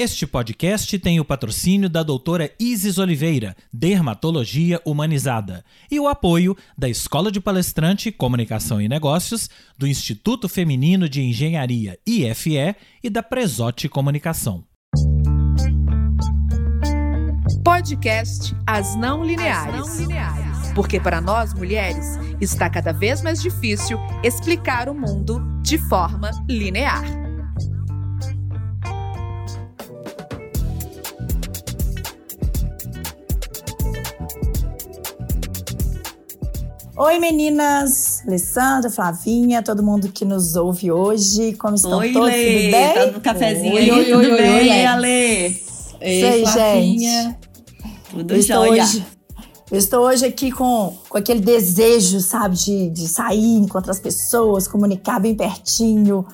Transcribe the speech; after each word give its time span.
Este 0.00 0.26
podcast 0.26 0.98
tem 0.98 1.20
o 1.20 1.24
patrocínio 1.26 1.86
da 1.86 2.02
doutora 2.02 2.50
Isis 2.58 2.96
Oliveira, 2.96 3.54
Dermatologia 3.70 4.80
Humanizada, 4.82 5.62
e 5.90 6.00
o 6.00 6.08
apoio 6.08 6.56
da 6.74 6.88
Escola 6.88 7.30
de 7.30 7.38
Palestrante, 7.38 8.10
Comunicação 8.10 8.80
e 8.80 8.88
Negócios, 8.88 9.50
do 9.76 9.86
Instituto 9.86 10.48
Feminino 10.48 11.06
de 11.06 11.20
Engenharia 11.20 11.98
IFE 12.06 12.74
e 13.04 13.10
da 13.10 13.22
Presote 13.22 13.90
Comunicação. 13.90 14.64
Podcast 17.62 18.56
As 18.66 18.96
Não 18.96 19.22
Lineares. 19.22 19.80
As 19.80 19.98
não 19.98 19.98
lineares. 19.98 20.72
Porque 20.74 20.98
para 20.98 21.20
nós 21.20 21.52
mulheres 21.52 22.18
está 22.40 22.70
cada 22.70 22.94
vez 22.94 23.20
mais 23.20 23.42
difícil 23.42 23.98
explicar 24.24 24.88
o 24.88 24.94
mundo 24.94 25.42
de 25.60 25.76
forma 25.76 26.30
linear. 26.48 27.19
Oi, 37.02 37.18
meninas! 37.18 38.22
Alessandra, 38.26 38.90
Flavinha, 38.90 39.62
todo 39.62 39.82
mundo 39.82 40.12
que 40.12 40.22
nos 40.22 40.54
ouve 40.54 40.92
hoje. 40.92 41.54
Como 41.54 41.74
estão 41.74 41.96
oi, 41.96 42.12
todos? 42.12 42.28
Lê, 42.28 42.44
tudo 42.44 42.70
bem? 42.70 42.94
Tá 42.94 43.06
no 43.06 43.20
cafezinho 43.22 43.74
oi, 43.74 43.80
aí, 43.80 43.90
oi, 43.90 44.04
tudo 44.04 44.18
oi, 44.18 44.36
bem, 44.36 44.70
oi, 44.70 44.84
Ale? 44.84 45.46
Isso 45.46 45.96
aí, 46.02 46.44
gente. 46.44 47.36
Tudo 48.10 48.34
eu 48.34 48.38
estou 48.38 48.66
jóia. 48.66 48.82
hoje, 48.82 49.06
eu 49.72 49.78
estou 49.78 50.00
hoje 50.04 50.26
aqui 50.26 50.52
com, 50.52 50.94
com 51.08 51.16
aquele 51.16 51.40
desejo, 51.40 52.20
sabe, 52.20 52.54
de, 52.56 52.90
de 52.90 53.08
sair, 53.08 53.54
encontrar 53.56 53.92
as 53.92 54.00
pessoas, 54.00 54.68
comunicar 54.68 55.18
bem 55.20 55.34
pertinho. 55.34 56.26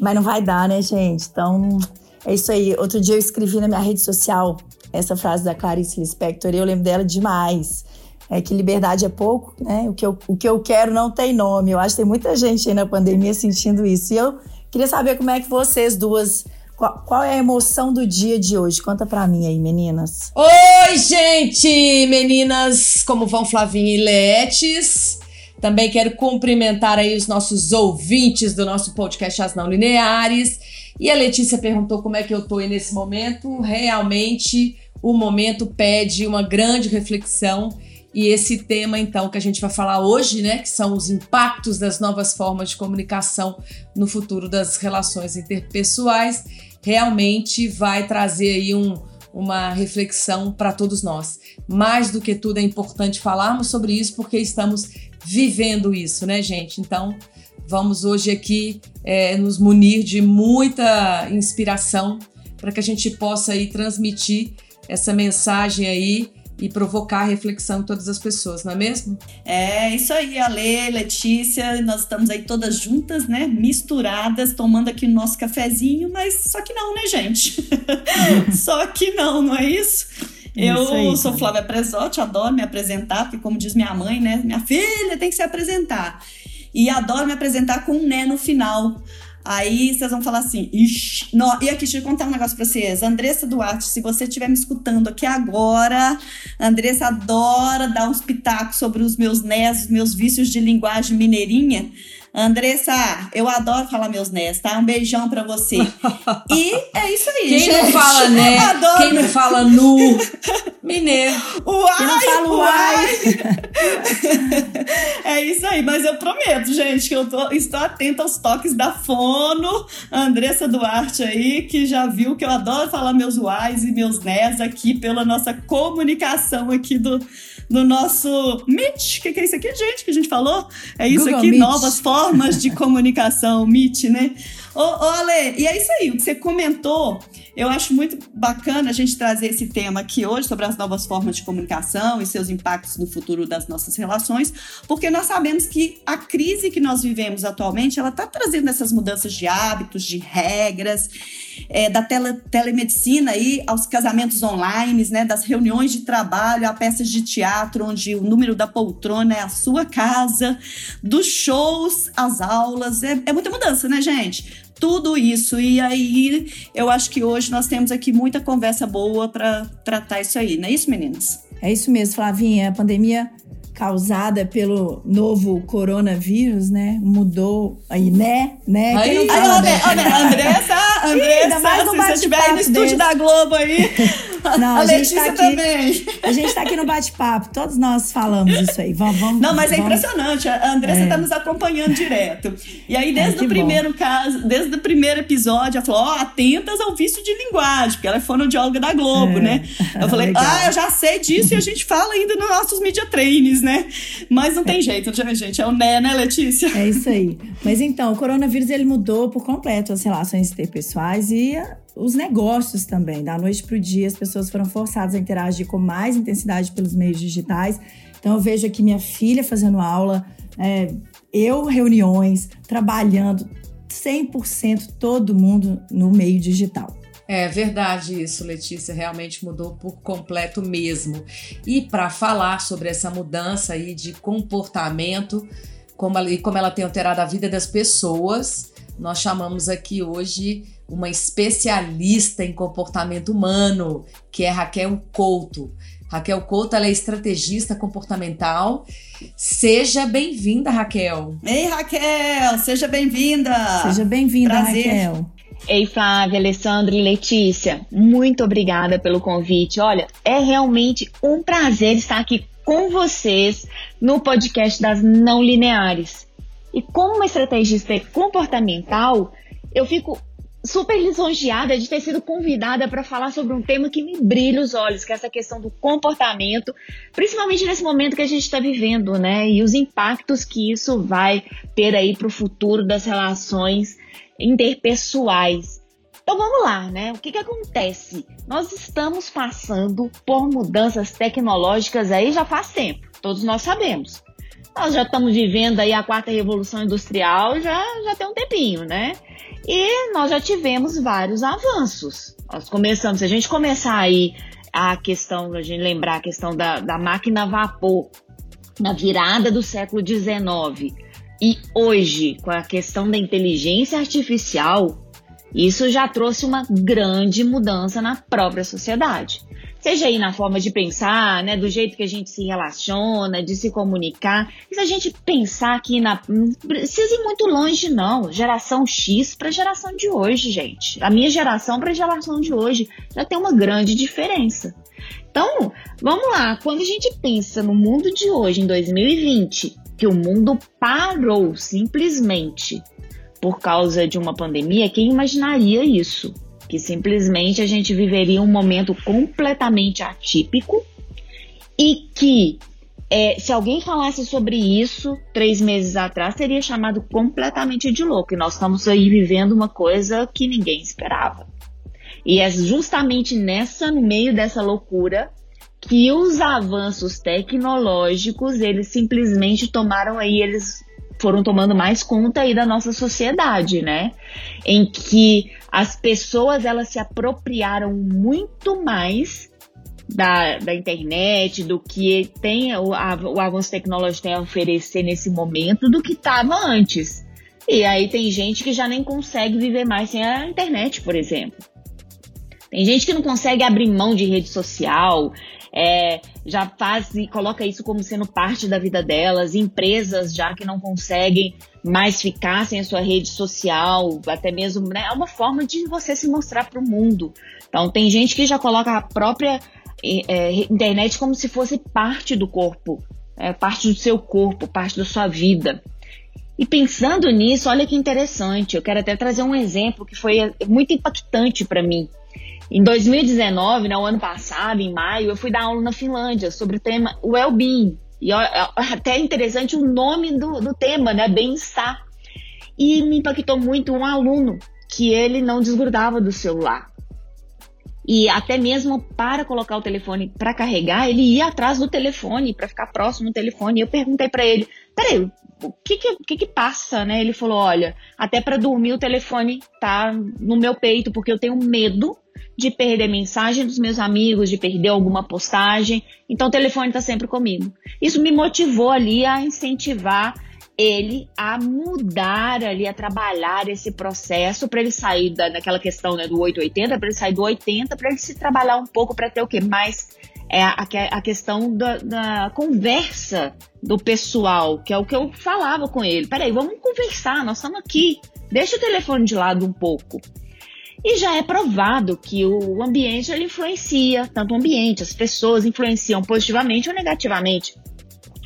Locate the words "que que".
129.22-129.40, 287.18-287.38, 445.72-446.16, 445.96-446.36, 446.26-446.46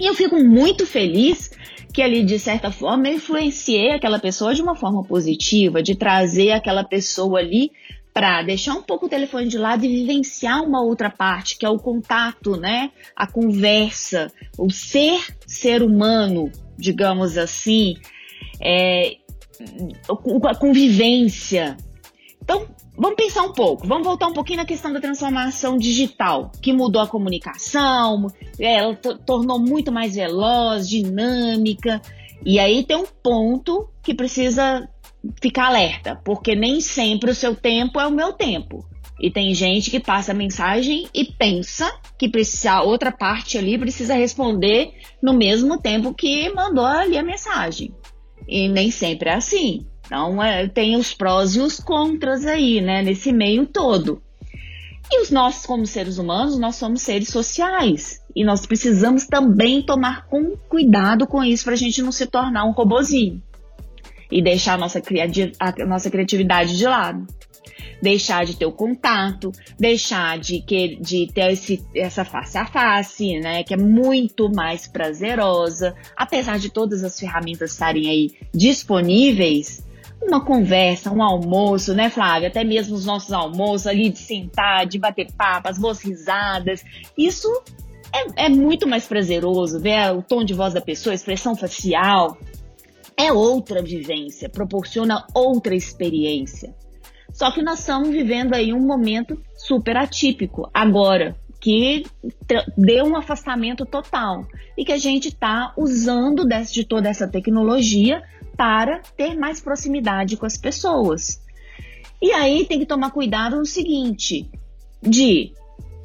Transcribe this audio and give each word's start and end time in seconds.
E 0.01 0.07
eu 0.07 0.15
fico 0.15 0.37
muito 0.43 0.87
feliz 0.87 1.51
que 1.93 2.03
ali, 2.03 2.23
de 2.25 2.39
certa 2.39 2.71
forma, 2.71 3.09
eu 3.09 3.17
influenciei 3.17 3.91
aquela 3.91 4.19
pessoa 4.19 4.55
de 4.55 4.63
uma 4.63 4.75
forma 4.75 5.03
positiva, 5.05 5.83
de 5.83 5.95
trazer 5.95 6.53
aquela 6.53 6.85
pessoa 6.85 7.41
ali 7.41 7.73
para 8.13 8.43
deixar 8.43 8.75
um 8.75 8.83
pouco 8.83 9.07
o 9.07 9.09
telefone 9.09 9.49
de 9.49 9.57
lado 9.57 9.85
e 9.85 9.89
vivenciar 9.89 10.63
uma 10.63 10.83
outra 10.83 11.11
parte, 11.11 11.57
que 11.57 11.65
é 11.65 11.69
o 11.69 11.79
contato, 11.79 12.57
né? 12.57 12.91
A 13.15 13.27
conversa, 13.27 14.33
o 14.59 14.71
ser 14.71 15.21
ser 15.47 15.83
humano, 15.83 16.51
digamos 16.77 17.39
assim, 17.39 17.97
é, 18.61 19.17
a 20.49 20.55
convivência, 20.55 21.77
então, 22.43 22.67
vamos 22.97 23.17
pensar 23.17 23.43
um 23.43 23.53
pouco, 23.53 23.87
vamos 23.87 24.05
voltar 24.05 24.27
um 24.27 24.33
pouquinho 24.33 24.59
na 24.59 24.65
questão 24.65 24.93
da 24.93 25.01
transformação 25.01 25.79
digital, 25.79 26.51
que 26.61 26.73
mudou 26.73 27.01
a 27.01 27.07
comunicação, 27.07 28.27
é, 28.59 28.75
ela 28.79 28.97
tornou 29.25 29.59
muito 29.61 29.93
mais 29.93 30.17
veloz, 30.17 30.89
dinâmica, 30.89 32.03
e 32.45 32.59
aí 32.59 32.85
tem 32.85 32.97
um 32.97 33.07
ponto 33.23 33.89
que 34.03 34.13
precisa 34.15 34.89
ficar 35.41 35.67
alerta, 35.67 36.21
porque 36.25 36.55
nem 36.55 36.81
sempre 36.81 37.31
o 37.31 37.35
seu 37.35 37.55
tempo 37.55 38.01
é 38.01 38.07
o 38.07 38.11
meu 38.11 38.33
tempo. 38.33 38.85
E 39.21 39.31
tem 39.31 39.55
gente 39.55 39.91
que 39.91 40.01
passa 40.01 40.33
a 40.33 40.35
mensagem 40.35 41.07
e 41.13 41.27
pensa 41.27 41.93
que 42.19 42.29
precisa, 42.29 42.73
a 42.73 42.83
outra 42.83 43.13
parte 43.13 43.59
ali 43.59 43.77
precisa 43.77 44.15
responder 44.15 44.93
no 45.23 45.35
mesmo 45.35 45.79
tempo 45.79 46.15
que 46.15 46.49
mandou 46.55 46.87
ali 46.87 47.19
a 47.19 47.23
mensagem. 47.23 47.95
E 48.49 48.67
nem 48.69 48.91
sempre 48.91 49.29
é 49.29 49.35
assim. 49.35 49.87
Então, 50.07 50.43
é, 50.43 50.67
tem 50.67 50.97
os 50.97 51.13
prós 51.13 51.55
e 51.55 51.61
os 51.61 51.79
contras 51.79 52.47
aí, 52.47 52.81
né, 52.81 53.03
nesse 53.03 53.31
meio 53.31 53.67
todo. 53.67 54.23
E 55.13 55.23
os 55.23 55.31
nós, 55.31 55.67
como 55.67 55.87
seres 55.87 56.19
humanos, 56.19 56.59
nós 56.59 56.77
somos 56.77 57.03
seres 57.03 57.29
sociais. 57.29 58.21
E 58.35 58.43
nós 58.43 58.65
precisamos 58.65 59.27
também 59.27 59.83
tomar 59.83 60.27
com 60.27 60.57
cuidado 60.69 61.27
com 61.27 61.45
isso 61.45 61.65
para 61.65 61.75
a 61.75 61.77
gente 61.77 62.01
não 62.01 62.13
se 62.13 62.27
tornar 62.27 62.65
um 62.65 62.71
robozinho. 62.71 63.43
E 64.31 64.43
deixar 64.43 64.75
a 64.75 64.79
nossa, 64.79 65.03
a 65.59 65.87
nossa 65.87 66.11
criatividade 66.11 66.77
de 66.77 66.85
lado. 66.85 67.27
Deixar 68.03 68.47
de 68.47 68.57
ter 68.57 68.65
o 68.65 68.73
contato, 68.73 69.53
deixar 69.79 70.39
de, 70.39 70.63
que, 70.63 70.97
de 70.97 71.27
ter 71.27 71.53
esse, 71.53 71.85
essa 71.95 72.25
face 72.25 72.57
a 72.57 72.65
face, 72.65 73.39
né? 73.39 73.63
Que 73.63 73.75
é 73.75 73.77
muito 73.77 74.51
mais 74.51 74.87
prazerosa. 74.87 75.95
Apesar 76.17 76.59
de 76.59 76.71
todas 76.71 77.05
as 77.05 77.19
ferramentas 77.19 77.73
estarem 77.73 78.09
aí 78.09 78.31
disponíveis, 78.55 79.85
uma 80.23 80.45
conversa, 80.45 81.11
um 81.11 81.23
almoço, 81.23 81.95
né, 81.95 82.11
Flávia? 82.11 82.49
Até 82.49 82.63
mesmo 82.63 82.95
os 82.95 83.07
nossos 83.07 83.33
almoços 83.33 83.87
ali 83.87 84.11
de 84.11 84.19
sentar, 84.19 84.87
de 84.87 84.99
bater 84.99 85.33
papo, 85.33 85.69
as 85.69 85.79
boas 85.79 86.01
risadas. 86.03 86.85
Isso 87.17 87.49
é, 88.13 88.47
é, 88.47 88.49
muito 88.49 88.87
mais 88.87 89.07
prazeroso 89.07 89.81
ver 89.81 90.13
o 90.13 90.23
tom 90.23 90.45
de 90.45 90.53
voz 90.53 90.75
da 90.75 90.81
pessoa, 90.81 91.13
a 91.13 91.15
expressão 91.15 91.57
facial. 91.57 92.37
É 93.21 93.31
outra 93.31 93.83
vivência, 93.83 94.49
proporciona 94.49 95.27
outra 95.35 95.75
experiência. 95.75 96.75
Só 97.35 97.51
que 97.51 97.61
nós 97.61 97.81
estamos 97.81 98.09
vivendo 98.09 98.55
aí 98.55 98.73
um 98.73 98.81
momento 98.81 99.39
super 99.55 99.95
atípico 99.99 100.71
agora, 100.73 101.37
que 101.61 102.07
deu 102.79 103.05
um 103.05 103.15
afastamento 103.15 103.85
total 103.85 104.47
e 104.75 104.87
que 104.87 104.93
a 104.93 104.97
gente 104.97 105.29
está 105.29 105.75
usando 105.77 106.49
de 106.73 106.83
toda 106.83 107.11
essa 107.11 107.29
tecnologia 107.29 108.23
para 108.57 109.03
ter 109.19 109.37
mais 109.37 109.61
proximidade 109.61 110.39
com 110.39 110.47
as 110.47 110.57
pessoas. 110.57 111.43
E 112.23 112.33
aí 112.33 112.65
tem 112.65 112.79
que 112.79 112.87
tomar 112.87 113.11
cuidado 113.11 113.57
no 113.57 113.67
seguinte: 113.67 114.51
de 115.03 115.53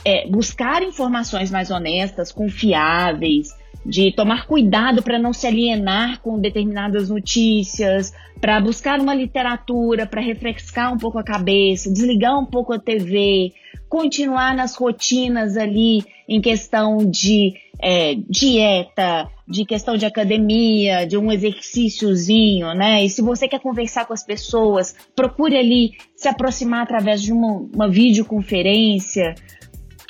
é, 0.04 0.28
buscar 0.28 0.84
informações 0.84 1.50
mais 1.50 1.72
honestas, 1.72 2.34
confiáveis, 2.34 3.56
de 3.86 4.12
tomar 4.12 4.48
cuidado 4.48 5.04
para 5.04 5.20
não 5.20 5.32
se 5.32 5.46
alienar 5.46 6.20
com 6.22 6.40
determinadas 6.40 7.10
notícias, 7.10 8.12
para 8.42 8.60
buscar 8.60 9.00
uma 9.00 9.14
literatura, 9.14 10.06
para 10.06 10.22
refrescar 10.22 10.94
um 10.94 10.98
pouco 10.98 11.20
a 11.20 11.24
cabeça, 11.24 11.92
desligar 11.92 12.38
um 12.38 12.46
pouco 12.46 12.74
a 12.74 12.80
TV, 12.80 13.54
continuar 13.88 14.56
nas 14.56 14.76
rotinas 14.76 15.56
ali 15.56 16.04
em 16.28 16.42
questão 16.42 16.98
de 16.98 17.54
é, 17.80 18.16
dieta, 18.30 19.30
de 19.48 19.64
questão 19.66 19.96
de 19.96 20.06
academia, 20.06 21.06
de 21.06 21.18
um 21.18 21.32
exercíciozinho, 21.32 22.74
né? 22.74 23.04
E 23.04 23.10
se 23.10 23.22
você 23.22 23.48
quer 23.48 23.60
conversar 23.60 24.06
com 24.06 24.14
as 24.14 24.24
pessoas, 24.24 24.96
procure 25.16 25.56
ali 25.56 25.92
se 26.16 26.28
aproximar 26.28 26.84
através 26.84 27.22
de 27.22 27.32
uma, 27.32 27.68
uma 27.74 27.88
videoconferência. 27.88 29.36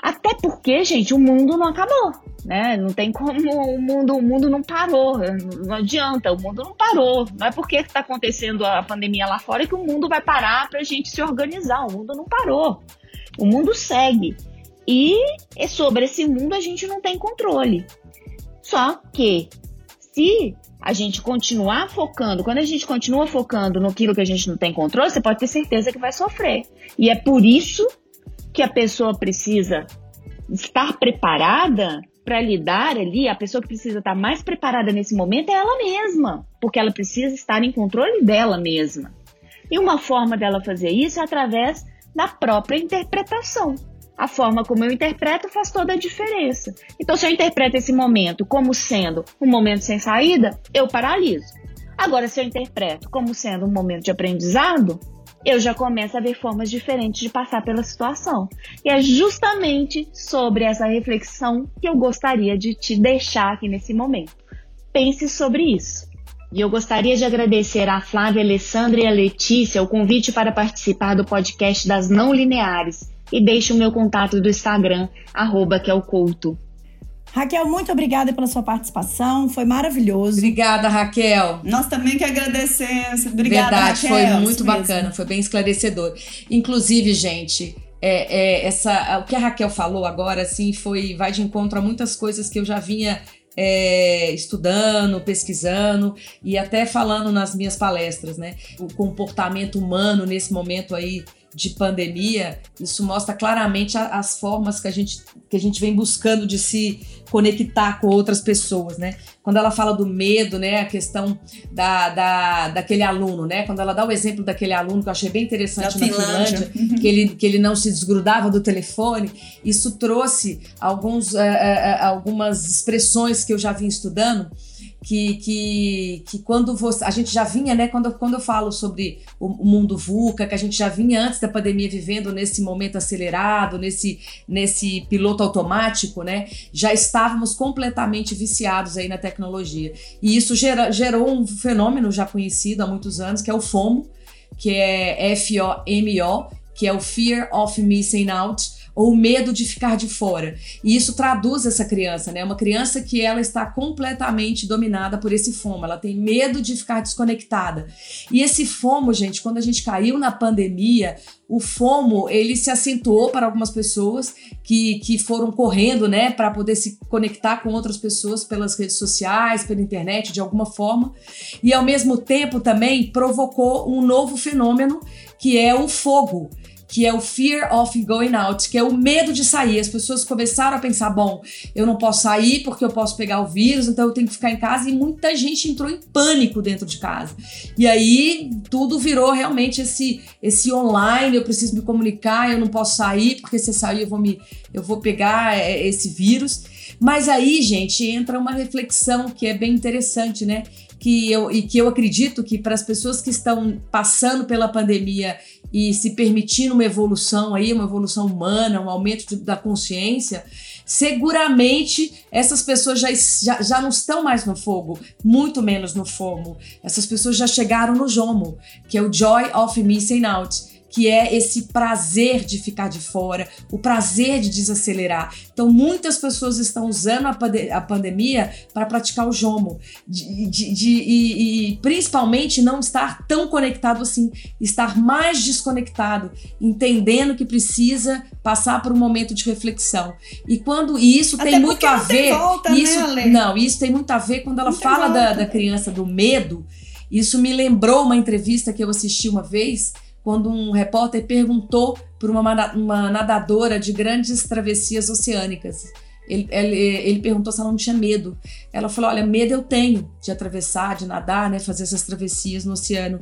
Até 0.02 0.36
porque, 0.36 0.84
gente, 0.84 1.14
o 1.14 1.20
mundo 1.20 1.58
não 1.58 1.68
acabou, 1.68 2.12
né? 2.46 2.78
Não 2.78 2.94
tem 2.94 3.12
como 3.12 3.32
o 3.32 3.82
mundo, 3.82 4.16
o 4.16 4.22
mundo 4.22 4.50
não 4.50 4.62
parou, 4.62 5.18
não 5.18 5.76
adianta, 5.76 6.32
o 6.32 6.40
mundo 6.40 6.64
não 6.64 6.76
parou. 6.76 7.28
Não 7.38 7.48
é 7.48 7.52
porque 7.52 7.78
está 7.78 8.02
acontecendo 8.02 8.64
a 8.64 8.84
pandemia 8.84 9.26
lá 9.26 9.40
fora 9.40 9.66
que 9.66 9.74
o 9.74 9.84
mundo 9.84 10.08
vai 10.08 10.22
parar 10.22 10.70
para 10.70 10.80
a 10.80 10.84
gente 10.84 11.10
se 11.10 11.22
organizar. 11.24 11.88
O 11.88 11.92
mundo 11.92 12.14
não 12.16 12.26
parou. 12.26 12.84
O 13.40 13.46
mundo 13.46 13.74
segue. 13.74 14.38
E 14.88 15.18
sobre 15.68 16.06
esse 16.06 16.28
mundo 16.28 16.54
a 16.54 16.62
gente 16.62 16.86
não 16.86 17.02
tem 17.02 17.18
controle. 17.18 17.84
Só 18.62 19.02
que 19.12 19.50
se 20.00 20.56
a 20.80 20.94
gente 20.94 21.24
continuar 21.24 21.90
focando, 21.90 22.44
quando 22.44 22.60
a 22.60 22.64
gente 22.64 22.86
continua 22.86 23.26
focando 23.26 23.80
no 23.80 23.92
que 23.92 24.08
a 24.08 24.24
gente 24.24 24.48
não 24.48 24.56
tem 24.56 24.72
controle, 24.72 25.10
você 25.10 25.20
pode 25.20 25.40
ter 25.40 25.48
certeza 25.48 25.92
que 25.92 25.98
vai 25.98 26.12
sofrer. 26.14 26.62
E 26.96 27.10
é 27.10 27.16
por 27.16 27.44
isso 27.44 27.88
que 28.54 28.62
a 28.62 28.70
pessoa 28.70 29.18
precisa 29.18 29.88
estar 30.48 31.00
preparada 31.00 32.02
para 32.26 32.42
lidar 32.42 32.98
ali, 32.98 33.28
a 33.30 33.36
pessoa 33.36 33.62
que 33.62 33.68
precisa 33.68 34.00
estar 34.00 34.16
mais 34.16 34.42
preparada 34.42 34.92
nesse 34.92 35.16
momento 35.16 35.52
é 35.52 35.54
ela 35.54 35.78
mesma, 35.78 36.46
porque 36.60 36.80
ela 36.80 36.92
precisa 36.92 37.36
estar 37.36 37.64
em 37.64 37.72
controle 37.72 38.24
dela 38.24 38.58
mesma. 38.58 39.14
E 39.70 39.78
uma 39.78 40.00
forma 40.00 40.36
dela 40.36 40.64
fazer 40.64 40.90
isso 40.90 41.20
é 41.20 41.24
através 41.24 41.86
da 42.16 42.28
própria 42.28 42.78
interpretação. 42.78 43.76
A 44.18 44.28
forma 44.28 44.64
como 44.64 44.84
eu 44.84 44.92
interpreto 44.92 45.50
faz 45.50 45.70
toda 45.70 45.94
a 45.94 45.98
diferença. 45.98 46.74
Então, 47.00 47.16
se 47.16 47.26
eu 47.26 47.30
interpreto 47.30 47.78
esse 47.78 47.94
momento 47.94 48.46
como 48.46 48.74
sendo 48.74 49.24
um 49.40 49.48
momento 49.48 49.82
sem 49.82 50.00
saída, 50.00 50.60
eu 50.74 50.88
paraliso. 50.88 51.54
Agora, 51.98 52.28
se 52.28 52.40
eu 52.40 52.46
interpreto 52.46 53.10
como 53.10 53.34
sendo 53.34 53.66
um 53.66 53.72
momento 53.72 54.06
de 54.06 54.12
aprendizado, 54.12 55.00
eu 55.46 55.60
já 55.60 55.74
começo 55.74 56.18
a 56.18 56.20
ver 56.20 56.34
formas 56.34 56.72
diferentes 56.72 57.22
de 57.22 57.30
passar 57.30 57.64
pela 57.64 57.84
situação. 57.84 58.50
E 58.84 58.90
é 58.90 59.00
justamente 59.02 60.08
sobre 60.12 60.64
essa 60.64 60.88
reflexão 60.88 61.70
que 61.80 61.88
eu 61.88 61.96
gostaria 61.96 62.58
de 62.58 62.74
te 62.74 63.00
deixar 63.00 63.54
aqui 63.54 63.70
nesse 63.70 63.94
momento. 63.94 64.34
Pense 64.92 65.30
sobre 65.30 65.64
isso. 65.64 66.10
E 66.52 66.62
eu 66.62 66.70
gostaria 66.70 67.16
de 67.16 67.24
agradecer 67.24 67.88
a 67.88 68.02
Flávia 68.02 68.42
Alessandra 68.42 69.02
e 69.02 69.08
a 69.08 69.12
Letícia 69.12 69.84
o 69.84 69.88
convite 69.88 70.32
para 70.32 70.52
participar 70.52 71.16
do 71.16 71.26
podcast 71.26 71.88
das 71.88 72.10
Não 72.10 72.34
Lineares 72.34 73.12
e 73.32 73.44
deixe 73.44 73.74
o 73.74 73.76
meu 73.76 73.92
contato 73.92 74.40
do 74.40 74.50
Instagram, 74.50 75.10
arroba 75.34 75.80
que 75.80 75.92
é 75.92 75.94
o 75.94 76.02
culto. 76.02 76.58
Raquel, 77.36 77.68
muito 77.68 77.92
obrigada 77.92 78.32
pela 78.32 78.48
sua 78.48 78.64
participação, 78.64 79.50
foi 79.50 79.66
maravilhoso. 79.66 80.38
Obrigada, 80.38 80.88
Raquel. 80.88 81.60
Nós 81.66 81.86
também 81.88 82.18
que 82.18 82.24
agradecemos. 82.24 83.26
Obrigada, 83.26 83.76
Verdade, 83.76 84.08
Raquel. 84.08 84.32
foi 84.32 84.40
muito 84.42 84.64
bacana, 84.64 85.02
mesmo. 85.02 85.16
foi 85.16 85.26
bem 85.26 85.40
esclarecedor. 85.42 86.14
Inclusive, 86.50 87.14
gente, 87.14 87.76
é, 88.02 88.64
é, 88.64 88.66
essa, 88.66 89.20
o 89.20 89.26
que 89.26 89.36
a 89.36 89.40
Raquel 89.40 89.70
falou 89.70 90.06
agora, 90.06 90.44
assim, 90.44 90.72
foi 90.72 91.14
vai 91.16 91.34
de 91.34 91.42
encontro 91.42 91.78
a 91.78 91.82
muitas 91.82 92.16
coisas 92.16 92.50
que 92.50 92.58
eu 92.58 92.64
já 92.64 92.80
vinha 92.80 93.22
é, 93.58 94.32
estudando, 94.32 95.20
pesquisando 95.20 96.16
e 96.42 96.58
até 96.58 96.86
falando 96.86 97.34
nas 97.34 97.54
minhas 97.54 97.76
palestras, 97.76 98.38
né? 98.38 98.56
O 98.80 98.88
comportamento 98.94 99.78
humano 99.78 100.26
nesse 100.26 100.54
momento 100.54 100.96
aí 100.96 101.26
de 101.56 101.70
pandemia, 101.70 102.60
isso 102.80 103.02
mostra 103.02 103.34
claramente 103.34 103.98
as 103.98 104.38
formas 104.38 104.82
que 104.82 104.90
a 104.90 104.92
gente, 104.92 105.22
que 105.50 105.56
a 105.56 105.60
gente 105.60 105.80
vem 105.80 105.96
buscando 105.96 106.46
de 106.46 106.60
se 106.60 107.00
conectar 107.32 108.02
com 108.02 108.08
outras 108.08 108.42
pessoas, 108.42 108.98
né? 108.98 109.16
Quando 109.42 109.58
ela 109.58 109.72
fala 109.72 109.94
do 109.94 110.06
medo, 110.06 110.60
né, 110.60 110.82
a 110.82 110.86
questão 110.86 111.40
da, 111.72 112.10
da, 112.10 112.70
daquele 112.70 113.04
aluno, 113.04 113.46
né? 113.46 113.64
Quando 113.64 113.80
ela 113.80 113.94
dá 113.94 114.06
o 114.06 114.12
exemplo 114.12 114.44
daquele 114.44 114.74
aluno 114.74 115.02
que 115.02 115.08
eu 115.08 115.12
achei 115.12 115.30
bem 115.30 115.44
interessante 115.44 115.98
da 115.98 116.06
na 116.06 116.14
Finlândia, 116.14 116.58
Finlândia 116.68 117.00
que, 117.00 117.08
ele, 117.08 117.30
que 117.30 117.46
ele 117.46 117.58
não 117.58 117.76
se 117.76 117.90
desgrudava 117.90 118.50
do 118.50 118.62
telefone, 118.62 119.32
isso 119.64 119.92
trouxe 119.98 120.60
alguns, 120.80 121.34
uh, 121.34 121.38
uh, 121.38 122.04
algumas 122.04 122.70
expressões 122.70 123.46
que 123.46 123.54
eu 123.54 123.58
já 123.58 123.72
vim 123.72 123.88
estudando, 123.88 124.52
que, 125.06 125.36
que, 125.36 126.24
que 126.26 126.40
quando 126.40 126.76
você. 126.76 127.06
A 127.06 127.12
gente 127.12 127.32
já 127.32 127.44
vinha, 127.44 127.76
né? 127.76 127.88
Quando, 127.88 128.12
quando 128.14 128.34
eu 128.34 128.40
falo 128.40 128.72
sobre 128.72 129.20
o, 129.40 129.46
o 129.46 129.64
mundo 129.64 129.96
VUCA, 129.96 130.48
que 130.48 130.56
a 130.56 130.58
gente 130.58 130.76
já 130.76 130.90
vinha 130.90 131.22
antes 131.22 131.40
da 131.40 131.48
pandemia 131.48 131.88
vivendo 131.88 132.34
nesse 132.34 132.60
momento 132.64 132.98
acelerado, 132.98 133.78
nesse, 133.78 134.20
nesse 134.48 135.02
piloto 135.08 135.44
automático, 135.44 136.24
né? 136.24 136.48
Já 136.74 136.92
estávamos 136.92 137.54
completamente 137.54 138.34
viciados 138.34 138.98
aí 138.98 139.08
na 139.08 139.20
tecnologia. 139.20 139.94
E 140.24 140.36
isso 140.36 140.56
gera, 140.56 140.90
gerou 140.90 141.30
um 141.30 141.46
fenômeno 141.46 142.12
já 142.12 142.26
conhecido 142.26 142.82
há 142.82 142.88
muitos 142.88 143.20
anos, 143.20 143.44
que 143.44 143.52
é 143.52 143.54
o 143.54 143.62
FOMO, 143.62 144.10
que 144.58 144.74
é 144.74 145.34
F-O-M-O, 145.34 146.48
que 146.74 146.88
é 146.88 146.92
o 146.92 147.00
Fear 147.00 147.48
of 147.54 147.80
Missing 147.80 148.32
Out 148.32 148.72
ou 148.96 149.16
medo 149.16 149.52
de 149.52 149.66
ficar 149.66 149.98
de 149.98 150.08
fora. 150.08 150.56
E 150.84 150.96
isso 150.96 151.14
traduz 151.14 151.66
essa 151.66 151.84
criança, 151.84 152.32
né? 152.32 152.44
Uma 152.44 152.56
criança 152.56 153.02
que 153.02 153.22
ela 153.22 153.42
está 153.42 153.66
completamente 153.66 154.66
dominada 154.66 155.18
por 155.18 155.34
esse 155.34 155.52
fomo, 155.52 155.84
ela 155.84 155.98
tem 155.98 156.16
medo 156.16 156.62
de 156.62 156.76
ficar 156.78 157.02
desconectada. 157.02 157.88
E 158.32 158.42
esse 158.42 158.66
fomo, 158.66 159.14
gente, 159.14 159.42
quando 159.42 159.58
a 159.58 159.62
gente 159.62 159.84
caiu 159.84 160.18
na 160.18 160.32
pandemia, 160.32 161.18
o 161.48 161.60
FOMO 161.60 162.30
ele 162.30 162.56
se 162.56 162.72
acentuou 162.72 163.30
para 163.30 163.46
algumas 163.46 163.70
pessoas 163.70 164.34
que, 164.64 165.00
que 165.00 165.20
foram 165.20 165.52
correndo, 165.52 166.08
né, 166.08 166.32
para 166.32 166.50
poder 166.50 166.76
se 166.76 166.98
conectar 167.08 167.58
com 167.58 167.70
outras 167.70 167.98
pessoas 167.98 168.44
pelas 168.44 168.78
redes 168.78 168.98
sociais, 168.98 169.64
pela 169.64 169.82
internet, 169.82 170.32
de 170.32 170.40
alguma 170.40 170.66
forma, 170.66 171.14
e 171.62 171.74
ao 171.74 171.84
mesmo 171.84 172.18
tempo 172.18 172.60
também 172.60 173.12
provocou 173.12 173.92
um 173.92 174.02
novo 174.02 174.38
fenômeno 174.38 175.00
que 175.38 175.58
é 175.58 175.76
o 175.76 175.88
fogo 175.88 176.50
que 176.96 177.06
é 177.06 177.14
o 177.14 177.20
fear 177.20 177.76
of 177.76 178.02
going 178.04 178.34
out, 178.36 178.70
que 178.70 178.78
é 178.78 178.82
o 178.82 178.96
medo 178.96 179.34
de 179.34 179.44
sair. 179.44 179.82
As 179.82 179.90
pessoas 179.90 180.24
começaram 180.24 180.78
a 180.78 180.80
pensar: 180.80 181.10
bom, 181.10 181.42
eu 181.76 181.86
não 181.86 181.98
posso 181.98 182.22
sair 182.22 182.64
porque 182.64 182.86
eu 182.86 182.90
posso 182.90 183.18
pegar 183.18 183.42
o 183.42 183.48
vírus, 183.48 183.90
então 183.90 184.06
eu 184.08 184.14
tenho 184.14 184.26
que 184.26 184.34
ficar 184.34 184.50
em 184.50 184.56
casa. 184.56 184.90
E 184.90 184.94
muita 184.94 185.36
gente 185.36 185.70
entrou 185.70 185.90
em 185.90 186.00
pânico 186.14 186.62
dentro 186.62 186.86
de 186.86 186.98
casa. 186.98 187.36
E 187.78 187.86
aí 187.86 188.50
tudo 188.70 188.98
virou 188.98 189.34
realmente 189.34 189.82
esse, 189.82 190.22
esse 190.42 190.72
online: 190.72 191.36
eu 191.36 191.44
preciso 191.44 191.76
me 191.76 191.82
comunicar, 191.82 192.50
eu 192.50 192.60
não 192.60 192.68
posso 192.68 192.96
sair, 192.96 193.42
porque 193.42 193.60
se 193.60 193.72
eu 193.72 193.74
sair 193.74 194.04
eu 194.04 194.08
vou, 194.08 194.18
me, 194.18 194.40
eu 194.74 194.82
vou 194.82 195.02
pegar 195.02 195.60
é, 195.60 195.86
esse 195.86 196.08
vírus. 196.08 196.64
Mas 196.98 197.28
aí, 197.28 197.62
gente, 197.62 198.08
entra 198.10 198.40
uma 198.40 198.54
reflexão 198.54 199.30
que 199.30 199.48
é 199.48 199.54
bem 199.54 199.74
interessante, 199.74 200.46
né? 200.46 200.64
que 201.06 201.32
eu, 201.32 201.52
e 201.52 201.62
que 201.62 201.78
eu 201.78 201.88
acredito 201.88 202.44
que 202.44 202.58
para 202.58 202.74
as 202.74 202.82
pessoas 202.82 203.22
que 203.22 203.30
estão 203.30 203.80
passando 203.92 204.46
pela 204.46 204.68
pandemia 204.68 205.38
e 205.72 205.94
se 205.94 206.12
permitindo 206.12 206.74
uma 206.74 206.84
evolução 206.84 207.56
aí, 207.56 207.74
uma 207.74 207.84
evolução 207.84 208.26
humana, 208.26 208.82
um 208.82 208.90
aumento 208.90 209.36
da 209.36 209.56
consciência, 209.56 210.46
seguramente 210.86 212.26
essas 212.32 212.62
pessoas 212.62 213.00
já, 213.00 213.10
já, 213.12 213.62
já 213.62 213.82
não 213.82 213.90
estão 213.90 214.24
mais 214.24 214.46
no 214.46 214.56
fogo, 214.56 215.00
muito 215.24 215.62
menos 215.62 215.96
no 215.96 216.06
fomo. 216.06 216.58
Essas 216.84 217.06
pessoas 217.06 217.36
já 217.36 217.48
chegaram 217.48 217.96
no 217.96 218.08
jomo, 218.08 218.58
que 218.88 218.98
é 218.98 219.02
o 219.02 219.12
joy 219.12 219.52
of 219.54 219.82
missing 219.82 220.26
out 220.26 220.75
que 220.96 221.10
é 221.10 221.36
esse 221.36 221.64
prazer 221.64 222.46
de 222.46 222.58
ficar 222.58 222.88
de 222.88 223.00
fora, 223.00 223.50
o 223.70 223.78
prazer 223.78 224.40
de 224.40 224.50
desacelerar. 224.50 225.36
Então, 225.52 225.70
muitas 225.70 226.18
pessoas 226.18 226.58
estão 226.58 226.86
usando 226.86 227.26
a, 227.26 227.34
pande 227.34 227.70
a 227.70 227.82
pandemia 227.82 228.50
para 228.74 228.86
praticar 228.86 229.28
o 229.28 229.32
jomo, 229.34 229.78
de, 230.08 230.50
de, 230.50 230.74
de 230.74 230.90
e, 230.90 231.72
e, 231.72 231.78
principalmente 231.82 232.62
não 232.62 232.80
estar 232.80 233.28
tão 233.28 233.50
conectado 233.50 234.02
assim, 234.04 234.32
estar 234.62 234.98
mais 234.98 235.44
desconectado, 235.44 236.32
entendendo 236.62 237.36
que 237.36 237.44
precisa 237.44 238.24
passar 238.42 238.82
por 238.82 238.94
um 238.94 238.98
momento 238.98 239.34
de 239.34 239.44
reflexão. 239.44 240.14
E 240.48 240.58
quando 240.60 240.98
e 240.98 241.20
isso 241.20 241.36
Até 241.36 241.52
tem 241.52 241.60
muito 241.60 241.86
a 241.86 241.98
ver, 241.98 242.32
volta, 242.32 242.70
né, 242.70 242.78
isso 242.78 243.08
né, 243.08 243.26
não, 243.26 243.58
isso 243.58 243.78
tem 243.78 243.92
muito 243.92 244.10
a 244.12 244.18
ver 244.18 244.46
quando 244.46 244.60
ela 244.60 244.72
não 244.72 244.78
fala 244.78 245.10
da, 245.10 245.34
da 245.34 245.46
criança 245.46 245.92
do 245.92 246.06
medo. 246.06 246.66
Isso 247.12 247.38
me 247.38 247.54
lembrou 247.54 248.04
uma 248.04 248.16
entrevista 248.16 248.72
que 248.72 248.82
eu 248.82 248.90
assisti 248.90 249.28
uma 249.28 249.44
vez 249.44 249.94
quando 250.26 250.50
um 250.50 250.72
repórter 250.72 251.24
perguntou 251.24 251.96
para 252.18 252.32
uma, 252.32 252.74
uma 252.74 253.12
nadadora 253.12 253.80
de 253.80 253.94
grandes 253.94 254.44
travessias 254.46 255.08
oceânicas. 255.08 255.94
Ele, 256.28 256.48
ele, 256.50 256.76
ele, 256.76 257.20
perguntou 257.20 257.54
se 257.54 257.62
ela 257.62 257.70
não 257.70 257.78
tinha 257.78 257.96
medo. 257.96 258.36
Ela 258.74 258.90
falou: 258.90 259.12
Olha, 259.12 259.24
medo 259.24 259.54
eu 259.54 259.62
tenho 259.62 260.10
de 260.20 260.32
atravessar, 260.32 260.96
de 260.96 261.06
nadar, 261.06 261.48
né, 261.52 261.60
fazer 261.60 261.84
essas 261.84 262.02
travessias 262.02 262.66
no 262.66 262.74
oceano. 262.74 263.20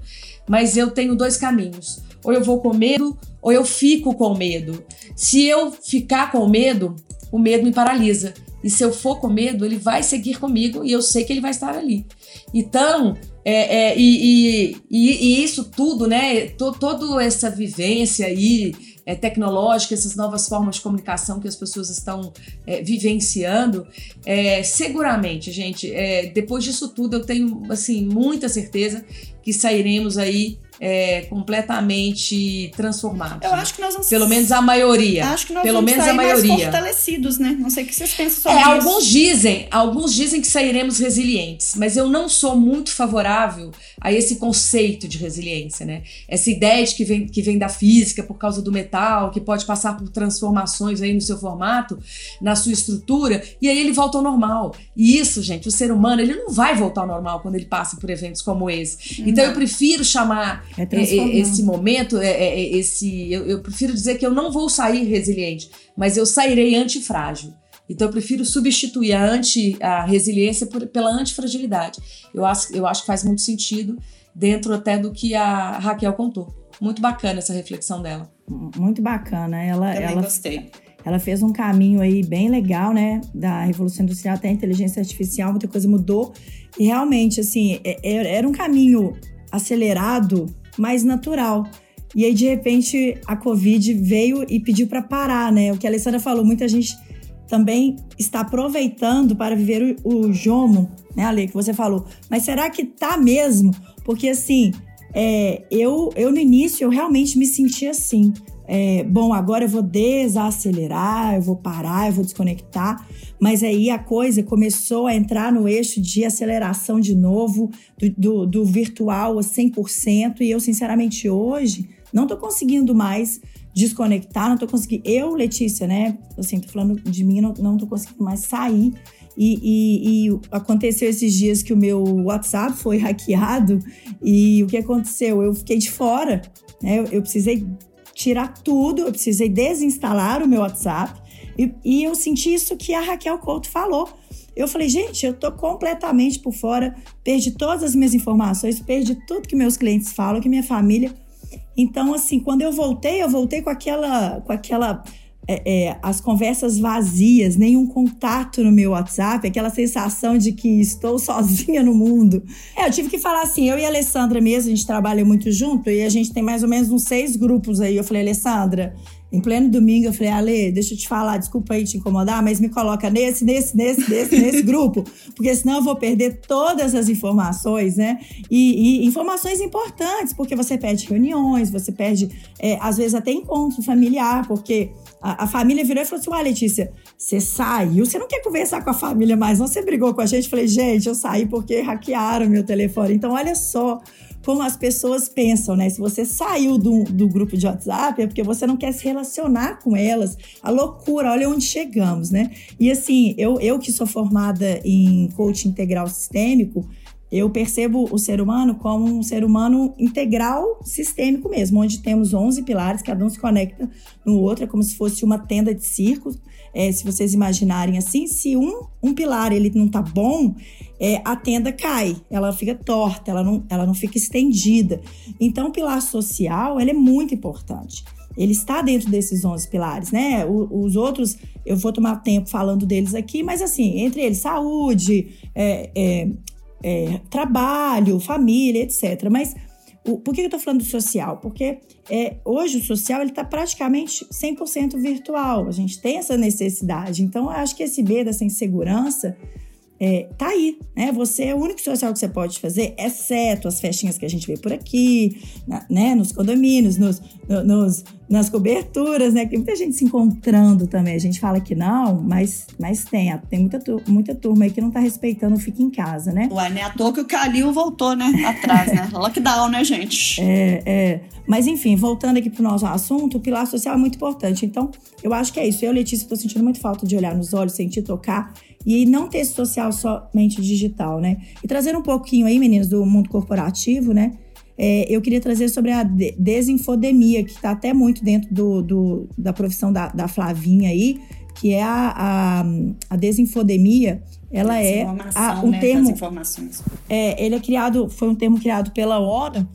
Mas 0.48 0.78
eu 0.78 0.92
tenho 0.92 1.14
dois 1.14 1.36
caminhos: 1.36 2.02
ou 2.24 2.32
eu 2.32 2.42
vou 2.42 2.62
com 2.62 2.74
medo, 2.74 3.20
ou 3.42 3.52
eu 3.52 3.66
fico 3.66 4.16
com 4.16 4.34
medo. 4.38 4.82
Se 5.14 5.44
eu 5.44 5.74
ficar 5.74 6.32
com 6.32 6.48
medo, 6.48 6.96
o 7.30 7.38
medo 7.38 7.66
me 7.66 7.74
paralisa. 7.74 8.34
E 8.64 8.70
se 8.70 8.82
eu 8.82 8.94
for 8.94 9.20
com 9.20 9.28
medo, 9.28 9.66
ele 9.66 9.76
vai 9.76 10.02
seguir 10.02 10.40
comigo 10.40 10.86
e 10.86 10.92
eu 10.94 11.02
sei 11.02 11.26
que 11.26 11.34
ele 11.34 11.42
vai 11.42 11.52
estar 11.52 11.76
ali. 11.76 12.06
Então, 12.54 13.18
é, 13.44 13.90
é, 13.92 13.98
e, 13.98 14.72
e, 14.72 14.82
e, 14.90 15.44
isso 15.44 15.66
tudo, 15.66 16.08
né? 16.08 16.48
toda 16.48 17.22
essa 17.24 17.50
vivência 17.50 18.26
aí 18.28 18.74
é, 19.06 19.16
tecnológica, 19.16 19.94
essas 19.94 20.16
novas 20.16 20.48
formas 20.48 20.76
de 20.76 20.82
comunicação 20.82 21.40
que 21.40 21.48
as 21.48 21.56
pessoas 21.56 21.90
estão 21.90 22.32
é, 22.66 22.82
vivenciando, 22.82 23.86
é, 24.26 24.64
seguramente, 24.64 25.52
gente, 25.52 25.92
é, 25.92 26.28
depois 26.28 26.64
disso 26.64 26.90
tudo, 26.90 27.18
eu 27.18 27.26
tenho 27.26 27.64
assim 27.70 28.06
muita 28.06 28.48
certeza 28.48 29.04
que 29.42 29.52
sairemos 29.52 30.18
aí 30.18 30.58
é, 30.80 31.22
completamente 31.24 32.72
transformados. 32.76 33.38
Eu 33.42 33.54
acho 33.54 33.74
que 33.74 33.82
nós 33.82 33.94
vamos 33.94 34.10
Pelo 34.10 34.28
menos 34.28 34.52
a 34.52 34.62
maioria. 34.62 35.30
Acho 35.30 35.48
que 35.48 35.54
nós 35.54 35.64
Pelo 35.64 35.78
vamos 35.78 35.92
menos 35.92 36.06
sair 36.06 36.14
a 36.14 36.16
maioria. 36.16 36.48
mais 36.48 36.64
fortalecidos, 36.64 37.38
né? 37.38 37.56
Não 37.60 37.70
sei 37.70 37.84
o 37.84 37.88
que 37.88 37.96
vocês 37.96 38.14
pensam 38.14 38.42
sobre 38.42 38.58
é, 38.58 38.62
isso. 38.62 38.70
Alguns 38.70 39.06
dizem, 39.06 39.68
alguns 39.72 40.14
dizem 40.14 40.42
que 40.42 40.48
sairemos 40.48 41.00
resilientes, 41.00 41.76
mas 41.76 41.96
eu 41.98 42.10
não 42.10 42.28
sou 42.28 42.56
muito 42.56 42.92
favorável 42.92 43.72
a 44.02 44.12
esse 44.12 44.38
conceito 44.38 45.08
de 45.08 45.18
resiliência, 45.18 45.86
né? 45.86 46.04
Essa 46.28 46.50
ideia 46.50 46.86
de 46.86 46.96
que 46.96 47.06
vem, 47.06 47.28
que 47.28 47.42
vem 47.42 47.58
da 47.58 47.70
física 47.70 48.24
por 48.24 48.36
causa 48.36 48.62
do 48.62 48.72
metal, 48.72 49.32
que 49.32 49.40
pode 49.40 49.66
passar 49.66 49.98
por 49.98 50.10
transformações 50.10 51.02
aí 51.02 51.14
no 51.14 51.22
seu 51.22 51.38
formato, 51.38 51.98
na 52.42 52.56
sua 52.56 52.74
estrutura, 52.74 53.44
e 53.62 53.70
aí 53.70 53.80
ele 53.80 53.92
volta 53.92 54.18
ao 54.18 54.24
normal. 54.24 54.76
E 54.96 55.18
isso, 55.18 55.42
gente, 55.42 55.68
o 55.68 55.72
ser 55.72 55.92
humano, 55.92 56.22
ele 56.22 56.36
não 56.36 56.50
vai 56.50 56.76
voltar 56.76 57.02
ao 57.02 57.08
normal 57.08 57.40
quando 57.42 57.56
ele 57.56 57.66
passa 57.66 57.98
por 57.98 58.10
eventos 58.10 58.42
como 58.42 58.70
esse. 58.70 59.22
Então 59.26 59.44
eu 59.44 59.54
prefiro 59.54 60.04
chamar 60.04 60.63
é, 60.78 60.84
é 60.84 61.38
esse 61.38 61.64
momento, 61.64 62.18
é, 62.18 62.28
é, 62.28 62.60
é, 62.60 62.78
esse, 62.78 63.32
eu, 63.32 63.46
eu, 63.46 63.62
prefiro 63.62 63.94
dizer 63.94 64.18
que 64.18 64.26
eu 64.26 64.32
não 64.32 64.52
vou 64.52 64.70
sair 64.70 65.04
resiliente, 65.04 65.70
mas 65.96 66.18
eu 66.18 66.26
sairei 66.26 66.76
antifrágil. 66.76 67.54
Então 67.90 68.08
eu 68.08 68.12
prefiro 68.12 68.46
substituir 68.46 69.14
a, 69.14 69.24
anti, 69.24 69.78
a 69.82 70.06
resiliência 70.06 70.66
por, 70.66 70.88
pela 70.88 71.12
antifragilidade. 71.12 72.00
Eu 72.34 72.46
acho, 72.46 72.74
eu 72.74 72.88
acho 72.88 73.02
que 73.02 73.08
faz 73.08 73.24
muito 73.24 73.42
sentido 73.42 73.98
dentro 74.34 74.74
até 74.74 74.98
do 74.98 75.12
que 75.12 75.36
a 75.36 75.78
Raquel 75.78 76.14
contou. 76.14 76.54
Muito 76.82 77.02
bacana 77.02 77.40
essa 77.40 77.54
reflexão 77.54 78.02
dela. 78.02 78.32
Muito 78.78 79.02
bacana. 79.02 79.62
Ela, 79.62 79.94
Também 79.94 80.10
ela, 80.12 80.22
gostei. 80.22 80.72
Ela 81.06 81.20
fez 81.20 81.44
um 81.44 81.52
caminho 81.52 82.02
aí 82.02 82.24
bem 82.24 82.50
legal, 82.50 82.94
né? 82.94 83.22
Da 83.34 83.64
Revolução 83.64 84.04
Industrial 84.04 84.36
até 84.36 84.48
a 84.48 84.52
inteligência 84.52 85.00
artificial, 85.02 85.52
muita 85.52 85.68
coisa 85.68 85.88
mudou. 85.88 86.34
E 86.80 86.86
realmente, 86.86 87.40
assim, 87.40 87.80
era 88.02 88.48
um 88.48 88.52
caminho 88.52 89.16
acelerado 89.54 90.48
mais 90.78 91.04
natural. 91.04 91.64
E 92.16 92.26
aí, 92.26 92.34
de 92.34 92.46
repente, 92.46 93.18
a 93.26 93.36
Covid 93.36 93.94
veio 93.94 94.46
e 94.50 94.60
pediu 94.60 94.88
para 94.88 95.02
parar, 95.02 95.52
né? 95.52 95.72
O 95.72 95.78
que 95.78 95.88
a 95.88 95.90
Alessandra 95.90 96.20
falou, 96.20 96.44
muita 96.44 96.68
gente 96.68 96.96
também 97.48 97.96
está 98.18 98.42
aproveitando 98.42 99.36
para 99.36 99.56
viver 99.56 99.98
o, 100.04 100.26
o 100.26 100.34
jomo, 100.34 100.92
né, 101.16 101.24
Ale, 101.26 101.48
que 101.48 101.54
você 101.54 101.74
falou. 101.74 102.06
Mas 102.30 102.44
será 102.44 102.70
que 102.70 102.84
tá 102.84 103.18
mesmo? 103.18 103.72
Porque, 104.04 104.30
assim, 104.30 104.72
é, 105.14 105.64
eu, 105.70 106.10
eu 106.16 106.32
no 106.32 106.40
início, 106.40 106.84
eu 106.84 106.90
realmente 106.90 107.38
me 107.38 107.46
senti 107.46 107.88
assim 107.88 108.34
é, 108.66 109.04
bom, 109.04 109.34
agora 109.34 109.66
eu 109.66 109.70
vou 109.70 109.82
desacelerar, 109.82 111.36
eu 111.36 111.42
vou 111.42 111.56
parar, 111.56 112.08
eu 112.08 112.14
vou 112.14 112.24
desconectar. 112.24 113.06
Mas 113.44 113.62
aí 113.62 113.90
a 113.90 114.00
coisa 114.00 114.42
começou 114.42 115.06
a 115.06 115.14
entrar 115.14 115.52
no 115.52 115.68
eixo 115.68 116.00
de 116.00 116.24
aceleração 116.24 116.98
de 116.98 117.14
novo, 117.14 117.70
do, 117.98 118.10
do, 118.10 118.46
do 118.46 118.66
virtual 118.66 119.38
a 119.38 119.42
100%. 119.42 120.40
E 120.40 120.50
eu, 120.50 120.62
sinceramente, 120.62 121.28
hoje 121.28 121.90
não 122.14 122.24
estou 122.24 122.38
conseguindo 122.38 122.96
mais 122.96 123.42
desconectar, 123.74 124.48
não 124.48 124.54
estou 124.54 124.70
conseguindo. 124.70 125.04
Eu, 125.06 125.36
Letícia, 125.36 125.86
né? 125.86 126.18
Assim, 126.38 126.58
tô 126.58 126.70
falando 126.70 126.96
de 127.02 127.22
mim, 127.26 127.42
não, 127.42 127.76
tô 127.76 127.86
conseguindo 127.86 128.24
mais 128.24 128.40
sair. 128.40 128.94
E, 129.38 129.60
e, 129.62 130.30
e, 130.30 130.40
aconteceu 130.50 131.10
esses 131.10 131.34
dias 131.34 131.62
que 131.62 131.74
o 131.74 131.78
meu 131.78 132.02
WhatsApp 132.24 132.78
foi 132.78 132.96
hackeado 133.04 133.78
e 134.24 134.64
o 134.64 134.68
que 134.68 134.78
aconteceu? 134.78 135.44
Eu 135.44 135.54
fiquei 135.54 135.78
de 135.78 135.92
fora, 135.92 136.42
né? 136.82 137.00
Eu, 137.00 137.06
eu 137.08 137.22
precisei 137.22 137.68
tirar 138.14 138.54
tudo, 138.64 139.02
eu 139.02 139.12
precisei 139.12 139.50
desinstalar 139.50 140.42
o 140.42 140.48
meu 140.48 140.62
WhatsApp. 140.62 141.23
E, 141.58 141.74
e 141.84 142.04
eu 142.04 142.16
senti 142.16 142.54
isso 142.54 142.76
que 142.78 142.94
a 142.94 143.02
Raquel 143.02 143.38
Couto 143.38 143.70
falou. 143.70 144.10
Eu 144.56 144.68
falei, 144.68 144.88
gente, 144.88 145.26
eu 145.26 145.34
tô 145.34 145.52
completamente 145.52 146.40
por 146.40 146.54
fora, 146.54 146.96
perdi 147.24 147.52
todas 147.52 147.84
as 147.84 147.96
minhas 147.96 148.14
informações, 148.14 148.80
perdi 148.80 149.16
tudo 149.26 149.48
que 149.48 149.56
meus 149.56 149.78
clientes 149.78 150.14
falam, 150.14 150.40
que 150.40 150.50
minha 150.50 150.64
família. 150.64 151.14
Então, 151.76 152.14
assim, 152.14 152.40
quando 152.40 152.62
eu 152.62 152.72
voltei, 152.72 153.24
eu 153.24 153.30
voltei 153.30 153.62
com 153.62 153.70
aquela, 153.70 154.42
com 154.42 154.52
aquela 154.52 155.04
é, 155.48 155.88
é, 155.88 155.98
as 156.02 156.22
conversas 156.22 156.80
vazias, 156.80 157.58
nenhum 157.58 157.86
contato 157.86 158.64
no 158.64 158.72
meu 158.72 158.92
WhatsApp, 158.92 159.48
aquela 159.48 159.70
sensação 159.70 160.38
de 160.38 160.54
que 160.54 160.80
estou 160.80 161.20
sozinha 161.20 161.84
no 161.84 161.94
mundo. 161.94 162.44
É, 162.78 162.88
eu 162.88 162.92
tive 162.92 163.10
que 163.10 163.18
falar 163.18 163.42
assim, 163.42 163.70
eu 163.70 163.78
e 163.78 163.84
a 163.84 163.88
Alessandra 163.88 164.40
mesmo, 164.40 164.72
a 164.72 164.76
gente 164.76 164.86
trabalha 164.86 165.26
muito 165.26 165.52
junto 165.52 165.90
e 165.90 166.04
a 166.04 166.10
gente 166.10 166.32
tem 166.32 166.42
mais 166.42 166.64
ou 166.64 166.70
menos 166.70 166.90
uns 166.92 167.04
seis 167.04 167.36
grupos 167.36 167.82
aí. 167.82 167.98
Eu 167.98 168.04
falei, 168.04 168.22
Alessandra, 168.22 168.96
em 169.34 169.42
pleno 169.42 169.68
domingo, 169.68 170.06
eu 170.06 170.14
falei, 170.14 170.32
Ale, 170.32 170.72
deixa 170.72 170.94
eu 170.94 170.98
te 170.98 171.08
falar, 171.08 171.38
desculpa 171.38 171.74
aí 171.74 171.84
te 171.84 171.98
incomodar, 171.98 172.44
mas 172.44 172.60
me 172.60 172.70
coloca 172.70 173.10
nesse, 173.10 173.44
nesse, 173.44 173.76
nesse, 173.76 174.08
nesse, 174.08 174.38
nesse 174.38 174.62
grupo, 174.64 175.04
porque 175.36 175.54
senão 175.56 175.78
eu 175.78 175.82
vou 175.82 175.96
perder 175.96 176.40
todas 176.48 176.94
as 176.94 177.10
informações, 177.10 177.98
né? 177.98 178.20
E, 178.52 179.02
e 179.02 179.08
informações 179.08 179.60
importantes, 179.60 180.34
porque 180.34 180.56
você 180.56 180.78
perde 180.78 181.08
reuniões, 181.08 181.72
você 181.72 181.92
perde, 181.92 182.30
é, 182.60 182.78
às 182.80 182.98
vezes, 182.98 183.16
até 183.16 183.32
encontro 183.32 183.82
familiar, 183.82 184.48
porque 184.48 184.92
a, 185.20 185.46
a, 185.46 185.48
família 185.48 185.84
virou 185.84 186.04
e 186.04 186.06
falou 186.06 186.22
assim: 186.22 186.30
Ué, 186.30 186.44
Letícia, 186.44 186.94
você 187.18 187.42
saiu, 187.42 188.06
você 188.06 188.20
não 188.20 188.28
quer 188.28 188.44
conversar 188.44 188.84
com 188.84 188.92
a 188.92 188.94
família 188.94 189.36
mais, 189.36 189.58
não? 189.58 189.66
Você 189.66 189.82
brigou 189.82 190.14
com 190.14 190.22
a 190.22 190.28
gente? 190.28 190.44
Eu 190.44 190.50
falei, 190.52 190.68
gente, 190.68 191.10
eu 191.10 191.16
saí 191.16 191.48
porque 191.48 191.82
hackearam 191.82 192.48
meu 192.48 192.64
telefone. 192.64 193.16
Então, 193.16 193.32
olha 193.32 193.56
só 193.56 194.00
como 194.46 194.62
as 194.62 194.76
pessoas 194.76 195.30
pensam, 195.30 195.76
né? 195.76 195.90
Se 195.90 196.00
você 196.00 196.26
saiu 196.26 196.78
do, 196.78 197.04
do 197.06 197.28
grupo 197.28 197.56
de 197.58 197.66
WhatsApp, 197.66 198.22
é 198.22 198.28
porque 198.28 198.44
você 198.44 198.68
não 198.68 198.76
quer 198.76 198.92
se 198.92 199.04
relacionar 199.04 199.80
com 199.80 199.96
elas. 199.96 200.38
A 200.62 200.70
loucura, 200.70 201.32
olha 201.32 201.50
onde 201.50 201.64
chegamos, 201.64 202.30
né? 202.30 202.52
E 202.80 202.92
assim, 202.92 203.34
eu, 203.38 203.60
eu 203.60 203.80
que 203.80 203.92
sou 203.92 204.06
formada 204.06 204.82
em 204.84 205.30
coaching 205.36 205.70
integral 205.70 206.08
sistêmico, 206.08 206.88
eu 207.32 207.50
percebo 207.50 208.08
o 208.12 208.20
ser 208.20 208.40
humano 208.40 208.76
como 208.76 209.06
um 209.06 209.24
ser 209.24 209.44
humano 209.44 209.96
integral 209.98 210.80
sistêmico 210.84 211.50
mesmo, 211.50 211.82
onde 211.82 212.00
temos 212.00 212.32
11 212.32 212.62
pilares, 212.62 213.02
cada 213.02 213.26
um 213.26 213.30
se 213.30 213.40
conecta 213.40 213.90
no 214.24 214.40
outro, 214.40 214.66
é 214.66 214.68
como 214.68 214.84
se 214.84 214.96
fosse 214.96 215.26
uma 215.26 215.40
tenda 215.40 215.74
de 215.74 215.84
circo. 215.84 216.32
É, 216.74 216.92
se 216.92 217.04
vocês 217.04 217.34
imaginarem 217.34 217.98
assim, 217.98 218.26
se 218.28 218.58
um, 218.58 218.84
um 219.02 219.14
pilar 219.14 219.52
ele 219.52 219.72
não 219.76 219.88
tá 219.88 220.02
bom, 220.02 220.56
é, 221.00 221.22
a 221.24 221.36
tenda 221.36 221.72
cai, 221.72 222.16
ela 222.30 222.52
fica 222.52 222.74
torta, 222.74 223.30
ela 223.30 223.44
não, 223.44 223.64
ela 223.70 223.86
não 223.86 223.94
fica 223.94 224.18
estendida. 224.18 225.02
Então, 225.40 225.68
o 225.68 225.72
pilar 225.72 226.02
social 226.02 226.80
ele 226.80 226.92
é 226.92 226.94
muito 226.94 227.34
importante. 227.34 228.04
Ele 228.36 228.52
está 228.52 228.82
dentro 228.82 229.12
desses 229.12 229.46
11 229.46 229.68
pilares, 229.68 230.12
né? 230.12 230.46
O, 230.46 230.84
os 230.84 230.96
outros, 230.96 231.38
eu 231.66 231.78
vou 231.78 231.94
tomar 231.94 232.18
tempo 232.18 232.50
falando 232.50 232.86
deles 232.86 233.14
aqui, 233.14 233.44
mas 233.44 233.62
assim, 233.62 234.00
entre 234.00 234.22
eles, 234.22 234.40
saúde, 234.40 235.28
é, 235.54 235.92
é, 235.96 236.30
é, 236.84 237.22
trabalho, 237.30 238.20
família, 238.20 238.84
etc. 238.84 239.30
Mas 239.30 239.56
o, 240.06 240.20
por 240.20 240.34
que 240.34 240.42
eu 240.42 240.46
estou 240.46 240.60
falando 240.60 240.82
do 240.82 240.86
social? 240.86 241.38
Porque 241.38 241.80
é, 242.10 242.38
hoje 242.44 242.78
o 242.78 242.84
social 242.84 243.24
está 243.24 243.44
praticamente 243.44 244.26
100% 244.26 244.98
virtual. 244.98 245.68
A 245.68 245.72
gente 245.72 246.02
tem 246.02 246.18
essa 246.18 246.36
necessidade. 246.36 247.24
Então, 247.24 247.46
eu 247.46 247.50
acho 247.50 247.76
que 247.76 247.84
esse 247.84 248.04
medo, 248.04 248.30
essa 248.30 248.44
insegurança, 248.44 249.38
é, 250.06 250.28
tá 250.38 250.50
aí, 250.50 250.78
né? 250.94 251.14
Você 251.14 251.46
é 251.46 251.56
o 251.56 251.58
único 251.58 251.80
social 251.80 252.12
que 252.12 252.20
você 252.20 252.28
pode 252.28 252.60
fazer, 252.60 252.94
exceto 253.00 253.70
as 253.70 253.80
festinhas 253.80 254.18
que 254.18 254.26
a 254.26 254.30
gente 254.30 254.46
vê 254.46 254.58
por 254.58 254.74
aqui, 254.74 255.42
na, 255.66 255.86
né? 255.90 256.14
Nos 256.14 256.34
condomínios, 256.34 256.98
nos, 256.98 257.22
no, 257.48 257.64
nos, 257.64 258.04
nas 258.30 258.50
coberturas, 258.50 259.34
né? 259.34 259.46
Tem 259.46 259.58
muita 259.58 259.74
gente 259.78 259.96
se 259.96 260.04
encontrando 260.04 260.88
também. 260.88 261.16
A 261.16 261.20
gente 261.20 261.40
fala 261.40 261.62
que 261.62 261.74
não, 261.74 262.22
mas, 262.22 262.68
mas 262.78 263.06
tem. 263.06 263.34
Tem 263.50 263.62
muita, 263.62 263.82
muita 264.06 264.36
turma 264.36 264.66
aí 264.66 264.72
que 264.72 264.82
não 264.82 264.92
tá 264.92 265.00
respeitando 265.00 265.56
o 265.56 265.60
fica 265.60 265.82
em 265.82 265.90
casa, 265.90 266.34
né? 266.34 266.50
Ué, 266.52 266.70
nem 266.70 266.84
à 266.84 266.90
toa 266.90 267.14
que 267.14 267.22
o 267.22 267.26
Calil 267.26 267.72
voltou, 267.72 268.14
né? 268.14 268.30
Atrás, 268.46 268.92
né? 268.92 269.08
Lockdown, 269.14 269.70
né, 269.70 269.86
gente? 269.86 270.42
É, 270.42 270.84
é. 270.86 271.22
Mas 271.48 271.66
enfim, 271.66 271.96
voltando 271.96 272.38
aqui 272.38 272.50
pro 272.50 272.62
nosso 272.62 272.86
assunto, 272.86 273.38
o 273.38 273.40
pilar 273.40 273.68
social 273.68 273.96
é 273.96 273.98
muito 273.98 274.16
importante. 274.16 274.66
Então, 274.66 274.92
eu 275.24 275.34
acho 275.34 275.54
que 275.54 275.62
é 275.62 275.68
isso. 275.68 275.86
Eu, 275.86 275.94
Letícia, 275.94 276.28
tô 276.28 276.36
sentindo 276.36 276.64
muito 276.64 276.82
falta 276.82 277.06
de 277.06 277.16
olhar 277.16 277.34
nos 277.34 277.54
olhos, 277.54 277.74
sentir, 277.74 278.02
tocar 278.02 278.54
e 278.86 279.06
não 279.06 279.28
ter 279.28 279.40
esse 279.40 279.54
social 279.54 279.92
somente 279.92 280.62
digital, 280.62 281.20
né? 281.20 281.38
E 281.64 281.68
trazer 281.68 281.96
um 281.96 282.02
pouquinho 282.02 282.46
aí, 282.46 282.60
meninas, 282.60 282.90
do 282.90 283.06
mundo 283.06 283.30
corporativo, 283.30 284.14
né? 284.14 284.34
É, 284.78 285.06
eu 285.08 285.22
queria 285.22 285.40
trazer 285.40 285.70
sobre 285.70 285.92
a 285.92 286.04
desinfodemia, 286.04 287.44
que 287.44 287.52
está 287.52 287.72
até 287.72 287.94
muito 287.94 288.24
dentro 288.24 288.54
do, 288.54 288.82
do, 288.82 289.30
da 289.38 289.54
profissão 289.54 289.94
da, 289.94 290.08
da 290.08 290.28
Flavinha 290.28 290.90
aí, 290.90 291.20
que 291.56 291.74
é 291.74 291.84
a, 291.84 292.14
a, 292.16 292.66
a 293.12 293.16
desinfodemia. 293.16 294.24
Ela 294.52 294.82
é 294.82 295.04
a, 295.36 295.62
um 295.64 295.70
né, 295.70 295.80
termo. 295.80 296.16
É, 297.10 297.44
ele 297.44 297.56
é 297.56 297.60
criado, 297.60 298.10
foi 298.10 298.30
um 298.30 298.36
termo 298.36 298.60
criado 298.60 298.92
pela 298.92 299.20
ONU 299.20 299.68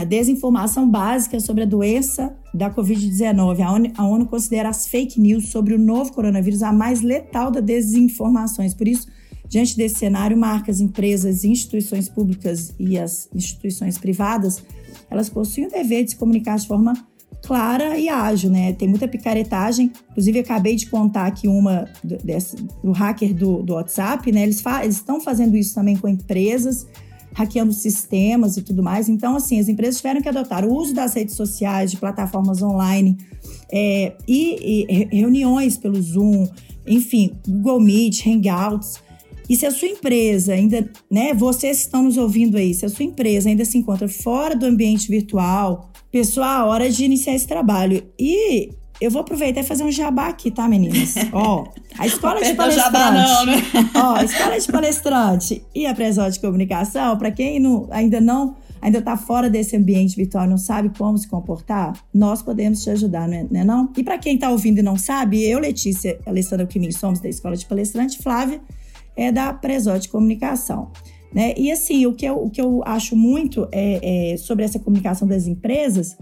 a 0.00 0.04
desinformação 0.04 0.88
básica 0.88 1.38
sobre 1.38 1.64
a 1.64 1.66
doença 1.66 2.34
da 2.54 2.70
Covid-19. 2.70 3.60
A 3.60 3.72
ONU, 3.72 3.92
a 3.96 4.06
ONU 4.06 4.26
considera 4.26 4.68
as 4.68 4.86
fake 4.86 5.20
news 5.20 5.48
sobre 5.48 5.74
o 5.74 5.78
novo 5.78 6.12
coronavírus 6.12 6.62
a 6.62 6.72
mais 6.72 7.02
letal 7.02 7.50
das 7.50 7.64
desinformações. 7.64 8.74
Por 8.74 8.88
isso, 8.88 9.06
diante 9.48 9.76
desse 9.76 9.96
cenário, 9.96 10.36
marcas, 10.36 10.80
empresas, 10.80 11.44
instituições 11.44 12.08
públicas 12.08 12.74
e 12.78 12.98
as 12.98 13.28
instituições 13.34 13.98
privadas, 13.98 14.64
elas 15.10 15.28
possuem 15.28 15.66
o 15.66 15.70
dever 15.70 16.04
de 16.04 16.12
se 16.12 16.16
comunicar 16.16 16.56
de 16.56 16.66
forma 16.66 16.94
clara 17.42 17.98
e 17.98 18.08
ágil, 18.08 18.50
né? 18.50 18.72
Tem 18.72 18.88
muita 18.88 19.08
picaretagem. 19.08 19.92
Inclusive, 20.10 20.38
acabei 20.38 20.76
de 20.76 20.86
contar 20.86 21.26
aqui 21.26 21.48
uma 21.48 21.88
do, 22.02 22.16
desse, 22.18 22.56
do 22.82 22.92
hacker 22.92 23.34
do, 23.34 23.62
do 23.62 23.74
WhatsApp, 23.74 24.30
né? 24.32 24.44
Eles, 24.44 24.60
fa 24.60 24.84
eles 24.84 24.96
estão 24.96 25.20
fazendo 25.20 25.56
isso 25.56 25.74
também 25.74 25.96
com 25.96 26.08
empresas 26.08 26.86
hackeando 27.34 27.72
sistemas 27.72 28.56
e 28.56 28.62
tudo 28.62 28.82
mais. 28.82 29.08
Então, 29.08 29.36
assim, 29.36 29.58
as 29.58 29.68
empresas 29.68 29.96
tiveram 29.96 30.20
que 30.20 30.28
adotar 30.28 30.64
o 30.64 30.74
uso 30.74 30.94
das 30.94 31.14
redes 31.14 31.34
sociais, 31.34 31.90
de 31.90 31.96
plataformas 31.96 32.62
online 32.62 33.16
é, 33.70 34.14
e, 34.28 34.86
e 34.88 35.16
reuniões 35.16 35.76
pelo 35.76 36.00
Zoom, 36.00 36.48
enfim, 36.86 37.32
Google 37.46 37.80
Meet, 37.80 38.26
Hangouts. 38.26 39.00
E 39.48 39.56
se 39.56 39.66
a 39.66 39.70
sua 39.70 39.88
empresa 39.88 40.54
ainda, 40.54 40.90
né, 41.10 41.34
vocês 41.34 41.78
que 41.78 41.84
estão 41.84 42.02
nos 42.02 42.16
ouvindo 42.16 42.56
aí, 42.56 42.72
se 42.72 42.86
a 42.86 42.88
sua 42.88 43.04
empresa 43.04 43.48
ainda 43.48 43.64
se 43.64 43.76
encontra 43.76 44.08
fora 44.08 44.54
do 44.56 44.66
ambiente 44.66 45.08
virtual, 45.08 45.90
pessoal, 46.10 46.68
hora 46.68 46.88
de 46.90 47.04
iniciar 47.04 47.34
esse 47.34 47.46
trabalho. 47.46 48.02
E 48.18 48.70
eu 49.02 49.10
vou 49.10 49.20
aproveitar 49.20 49.60
e 49.60 49.64
fazer 49.64 49.82
um 49.84 49.90
jabá 49.90 50.28
aqui, 50.28 50.50
tá, 50.50 50.68
meninas? 50.68 51.14
Ó, 51.32 51.64
a 51.98 52.06
escola 52.06 52.40
de 52.42 52.54
palestrante. 52.54 52.92
Jabá 52.92 53.10
não, 53.12 53.46
né? 53.46 53.62
Ó, 53.94 54.14
a 54.16 54.24
escola 54.24 54.58
de 54.58 54.72
palestrante 54.72 55.64
e 55.74 55.86
a 55.86 55.94
Presó 55.94 56.28
de 56.28 56.40
Comunicação, 56.40 57.16
para 57.16 57.30
quem 57.30 57.58
não, 57.58 57.88
ainda 57.90 58.20
não 58.20 58.56
ainda 58.80 58.98
está 58.98 59.16
fora 59.16 59.48
desse 59.48 59.76
ambiente 59.76 60.16
virtual, 60.16 60.44
não 60.44 60.58
sabe 60.58 60.90
como 60.98 61.16
se 61.16 61.28
comportar, 61.28 61.92
nós 62.12 62.42
podemos 62.42 62.82
te 62.82 62.90
ajudar, 62.90 63.28
não 63.28 63.36
é, 63.36 63.46
não? 63.48 63.60
É 63.60 63.64
não? 63.64 63.92
E 63.96 64.02
para 64.02 64.18
quem 64.18 64.34
está 64.34 64.50
ouvindo 64.50 64.80
e 64.80 64.82
não 64.82 64.98
sabe, 64.98 65.44
eu, 65.44 65.60
Letícia, 65.60 66.18
Alessandra 66.26 66.66
Quimin, 66.66 66.90
somos 66.90 67.20
da 67.20 67.28
Escola 67.28 67.56
de 67.56 67.64
Palestrante, 67.64 68.18
Flávia 68.18 68.60
é 69.16 69.30
da 69.30 69.52
Presó 69.52 69.96
de 69.96 70.08
Comunicação. 70.08 70.90
Né? 71.32 71.54
E 71.56 71.70
assim, 71.70 72.04
o 72.06 72.12
que 72.12 72.26
eu, 72.26 72.44
o 72.44 72.50
que 72.50 72.60
eu 72.60 72.82
acho 72.84 73.16
muito 73.16 73.66
é, 73.72 74.32
é 74.32 74.36
sobre 74.36 74.64
essa 74.64 74.78
comunicação 74.78 75.26
das 75.26 75.46
empresas 75.46 76.16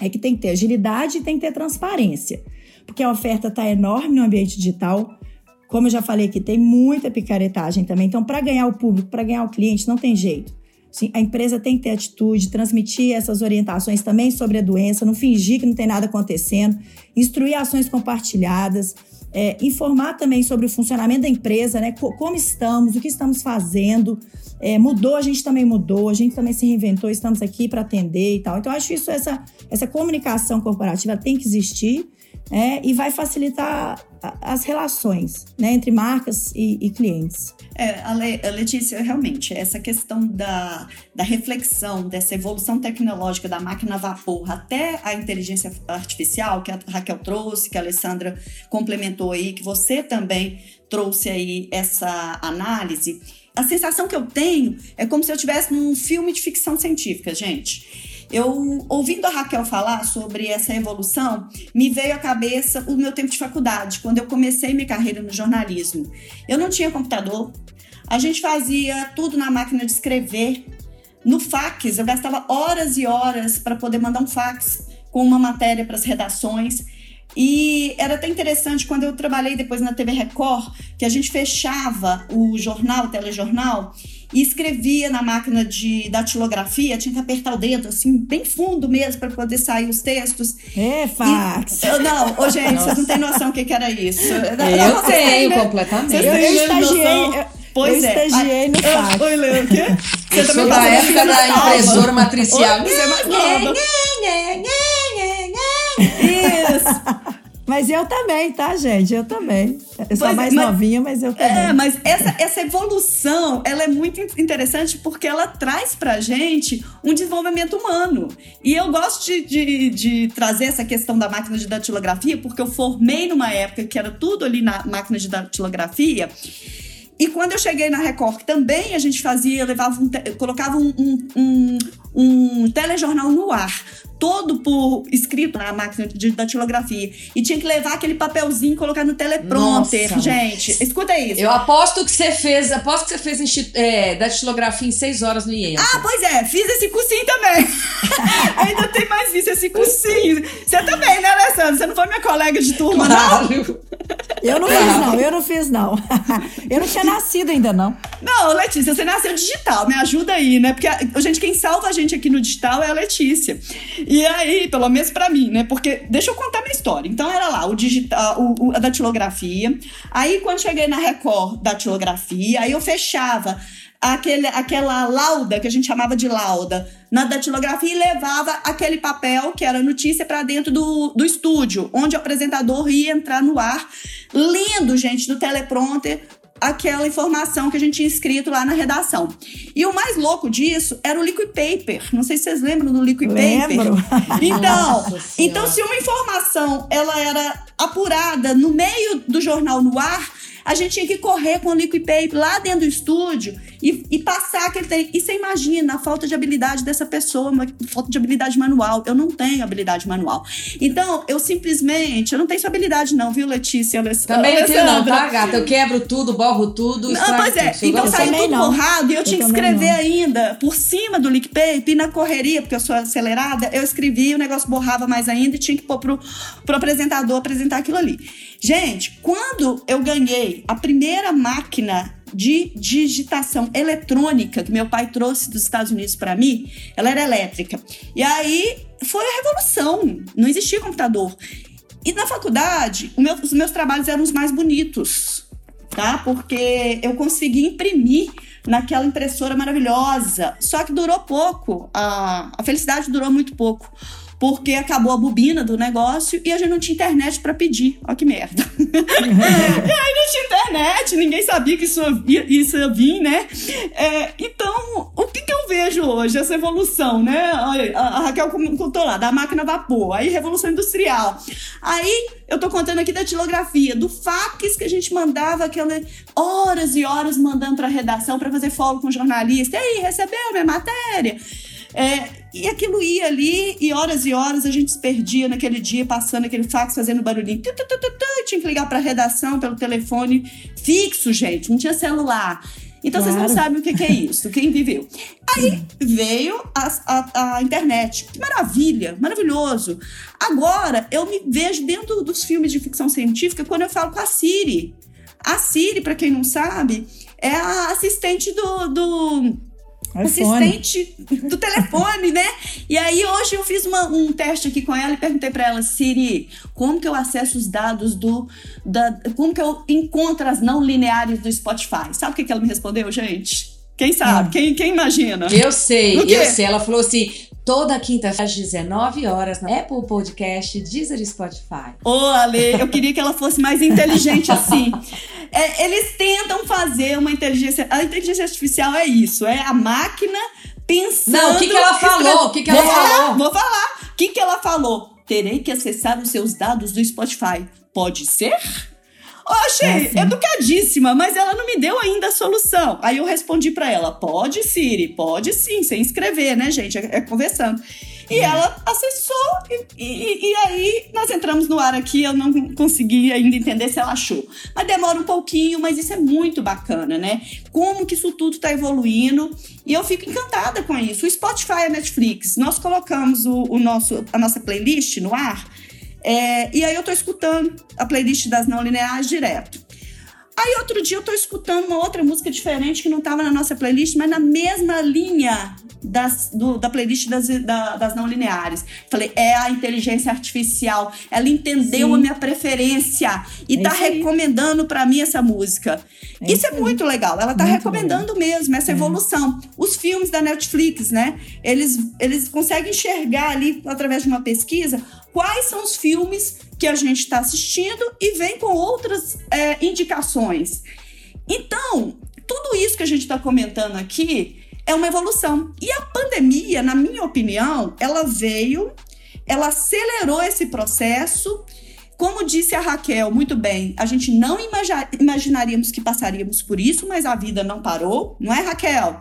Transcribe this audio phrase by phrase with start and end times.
[0.00, 2.42] é que tem que ter agilidade e tem que ter transparência.
[2.86, 5.18] Porque a oferta está enorme no ambiente digital.
[5.68, 8.06] Como eu já falei aqui, tem muita picaretagem também.
[8.06, 10.52] Então, para ganhar o público, para ganhar o cliente, não tem jeito.
[11.12, 15.58] A empresa tem que ter atitude, transmitir essas orientações também sobre a doença, não fingir
[15.58, 16.78] que não tem nada acontecendo,
[17.16, 18.94] instruir ações compartilhadas,
[19.32, 21.90] é, informar também sobre o funcionamento da empresa, né?
[21.90, 24.20] Como estamos, o que estamos fazendo.
[24.64, 28.36] É, mudou, a gente também mudou, a gente também se reinventou, estamos aqui para atender
[28.36, 28.56] e tal.
[28.56, 32.08] Então, acho isso, essa, essa comunicação corporativa tem que existir
[32.50, 34.02] é, e vai facilitar
[34.40, 37.54] as relações né, entre marcas e, e clientes.
[37.74, 43.60] É, a, Le, a Letícia, realmente, essa questão da, da reflexão, dessa evolução tecnológica da
[43.60, 48.38] máquina a vapor até a inteligência artificial, que a Raquel trouxe, que a Alessandra
[48.70, 53.43] complementou aí, que você também trouxe aí essa análise.
[53.56, 57.32] A sensação que eu tenho é como se eu estivesse num filme de ficção científica,
[57.32, 58.26] gente.
[58.32, 63.30] Eu, ouvindo a Raquel falar sobre essa evolução, me veio à cabeça o meu tempo
[63.30, 66.10] de faculdade, quando eu comecei minha carreira no jornalismo.
[66.48, 67.52] Eu não tinha computador,
[68.08, 70.66] a gente fazia tudo na máquina de escrever.
[71.24, 75.84] No fax, eu gastava horas e horas para poder mandar um fax com uma matéria
[75.84, 76.84] para as redações.
[77.36, 82.26] E era até interessante quando eu trabalhei depois na TV Record, que a gente fechava
[82.30, 83.92] o jornal, o telejornal,
[84.32, 89.20] e escrevia na máquina de datilografia, tinha que apertar o dedo assim, bem fundo mesmo,
[89.20, 90.54] para poder sair os textos.
[90.76, 91.82] É, fax.
[91.82, 94.32] E, não, ô, gente, vocês não têm noção o que, que era isso.
[94.32, 95.60] Eu não, tenho né?
[95.60, 96.14] completamente.
[96.14, 97.44] eu, eu estagiei.
[97.72, 98.26] Pois eu é.
[98.26, 99.20] estagiei no fax.
[99.20, 99.84] Oi, Leo, o quê?
[100.30, 102.82] Você sou da época da impressora matricial.
[102.82, 103.74] Você é mais nova.
[105.98, 107.13] Isso.
[107.66, 109.14] Mas eu também, tá, gente?
[109.14, 109.78] Eu também.
[110.10, 111.56] Eu sou pois, mais mas, novinha, mas eu também.
[111.56, 117.14] É, mas essa, essa evolução, ela é muito interessante porque ela traz pra gente um
[117.14, 118.28] desenvolvimento humano.
[118.62, 122.66] E eu gosto de, de, de trazer essa questão da máquina de datilografia porque eu
[122.66, 126.28] formei numa época que era tudo ali na máquina de datilografia.
[127.18, 131.28] E quando eu cheguei na Record, também a gente fazia, levava um, colocava um, um,
[131.36, 131.78] um,
[132.14, 133.84] um telejornal no ar
[134.24, 137.12] todo por escrito na máquina de datilografia.
[137.36, 140.10] E tinha que levar aquele papelzinho e colocar no teleprompter.
[140.10, 140.22] Nossa.
[140.22, 141.42] Gente, escuta isso.
[141.42, 145.52] Eu aposto que você fez, aposto que você fez é, datilografia em seis horas no
[145.52, 145.76] IEM.
[145.76, 147.68] Ah, pois é, fiz esse cursinho também.
[148.56, 150.42] Ainda tem mais isso, esse cursinho.
[150.66, 151.76] Você também, né, Alessandra?
[151.76, 153.48] Você não foi minha colega de turma, claro.
[153.50, 153.84] não?
[154.42, 155.96] Eu não fiz, não, eu não fiz, não.
[156.68, 157.96] Eu não tinha nascido ainda, não.
[158.20, 160.72] Não, Letícia, você nasceu digital, me ajuda aí, né?
[160.72, 163.58] Porque, a, gente, quem salva a gente aqui no digital é a Letícia.
[163.98, 165.64] E aí, pelo menos pra mim, né?
[165.64, 167.08] Porque, deixa eu contar minha história.
[167.08, 169.78] Então, era lá, o digital, o, o, a datilografia.
[170.10, 173.58] Aí, quando cheguei na Record datilografia, aí eu fechava
[174.00, 179.52] aquele, aquela lauda, que a gente chamava de lauda, na datilografia e levava aquele papel,
[179.52, 183.88] que era notícia, para dentro do, do estúdio, onde o apresentador ia entrar no ar,
[184.32, 186.20] lendo, gente, do teleprompter,
[186.68, 189.28] aquela informação que a gente tinha escrito lá na redação.
[189.74, 192.08] E o mais louco disso era o liquid paper.
[192.12, 193.96] Não sei se vocês lembram do liquid Lembro.
[193.96, 194.34] paper.
[194.54, 200.30] Então, então se uma informação ela era apurada no meio do jornal no ar,
[200.64, 204.18] a gente tinha que correr com o liquid paper lá dentro do estúdio e, e
[204.18, 205.10] passar aquele tempo.
[205.12, 209.02] E você imagina a falta de habilidade dessa pessoa, uma falta de habilidade manual.
[209.04, 210.42] Eu não tenho habilidade manual.
[210.80, 214.02] Então, eu simplesmente, eu não tenho essa habilidade, não, viu, Letícia?
[214.26, 215.58] Também não tenho, não, tá, gata?
[215.58, 217.12] Eu quebro tudo, borro tudo.
[217.12, 217.86] Não, pois é, tudo.
[217.86, 218.70] então saiu tudo não.
[218.70, 219.98] borrado e eu, eu tinha que escrever não.
[219.98, 224.34] ainda por cima do liquid paper e na correria, porque eu sou acelerada, eu escrevi,
[224.34, 226.18] o negócio borrava mais ainda e tinha que pôr pro,
[226.64, 228.18] pro apresentador apresentar aquilo ali.
[228.58, 235.62] Gente, quando eu ganhei a primeira máquina de digitação eletrônica que meu pai trouxe dos
[235.62, 237.80] Estados Unidos para mim, ela era elétrica.
[238.14, 241.36] E aí foi a revolução, não existia computador.
[242.04, 245.46] E na faculdade, meu, os meus trabalhos eram os mais bonitos,
[245.90, 246.18] tá?
[246.18, 248.30] Porque eu consegui imprimir
[248.66, 250.56] naquela impressora maravilhosa.
[250.60, 253.90] Só que durou pouco, a, a felicidade durou muito pouco
[254.46, 257.98] porque acabou a bobina do negócio e a gente não tinha internet para pedir.
[258.06, 258.62] Olha que merda.
[258.78, 263.46] e aí não tinha internet, ninguém sabia que isso ia, isso ia vir, né?
[263.94, 266.36] É, então, o que, que eu vejo hoje?
[266.36, 267.52] Essa evolução, né?
[267.94, 271.42] A, a Raquel contou lá, da máquina a vapor, aí revolução industrial.
[271.80, 275.98] Aí eu tô contando aqui da tilografia, do fax que a gente mandava aquela
[276.36, 279.78] horas e horas mandando para redação para fazer follow com jornalista.
[279.78, 281.38] E aí, recebeu minha matéria?
[281.94, 286.06] É, e aquilo ia ali, e horas e horas a gente se perdia naquele dia,
[286.06, 287.60] passando aquele fax, fazendo barulhinho.
[287.60, 288.14] Tu, tu, tu,
[288.46, 290.44] tinha que ligar para a redação pelo telefone
[290.80, 292.62] fixo, gente, não tinha celular.
[293.02, 293.38] Então claro.
[293.38, 295.06] vocês não sabem o que, que é isso, quem viveu.
[295.56, 298.26] Aí veio a, a, a, internet.
[298.32, 299.98] Que maravilha, maravilhoso.
[300.38, 304.26] Agora eu me vejo dentro dos filmes de ficção científica quando eu falo com a
[304.26, 304.94] Siri.
[305.40, 309.56] A Siri, para quem não sabe, é a assistente do, do
[310.14, 311.14] assistente
[311.48, 312.46] do telefone, né?
[312.88, 315.82] E aí hoje eu fiz uma, um teste aqui com ela e perguntei para ela,
[315.82, 318.48] Siri, como que eu acesso os dados do
[318.84, 322.12] da, como que eu encontro as não lineares do Spotify?
[322.12, 323.73] Sabe o que, que ela me respondeu, gente?
[323.96, 324.48] Quem sabe?
[324.48, 324.50] Hum.
[324.50, 325.46] Quem, quem imagina?
[325.50, 326.64] Eu sei, eu sei.
[326.64, 327.32] Ela falou assim:
[327.64, 331.94] toda quinta-feira às 19 horas na Apple Podcast, Deezer e Spotify.
[332.04, 334.92] Ô, Ale, eu queria que ela fosse mais inteligente assim.
[335.50, 337.86] É, eles tentam fazer uma inteligência.
[337.88, 340.38] A inteligência artificial é isso, é a máquina
[340.86, 341.36] pensando.
[341.36, 342.46] Não, o que, que ela falou?
[342.46, 343.08] O que, que ela vou falou?
[343.08, 344.10] Falar, vou falar.
[344.12, 345.10] O que, que ela falou?
[345.26, 347.66] Terei que acessar os seus dados do Spotify.
[347.94, 348.56] Pode ser?
[349.46, 350.18] Achei é assim.
[350.20, 352.98] educadíssima, mas ela não me deu ainda a solução.
[353.02, 356.96] Aí eu respondi para ela: pode, Siri, pode sim, sem escrever, né, gente?
[356.96, 357.82] É, é conversando.
[358.30, 358.44] E uhum.
[358.44, 359.36] ela acessou,
[359.98, 362.22] e, e, e, aí nós entramos no ar aqui.
[362.22, 364.46] Eu não consegui ainda entender se ela achou.
[364.74, 367.42] Mas demora um pouquinho, mas isso é muito bacana, né?
[367.70, 369.50] Como que isso tudo está evoluindo.
[369.84, 371.26] E eu fico encantada com isso.
[371.26, 375.68] O Spotify e a Netflix, nós colocamos o, o nosso, a nossa playlist no ar.
[376.24, 379.84] É, e aí eu tô escutando a playlist das não lineares direto.
[380.56, 383.74] Aí outro dia eu tô escutando uma outra música diferente que não tava na nossa
[383.74, 388.84] playlist, mas na mesma linha das, do, da playlist das, da, das não lineares.
[389.10, 391.12] Falei, é a inteligência artificial.
[391.30, 392.14] Ela entendeu Sim.
[392.14, 396.00] a minha preferência e é tá recomendando para mim essa música.
[396.40, 397.38] É isso, isso é muito legal.
[397.40, 398.58] Ela tá muito recomendando legal.
[398.58, 398.94] mesmo essa é.
[398.94, 399.60] evolução.
[399.76, 401.38] Os filmes da Netflix, né?
[401.64, 405.02] Eles, eles conseguem enxergar ali, através de uma pesquisa,
[405.34, 410.84] quais são os filmes que a gente está assistindo e vem com outras é, indicações.
[411.48, 412.16] Então,
[412.46, 415.74] tudo isso que a gente está comentando aqui é uma evolução.
[415.82, 418.92] E a pandemia, na minha opinião, ela veio,
[419.44, 421.64] ela acelerou esse processo.
[422.16, 424.56] Como disse a Raquel muito bem, a gente não
[425.18, 429.20] imaginaríamos que passaríamos por isso, mas a vida não parou, não é, Raquel?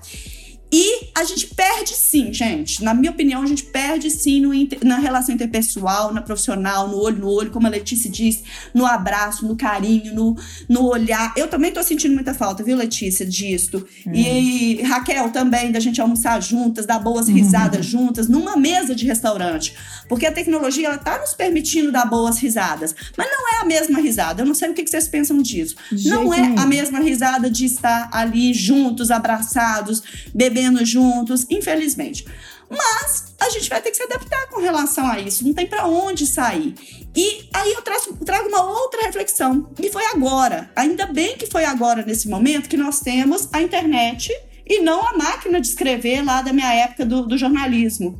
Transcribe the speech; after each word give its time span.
E 0.75 1.11
a 1.13 1.23
gente 1.23 1.45
perde 1.53 1.93
sim, 1.93 2.33
gente. 2.33 2.83
Na 2.83 2.95
minha 2.95 3.11
opinião, 3.11 3.43
a 3.43 3.45
gente 3.45 3.63
perde 3.63 4.09
sim 4.09 4.41
no, 4.41 4.49
na 4.83 4.97
relação 4.97 5.35
interpessoal, 5.35 6.11
na 6.11 6.19
profissional, 6.19 6.87
no 6.87 6.97
olho 6.97 7.19
no 7.19 7.29
olho, 7.29 7.51
como 7.51 7.67
a 7.67 7.69
Letícia 7.69 8.09
disse, 8.09 8.43
no 8.73 8.83
abraço, 8.83 9.45
no 9.45 9.55
carinho, 9.55 10.15
no, 10.15 10.35
no 10.67 10.87
olhar. 10.87 11.31
Eu 11.37 11.47
também 11.47 11.71
tô 11.71 11.83
sentindo 11.83 12.15
muita 12.15 12.33
falta, 12.33 12.63
viu, 12.63 12.75
Letícia, 12.75 13.23
disto. 13.23 13.85
Hum. 14.07 14.13
E 14.15 14.81
Raquel 14.81 15.29
também, 15.29 15.71
da 15.71 15.79
gente 15.79 16.01
almoçar 16.01 16.41
juntas, 16.41 16.87
dar 16.87 16.97
boas 16.97 17.27
risadas 17.27 17.85
juntas, 17.85 18.27
numa 18.27 18.57
mesa 18.57 18.95
de 18.95 19.05
restaurante. 19.05 19.75
Porque 20.09 20.25
a 20.25 20.31
tecnologia, 20.31 20.87
ela 20.87 20.97
tá 20.97 21.19
nos 21.19 21.35
permitindo 21.35 21.91
dar 21.91 22.05
boas 22.05 22.39
risadas. 22.39 22.95
Mas 23.15 23.27
não 23.29 23.53
é 23.53 23.61
a 23.61 23.65
mesma 23.65 23.99
risada. 23.99 24.41
Eu 24.41 24.47
não 24.47 24.55
sei 24.55 24.71
o 24.71 24.73
que 24.73 24.87
vocês 24.87 25.07
pensam 25.07 25.39
disso. 25.39 25.75
não 26.05 26.33
é 26.33 26.55
a 26.57 26.65
mesma 26.65 26.99
risada 26.99 27.47
de 27.47 27.65
estar 27.65 28.09
ali 28.11 28.55
juntos, 28.55 29.11
abraçados, 29.11 30.01
bebendo 30.33 30.62
vivendo 30.63 30.85
juntos, 30.85 31.45
infelizmente. 31.49 32.25
Mas 32.69 33.35
a 33.39 33.49
gente 33.49 33.69
vai 33.69 33.81
ter 33.81 33.91
que 33.91 33.97
se 33.97 34.03
adaptar 34.03 34.47
com 34.47 34.61
relação 34.61 35.05
a 35.05 35.19
isso, 35.19 35.45
não 35.45 35.53
tem 35.53 35.67
para 35.67 35.85
onde 35.85 36.25
sair. 36.25 36.73
E 37.15 37.47
aí 37.53 37.73
eu 37.73 37.81
trago, 37.81 38.17
trago 38.25 38.47
uma 38.47 38.63
outra 38.63 39.01
reflexão, 39.05 39.69
e 39.81 39.89
foi 39.91 40.05
agora, 40.07 40.71
ainda 40.75 41.05
bem 41.05 41.37
que 41.37 41.45
foi 41.45 41.65
agora, 41.65 42.03
nesse 42.03 42.27
momento, 42.27 42.69
que 42.69 42.77
nós 42.77 42.99
temos 42.99 43.47
a 43.51 43.61
internet 43.61 44.31
e 44.65 44.79
não 44.79 45.05
a 45.05 45.17
máquina 45.17 45.59
de 45.59 45.67
escrever 45.67 46.23
lá 46.23 46.41
da 46.41 46.53
minha 46.53 46.73
época 46.73 47.05
do, 47.05 47.27
do 47.27 47.37
jornalismo 47.37 48.19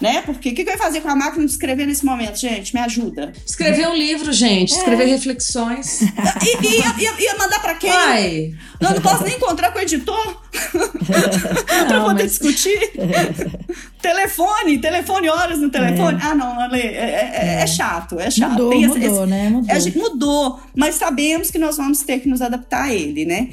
né? 0.00 0.22
Porque 0.22 0.50
o 0.50 0.54
que, 0.54 0.64
que 0.64 0.70
eu 0.70 0.74
ia 0.74 0.78
fazer 0.78 1.00
com 1.00 1.08
a 1.08 1.16
máquina 1.16 1.44
de 1.44 1.50
escrever 1.50 1.86
nesse 1.86 2.04
momento, 2.04 2.36
gente? 2.36 2.74
Me 2.74 2.80
ajuda. 2.80 3.32
Escrever 3.44 3.88
um 3.88 3.94
livro, 3.94 4.32
gente. 4.32 4.74
É. 4.74 4.76
Escrever 4.76 5.06
reflexões. 5.06 6.02
E, 6.02 6.66
e 6.66 6.80
ia, 6.80 6.94
ia, 6.98 7.20
ia, 7.20 7.38
mandar 7.38 7.60
pra 7.60 7.74
quem? 7.74 7.90
Ai. 7.90 8.54
Não, 8.80 8.92
não 8.92 9.00
posso 9.00 9.24
nem 9.24 9.36
encontrar 9.36 9.72
com 9.72 9.78
o 9.78 9.82
editor 9.82 10.42
pra 11.88 12.00
poder 12.00 12.22
mas... 12.24 12.32
discutir. 12.32 12.92
telefone, 14.02 14.78
telefone, 14.78 15.28
horas 15.30 15.58
no 15.58 15.70
telefone. 15.70 16.18
É. 16.20 16.26
Ah, 16.26 16.34
não, 16.34 16.60
Ale, 16.60 16.80
é, 16.80 17.30
é, 17.34 17.62
é, 17.62 17.66
chato, 17.66 18.20
é 18.20 18.30
chato. 18.30 18.52
Mudou, 18.52 18.70
Tem 18.70 18.86
mudou, 18.86 19.22
esse, 19.22 19.26
né? 19.26 19.48
Mudou. 19.48 19.92
Mudou, 19.96 20.60
mas 20.74 20.96
sabemos 20.96 21.50
que 21.50 21.58
nós 21.58 21.76
vamos 21.78 22.00
ter 22.00 22.20
que 22.20 22.28
nos 22.28 22.42
adaptar 22.42 22.84
a 22.84 22.94
ele, 22.94 23.24
né? 23.24 23.48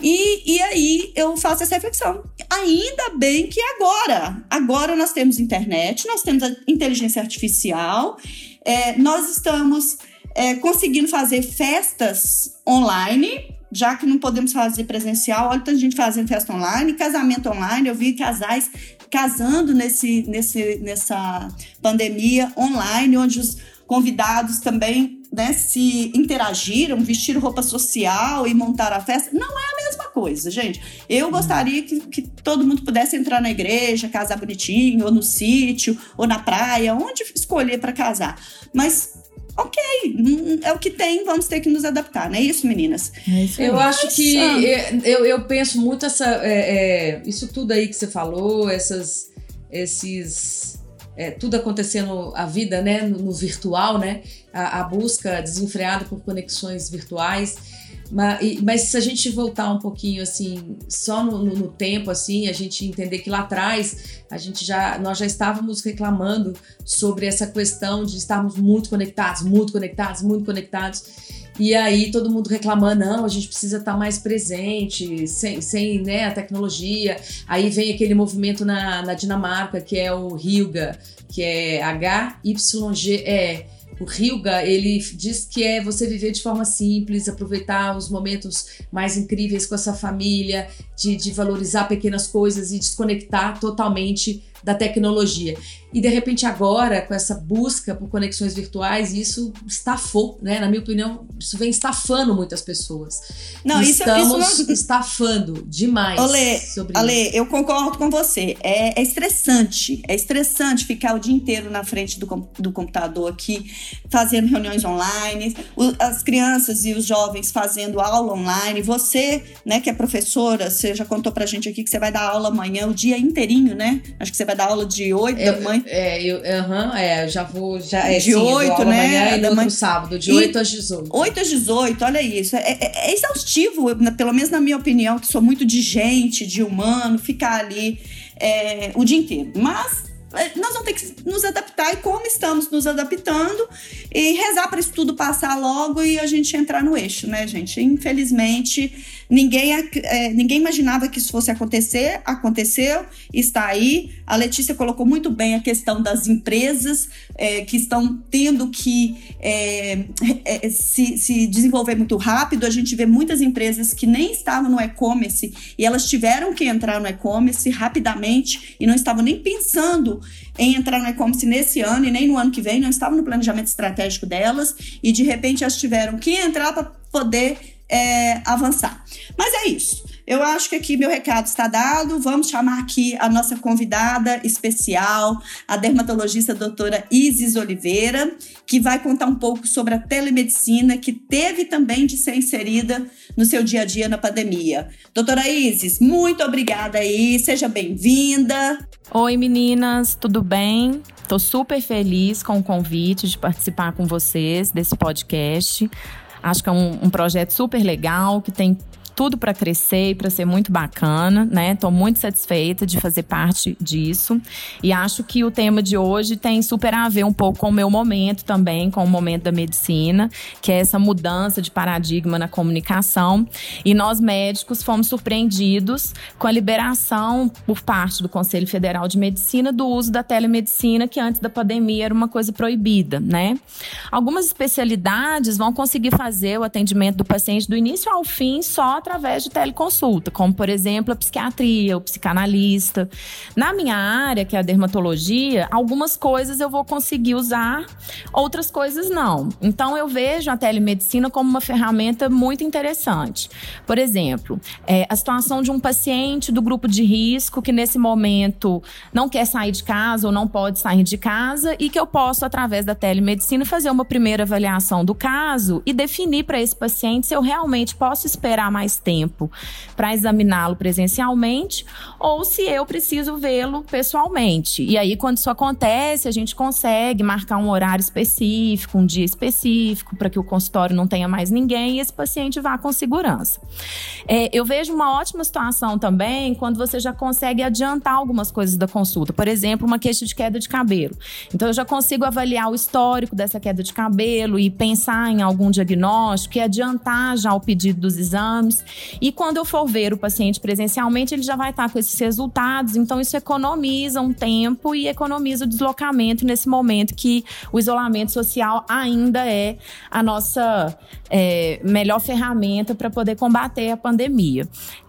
E, 0.00 0.56
e 0.56 0.62
aí 0.62 1.12
eu 1.14 1.36
faço 1.36 1.62
essa 1.62 1.74
reflexão. 1.74 2.24
Ainda 2.50 3.16
bem 3.16 3.46
que 3.46 3.60
agora, 3.60 4.44
agora 4.50 4.94
nós 4.94 5.12
temos 5.12 5.38
internet, 5.38 6.06
nós 6.06 6.22
temos 6.22 6.42
inteligência 6.66 7.22
artificial, 7.22 8.18
é, 8.64 8.96
nós 8.98 9.30
estamos 9.30 9.98
é, 10.34 10.54
conseguindo 10.56 11.08
fazer 11.08 11.42
festas 11.42 12.56
online, 12.68 13.54
já 13.72 13.96
que 13.96 14.06
não 14.06 14.18
podemos 14.18 14.52
fazer 14.52 14.84
presencial, 14.84 15.48
olha 15.50 15.60
tanta 15.60 15.78
gente 15.78 15.96
fazendo 15.96 16.28
festa 16.28 16.52
online, 16.52 16.94
casamento 16.94 17.48
online, 17.48 17.88
eu 17.88 17.94
vi 17.94 18.12
casais 18.12 18.70
casando 19.10 19.74
nesse, 19.74 20.22
nesse, 20.28 20.76
nessa 20.78 21.48
pandemia 21.80 22.52
online, 22.56 23.16
onde 23.16 23.40
os 23.40 23.56
convidados 23.86 24.58
também 24.58 25.15
né, 25.36 25.52
se 25.52 26.10
interagiram, 26.14 26.98
vestiram 26.98 27.42
roupa 27.42 27.62
social 27.62 28.46
e 28.46 28.54
montaram 28.54 28.96
a 28.96 29.00
festa. 29.00 29.28
Não 29.34 29.46
é 29.46 29.64
a 29.72 29.84
mesma 29.84 30.04
coisa, 30.04 30.50
gente. 30.50 30.80
Eu 31.06 31.30
gostaria 31.30 31.82
que, 31.82 32.00
que 32.00 32.22
todo 32.22 32.64
mundo 32.64 32.82
pudesse 32.82 33.16
entrar 33.16 33.42
na 33.42 33.50
igreja, 33.50 34.08
casar 34.08 34.38
bonitinho, 34.38 35.04
ou 35.04 35.12
no 35.12 35.22
sítio, 35.22 35.98
ou 36.16 36.26
na 36.26 36.38
praia, 36.38 36.94
onde 36.94 37.22
escolher 37.34 37.78
para 37.78 37.92
casar. 37.92 38.40
Mas 38.72 39.12
ok, 39.54 39.82
hum, 40.18 40.58
é 40.62 40.72
o 40.72 40.78
que 40.78 40.90
tem, 40.90 41.22
vamos 41.26 41.46
ter 41.46 41.60
que 41.60 41.68
nos 41.68 41.84
adaptar, 41.84 42.30
não 42.30 42.36
é 42.36 42.40
isso, 42.40 42.66
meninas? 42.66 43.12
É 43.28 43.44
isso 43.44 43.60
eu 43.60 43.78
acho 43.78 44.08
que 44.08 44.36
eu, 45.04 45.26
eu 45.26 45.44
penso 45.44 45.78
muito 45.80 46.06
essa, 46.06 46.26
é, 46.46 47.18
é, 47.18 47.22
isso 47.26 47.48
tudo 47.48 47.72
aí 47.72 47.88
que 47.88 47.94
você 47.94 48.06
falou, 48.06 48.70
essas, 48.70 49.30
esses 49.70 50.76
é, 51.16 51.30
tudo 51.30 51.56
acontecendo 51.56 52.32
a 52.34 52.44
vida, 52.44 52.82
né, 52.82 53.02
no, 53.02 53.18
no 53.18 53.32
virtual, 53.32 53.98
né, 53.98 54.22
a, 54.56 54.80
a, 54.80 54.84
busca 54.84 55.42
desenfreada 55.42 56.06
por 56.06 56.20
conexões 56.20 56.88
virtuais. 56.88 57.56
Mas, 58.10 58.40
e, 58.40 58.62
mas, 58.62 58.82
se 58.82 58.96
a 58.96 59.00
gente 59.00 59.28
voltar 59.30 59.72
um 59.72 59.78
pouquinho 59.78 60.22
assim, 60.22 60.76
só 60.88 61.22
no, 61.24 61.44
no, 61.44 61.54
no, 61.56 61.68
tempo, 61.68 62.10
assim, 62.10 62.48
a 62.48 62.52
gente 62.52 62.86
entender 62.86 63.18
que 63.18 63.28
lá 63.28 63.40
atrás 63.40 64.22
a 64.30 64.38
gente 64.38 64.64
já, 64.64 64.98
nós 64.98 65.18
já 65.18 65.26
estávamos 65.26 65.82
reclamando 65.82 66.54
sobre 66.84 67.26
essa 67.26 67.46
questão 67.46 68.04
de 68.04 68.16
estarmos 68.16 68.56
muito 68.56 68.88
conectados, 68.88 69.42
muito 69.42 69.72
conectados, 69.72 70.22
muito 70.22 70.44
conectados. 70.44 71.04
E 71.58 71.74
aí 71.74 72.10
todo 72.10 72.30
mundo 72.30 72.48
reclamando, 72.48 73.04
não, 73.04 73.24
a 73.24 73.28
gente 73.28 73.48
precisa 73.48 73.78
estar 73.78 73.96
mais 73.96 74.18
presente, 74.18 75.26
sem, 75.26 75.60
sem 75.60 76.02
né, 76.02 76.24
a 76.24 76.30
tecnologia. 76.30 77.16
Aí 77.46 77.70
vem 77.70 77.92
aquele 77.92 78.14
movimento 78.14 78.64
na, 78.64 79.02
na 79.02 79.14
Dinamarca, 79.14 79.80
que 79.80 79.98
é 79.98 80.12
o 80.12 80.36
Hilga, 80.36 80.98
que 81.28 81.42
é 81.42 81.82
H-Y-G-E. 81.82 83.75
O 83.98 84.04
Hilga, 84.04 84.62
ele 84.62 84.98
diz 84.98 85.46
que 85.46 85.64
é 85.64 85.82
você 85.82 86.06
viver 86.06 86.32
de 86.32 86.42
forma 86.42 86.64
simples, 86.64 87.28
aproveitar 87.28 87.96
os 87.96 88.10
momentos 88.10 88.66
mais 88.92 89.16
incríveis 89.16 89.64
com 89.64 89.74
a 89.74 89.78
sua 89.78 89.94
família, 89.94 90.68
de, 90.96 91.16
de 91.16 91.30
valorizar 91.32 91.84
pequenas 91.84 92.26
coisas 92.26 92.72
e 92.72 92.78
desconectar 92.78 93.58
totalmente 93.58 94.44
da 94.66 94.74
tecnologia. 94.74 95.56
E 95.94 96.00
de 96.00 96.08
repente 96.08 96.44
agora, 96.44 97.00
com 97.00 97.14
essa 97.14 97.36
busca 97.36 97.94
por 97.94 98.08
conexões 98.10 98.52
virtuais, 98.52 99.14
isso 99.14 99.52
estafou, 99.66 100.38
né? 100.42 100.58
Na 100.58 100.68
minha 100.68 100.80
opinião, 100.80 101.26
isso 101.38 101.56
vem 101.56 101.70
estafando 101.70 102.34
muitas 102.34 102.60
pessoas. 102.60 103.22
Não, 103.64 103.80
isso, 103.80 104.02
Estamos 104.02 104.48
isso 104.52 104.66
não... 104.66 104.74
estafando 104.74 105.64
demais 105.66 106.18
Ale, 106.18 106.58
sobre 106.58 106.98
isso. 106.98 107.36
eu 107.36 107.46
concordo 107.46 107.96
com 107.96 108.10
você. 108.10 108.56
É, 108.60 109.00
é, 109.00 109.02
estressante. 109.02 110.02
É 110.08 110.14
estressante 110.14 110.84
ficar 110.84 111.14
o 111.14 111.20
dia 111.20 111.32
inteiro 111.32 111.70
na 111.70 111.84
frente 111.84 112.18
do, 112.18 112.26
do 112.58 112.72
computador 112.72 113.30
aqui, 113.30 113.70
fazendo 114.10 114.48
reuniões 114.48 114.84
online, 114.84 115.56
o, 115.76 115.94
as 116.00 116.22
crianças 116.22 116.84
e 116.84 116.92
os 116.92 117.06
jovens 117.06 117.52
fazendo 117.52 118.00
aula 118.00 118.34
online. 118.34 118.82
Você, 118.82 119.42
né, 119.64 119.80
que 119.80 119.88
é 119.88 119.94
professora, 119.94 120.68
você 120.68 120.94
já 120.94 121.04
contou 121.04 121.32
pra 121.32 121.46
gente 121.46 121.68
aqui 121.68 121.84
que 121.84 121.88
você 121.88 122.00
vai 122.00 122.10
dar 122.10 122.22
aula 122.22 122.48
amanhã 122.48 122.88
o 122.88 122.92
dia 122.92 123.16
inteirinho, 123.16 123.74
né? 123.74 124.02
Acho 124.18 124.32
que 124.32 124.36
você 124.36 124.44
vai 124.44 124.55
dar 124.56 124.68
aula 124.68 124.86
de 124.86 125.12
8 125.12 125.38
da 125.38 125.60
manhã. 125.60 125.82
É, 125.86 126.22
eu, 126.22 126.38
uhum, 126.38 126.96
é, 126.96 127.28
já 127.28 127.44
vou. 127.44 127.80
Já, 127.80 128.08
é, 128.10 128.18
de 128.18 128.32
sim, 128.32 128.34
8, 128.34 128.84
né? 128.84 129.06
Amanhã 129.06 129.36
e 129.36 129.40
no 129.40 129.48
outro 129.50 129.70
sábado, 129.70 130.18
de 130.18 130.30
e 130.30 130.34
8 130.34 130.58
às 130.58 130.68
18. 130.68 131.16
8 131.16 131.40
às 131.40 131.48
18, 131.48 132.04
olha 132.04 132.22
isso. 132.22 132.56
É, 132.56 132.60
é, 132.60 133.10
é 133.10 133.14
exaustivo, 133.14 133.94
pelo 134.16 134.32
menos 134.32 134.50
na 134.50 134.60
minha 134.60 134.76
opinião, 134.76 135.18
que 135.18 135.26
sou 135.26 135.40
muito 135.40 135.64
de 135.64 135.80
gente, 135.80 136.46
de 136.46 136.62
humano, 136.62 137.18
ficar 137.18 137.60
ali 137.60 138.00
é, 138.40 138.90
o 138.94 139.04
dia 139.04 139.18
inteiro. 139.18 139.52
Mas 139.54 140.04
é, 140.36 140.58
nós 140.58 140.72
vamos 140.74 140.84
ter 140.84 140.92
que 140.92 141.28
nos 141.28 141.44
adaptar 141.44 141.94
e 141.94 141.96
como 141.96 142.26
estamos 142.26 142.70
nos 142.70 142.86
adaptando 142.86 143.68
e 144.12 144.32
rezar 144.32 144.68
para 144.68 144.80
isso 144.80 144.92
tudo 144.92 145.14
passar 145.14 145.58
logo 145.58 146.02
e 146.02 146.18
a 146.18 146.26
gente 146.26 146.56
entrar 146.56 146.82
no 146.82 146.96
eixo, 146.96 147.26
né, 147.26 147.46
gente? 147.46 147.80
Infelizmente, 147.80 148.92
ninguém, 149.28 149.72
é, 149.72 150.32
ninguém 150.32 150.58
imaginava 150.58 151.08
que 151.08 151.18
isso 151.18 151.32
fosse 151.32 151.50
acontecer, 151.50 152.20
aconteceu, 152.24 153.04
está 153.32 153.66
aí. 153.66 154.10
A 154.26 154.36
Letícia 154.36 154.74
colocou 154.74 155.06
muito 155.06 155.30
bem 155.30 155.54
a 155.54 155.60
questão 155.60 156.02
das 156.02 156.26
empresas 156.26 157.08
é, 157.36 157.62
que 157.62 157.76
estão 157.76 158.16
tendo 158.30 158.68
que 158.68 159.16
é, 159.40 160.04
é 160.44 160.70
se, 160.70 161.18
se 161.18 161.46
desenvolver 161.46 161.96
muito 161.96 162.16
rápido. 162.16 162.64
A 162.66 162.70
gente 162.70 162.94
vê 162.94 163.06
muitas 163.06 163.40
empresas 163.40 163.92
que 163.92 164.06
nem 164.06 164.32
estavam 164.32 164.70
no 164.70 164.80
e-commerce 164.80 165.52
e 165.78 165.84
elas 165.84 166.08
tiveram 166.08 166.54
que 166.54 166.64
entrar 166.64 167.00
no 167.00 167.08
e-commerce 167.08 167.68
rapidamente 167.70 168.76
e 168.78 168.86
não 168.86 168.94
estavam 168.94 169.22
nem 169.22 169.40
pensando 169.40 170.20
em 170.58 170.74
entrar 170.74 171.00
no 171.00 171.08
e-commerce 171.08 171.46
nesse 171.46 171.80
ano 171.80 172.06
e 172.06 172.10
nem 172.10 172.26
no 172.26 172.36
ano 172.36 172.50
que 172.50 172.60
vem, 172.60 172.80
não 172.80 172.88
estavam 172.88 173.16
no 173.16 173.24
planejamento 173.24 173.66
estratégico 173.66 174.26
delas 174.26 174.74
e 175.02 175.12
de 175.12 175.22
repente 175.22 175.62
elas 175.62 175.78
tiveram 175.78 176.18
que 176.18 176.30
entrar 176.30 176.72
para 176.72 176.84
poder 177.12 177.75
é, 177.88 178.42
avançar. 178.44 179.04
Mas 179.36 179.52
é 179.54 179.68
isso. 179.68 180.04
Eu 180.26 180.42
acho 180.42 180.68
que 180.68 180.74
aqui 180.74 180.96
meu 180.96 181.08
recado 181.08 181.46
está 181.46 181.68
dado. 181.68 182.18
Vamos 182.18 182.48
chamar 182.48 182.80
aqui 182.80 183.16
a 183.20 183.28
nossa 183.28 183.56
convidada 183.56 184.40
especial, 184.42 185.40
a 185.68 185.76
dermatologista 185.76 186.52
doutora 186.52 187.04
Isis 187.12 187.54
Oliveira, 187.54 188.34
que 188.66 188.80
vai 188.80 189.00
contar 189.00 189.26
um 189.26 189.36
pouco 189.36 189.68
sobre 189.68 189.94
a 189.94 189.98
telemedicina, 190.00 190.98
que 190.98 191.12
teve 191.12 191.66
também 191.66 192.06
de 192.06 192.16
ser 192.16 192.34
inserida 192.34 193.06
no 193.36 193.44
seu 193.44 193.62
dia 193.62 193.82
a 193.82 193.84
dia 193.84 194.08
na 194.08 194.18
pandemia. 194.18 194.88
Doutora 195.14 195.48
Isis, 195.48 196.00
muito 196.00 196.42
obrigada 196.42 196.98
aí, 196.98 197.38
seja 197.38 197.68
bem-vinda. 197.68 198.84
Oi 199.12 199.36
meninas, 199.36 200.16
tudo 200.16 200.42
bem? 200.42 201.02
Estou 201.22 201.38
super 201.38 201.80
feliz 201.80 202.42
com 202.42 202.58
o 202.58 202.62
convite 202.62 203.28
de 203.28 203.38
participar 203.38 203.92
com 203.92 204.06
vocês 204.06 204.72
desse 204.72 204.96
podcast. 204.96 205.88
Acho 206.46 206.62
que 206.62 206.68
é 206.68 206.72
um, 206.72 206.98
um 207.02 207.10
projeto 207.10 207.50
super 207.50 207.82
legal, 207.82 208.40
que 208.40 208.52
tem 208.52 208.78
tudo 209.16 209.38
para 209.38 209.54
crescer 209.54 210.10
e 210.10 210.14
para 210.14 210.28
ser 210.28 210.44
muito 210.44 210.70
bacana, 210.70 211.48
né? 211.50 211.74
Tô 211.74 211.90
muito 211.90 212.18
satisfeita 212.18 212.84
de 212.84 213.00
fazer 213.00 213.22
parte 213.22 213.74
disso 213.80 214.38
e 214.82 214.92
acho 214.92 215.24
que 215.24 215.42
o 215.42 215.50
tema 215.50 215.82
de 215.82 215.96
hoje 215.96 216.36
tem 216.36 216.60
super 216.60 216.92
a 216.92 217.08
ver 217.08 217.24
um 217.24 217.32
pouco 217.32 217.60
com 217.60 217.70
o 217.70 217.72
meu 217.72 217.88
momento 217.88 218.44
também, 218.44 218.90
com 218.90 219.02
o 219.02 219.08
momento 219.08 219.44
da 219.44 219.52
medicina, 219.52 220.30
que 220.60 220.70
é 220.70 220.80
essa 220.80 220.98
mudança 220.98 221.62
de 221.62 221.70
paradigma 221.70 222.38
na 222.38 222.46
comunicação. 222.46 223.48
E 223.82 223.94
nós 223.94 224.20
médicos 224.20 224.82
fomos 224.82 225.06
surpreendidos 225.06 226.12
com 226.38 226.46
a 226.46 226.52
liberação 226.52 227.50
por 227.66 227.80
parte 227.80 228.22
do 228.22 228.28
Conselho 228.28 228.66
Federal 228.66 229.08
de 229.08 229.16
Medicina 229.16 229.72
do 229.72 229.86
uso 229.86 230.12
da 230.12 230.22
telemedicina, 230.22 231.08
que 231.08 231.18
antes 231.18 231.40
da 231.40 231.48
pandemia 231.48 232.04
era 232.04 232.14
uma 232.14 232.28
coisa 232.28 232.52
proibida, 232.52 233.18
né? 233.18 233.58
Algumas 234.12 234.44
especialidades 234.44 235.56
vão 235.56 235.72
conseguir 235.72 236.10
fazer 236.10 236.58
o 236.58 236.64
atendimento 236.64 237.16
do 237.16 237.24
paciente 237.24 237.66
do 237.66 237.74
início 237.74 238.12
ao 238.12 238.22
fim 238.22 238.60
só 238.60 239.00
através 239.06 239.44
de 239.44 239.50
teleconsulta, 239.50 240.32
como 240.32 240.52
por 240.52 240.68
exemplo 240.68 241.12
a 241.12 241.16
psiquiatria, 241.16 241.96
o 241.96 242.00
psicanalista. 242.00 243.08
Na 243.54 243.72
minha 243.72 243.96
área, 243.96 244.44
que 244.44 244.56
é 244.56 244.58
a 244.58 244.62
dermatologia, 244.62 245.68
algumas 245.70 246.16
coisas 246.16 246.58
eu 246.58 246.68
vou 246.68 246.84
conseguir 246.84 247.36
usar, 247.36 247.86
outras 248.32 248.68
coisas 248.68 249.08
não. 249.08 249.48
Então 249.62 249.96
eu 249.96 250.08
vejo 250.08 250.50
a 250.50 250.56
telemedicina 250.56 251.30
como 251.30 251.48
uma 251.48 251.60
ferramenta 251.60 252.28
muito 252.28 252.64
interessante. 252.64 253.48
Por 253.86 253.96
exemplo, 253.96 254.60
é, 254.86 255.06
a 255.08 255.14
situação 255.14 255.62
de 255.62 255.70
um 255.70 255.78
paciente 255.78 256.50
do 256.50 256.60
grupo 256.60 256.88
de 256.88 257.04
risco 257.04 257.62
que 257.62 257.70
nesse 257.70 257.98
momento 257.98 258.82
não 259.12 259.28
quer 259.28 259.44
sair 259.44 259.70
de 259.70 259.84
casa 259.84 260.26
ou 260.26 260.32
não 260.32 260.48
pode 260.48 260.80
sair 260.80 261.04
de 261.04 261.16
casa 261.16 261.76
e 261.78 261.88
que 261.88 261.98
eu 261.98 262.06
posso, 262.06 262.44
através 262.44 262.84
da 262.84 262.94
telemedicina, 262.94 263.64
fazer 263.64 263.90
uma 263.90 264.04
primeira 264.04 264.42
avaliação 264.42 265.04
do 265.04 265.14
caso 265.14 265.80
e 265.86 265.92
definir 265.92 266.44
para 266.44 266.60
esse 266.60 266.74
paciente 266.74 267.28
se 267.28 267.34
eu 267.34 267.40
realmente 267.40 267.94
posso 267.94 268.26
esperar 268.26 268.70
mais 268.70 268.95
tempo 268.98 269.50
para 269.94 270.12
examiná-lo 270.12 270.76
presencialmente 270.76 271.84
ou 272.18 272.44
se 272.44 272.62
eu 272.62 272.84
preciso 272.86 273.36
vê-lo 273.36 273.82
pessoalmente. 273.82 274.82
E 274.82 274.96
aí, 274.96 275.16
quando 275.16 275.38
isso 275.38 275.50
acontece, 275.50 276.28
a 276.28 276.30
gente 276.30 276.54
consegue 276.54 277.22
marcar 277.22 277.58
um 277.58 277.68
horário 277.68 278.02
específico, 278.02 278.98
um 278.98 279.06
dia 279.06 279.24
específico, 279.24 280.16
para 280.16 280.30
que 280.30 280.38
o 280.38 280.44
consultório 280.44 280.94
não 280.94 281.06
tenha 281.06 281.28
mais 281.28 281.50
ninguém 281.50 281.96
e 281.96 282.00
esse 282.00 282.12
paciente 282.12 282.60
vá 282.60 282.78
com 282.78 282.92
segurança. 282.92 283.60
É, 284.28 284.48
eu 284.56 284.64
vejo 284.64 284.92
uma 284.92 285.18
ótima 285.18 285.44
situação 285.44 285.98
também 285.98 286.54
quando 286.54 286.76
você 286.76 286.98
já 286.98 287.12
consegue 287.12 287.62
adiantar 287.62 288.14
algumas 288.14 288.50
coisas 288.50 288.76
da 288.76 288.88
consulta. 288.88 289.32
Por 289.32 289.48
exemplo, 289.48 289.86
uma 289.86 289.98
queixa 289.98 290.24
de 290.24 290.34
queda 290.34 290.58
de 290.58 290.68
cabelo. 290.68 291.16
Então, 291.54 291.68
eu 291.68 291.74
já 291.74 291.84
consigo 291.84 292.24
avaliar 292.24 292.70
o 292.70 292.74
histórico 292.74 293.34
dessa 293.34 293.60
queda 293.60 293.82
de 293.82 293.92
cabelo 293.92 294.58
e 294.58 294.70
pensar 294.70 295.30
em 295.30 295.42
algum 295.42 295.70
diagnóstico 295.70 296.58
e 296.58 296.60
adiantar 296.60 297.36
já 297.36 297.54
o 297.54 297.60
pedido 297.60 298.00
dos 298.00 298.16
exames. 298.16 298.84
E 299.20 299.32
quando 299.32 299.56
eu 299.56 299.64
for 299.64 299.86
ver 299.86 300.12
o 300.12 300.16
paciente 300.16 300.60
presencialmente, 300.60 301.34
ele 301.34 301.42
já 301.42 301.56
vai 301.56 301.70
estar 301.70 301.90
com 301.90 301.98
esses 301.98 302.18
resultados. 302.18 302.96
Então, 302.96 303.20
isso 303.20 303.36
economiza 303.36 304.20
um 304.20 304.32
tempo 304.32 304.94
e 304.94 305.08
economiza 305.08 305.64
o 305.64 305.68
deslocamento 305.68 306.44
nesse 306.44 306.68
momento 306.68 307.14
que 307.14 307.44
o 307.72 307.78
isolamento 307.78 308.32
social 308.32 308.84
ainda 308.88 309.46
é 309.46 309.76
a 310.10 310.22
nossa 310.22 310.96
é, 311.30 311.80
melhor 311.84 312.20
ferramenta 312.20 312.94
para 312.94 313.10
poder 313.10 313.36
combater 313.36 313.90
a 313.90 313.96
pandemia. 313.96 314.68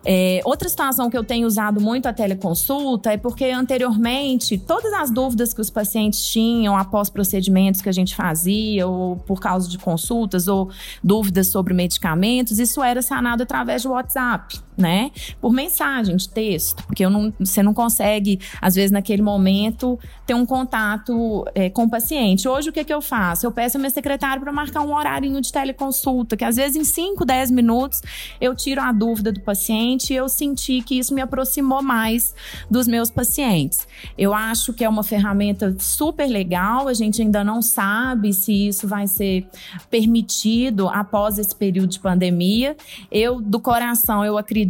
É, 0.10 0.42
outra 0.46 0.70
situação 0.70 1.10
que 1.10 1.18
eu 1.18 1.24
tenho 1.24 1.46
usado 1.46 1.82
muito 1.82 2.06
a 2.06 2.14
teleconsulta 2.14 3.12
é 3.12 3.18
porque 3.18 3.44
anteriormente 3.46 4.58
todas 4.58 4.94
as 4.94 5.12
dúvidas 5.12 5.54
que 5.54 5.60
os 5.60 5.70
pacientes 5.70 6.26
tinham 6.26 6.78
após 6.78 7.10
procedimentos 7.10 7.82
que 7.82 7.90
a 7.90 7.92
gente 7.92 8.16
fazia, 8.16 8.88
ou 8.88 9.18
por 9.18 9.42
causa 9.42 9.68
de 9.68 9.78
consultas, 9.78 10.48
ou 10.48 10.70
dúvidas 11.04 11.48
sobre 11.48 11.74
medicamentos, 11.74 12.58
isso 12.58 12.82
era 12.82 13.02
sanado 13.02 13.44
através 13.44 13.67
do 13.84 13.90
WhatsApp, 13.90 14.62
né? 14.78 15.12
Por 15.42 15.52
mensagem 15.52 16.16
de 16.16 16.30
texto, 16.30 16.84
porque 16.86 17.08
não, 17.08 17.34
você 17.40 17.62
não 17.62 17.74
consegue, 17.74 18.40
às 18.62 18.76
vezes, 18.76 18.92
naquele 18.92 19.22
momento, 19.22 20.00
ter 20.26 20.34
um 20.34 20.46
contato 20.46 21.46
é, 21.54 21.70
com 21.70 21.84
o 21.84 21.90
paciente. 21.90 22.48
Hoje, 22.48 22.70
o 22.70 22.74
que, 22.74 22.84
que 22.84 22.94
eu 22.94 23.02
faço? 23.02 23.46
Eu 23.46 23.52
peço 23.52 23.78
ao 23.78 23.82
meu 23.82 23.90
secretário 23.90 24.42
para 24.42 24.52
marcar 24.52 24.82
um 24.82 24.94
horário 24.94 25.28
de 25.42 25.52
teleconsulta, 25.52 26.38
que 26.38 26.46
às 26.46 26.56
vezes 26.56 26.78
em 26.78 26.84
5, 26.84 27.26
10 27.26 27.52
minutos 27.52 28.02
eu 28.40 28.56
tiro 28.56 28.82
a 28.82 28.92
dúvida 28.92 29.32
do 29.32 29.42
paciente 29.42 29.98
realmente 29.98 30.14
eu 30.14 30.30
senti 30.30 30.82
que 30.82 30.98
isso 30.98 31.14
me 31.14 31.22
aproximou 31.22 31.82
mais 31.82 32.34
dos 32.70 32.88
meus 32.88 33.10
pacientes. 33.10 33.88
Eu 34.18 34.34
acho 34.34 34.74
que 34.74 34.84
é 34.84 34.90
uma 34.90 35.04
ferramenta 35.04 35.76
super 35.80 36.28
legal, 36.28 36.88
a 36.88 36.94
gente 36.94 37.22
ainda 37.22 37.44
não 37.44 37.62
sabe 37.62 38.34
se 38.34 38.68
isso 38.68 38.88
vai 38.88 39.08
ser 39.08 39.48
permitido 39.90 40.88
após 40.88 41.38
esse 41.38 41.56
período 41.56 41.88
de 41.88 42.00
pandemia. 42.00 42.76
Eu, 43.12 43.42
do 43.42 43.60
coração, 43.60 44.24
eu 44.24 44.38
acredito 44.38 44.67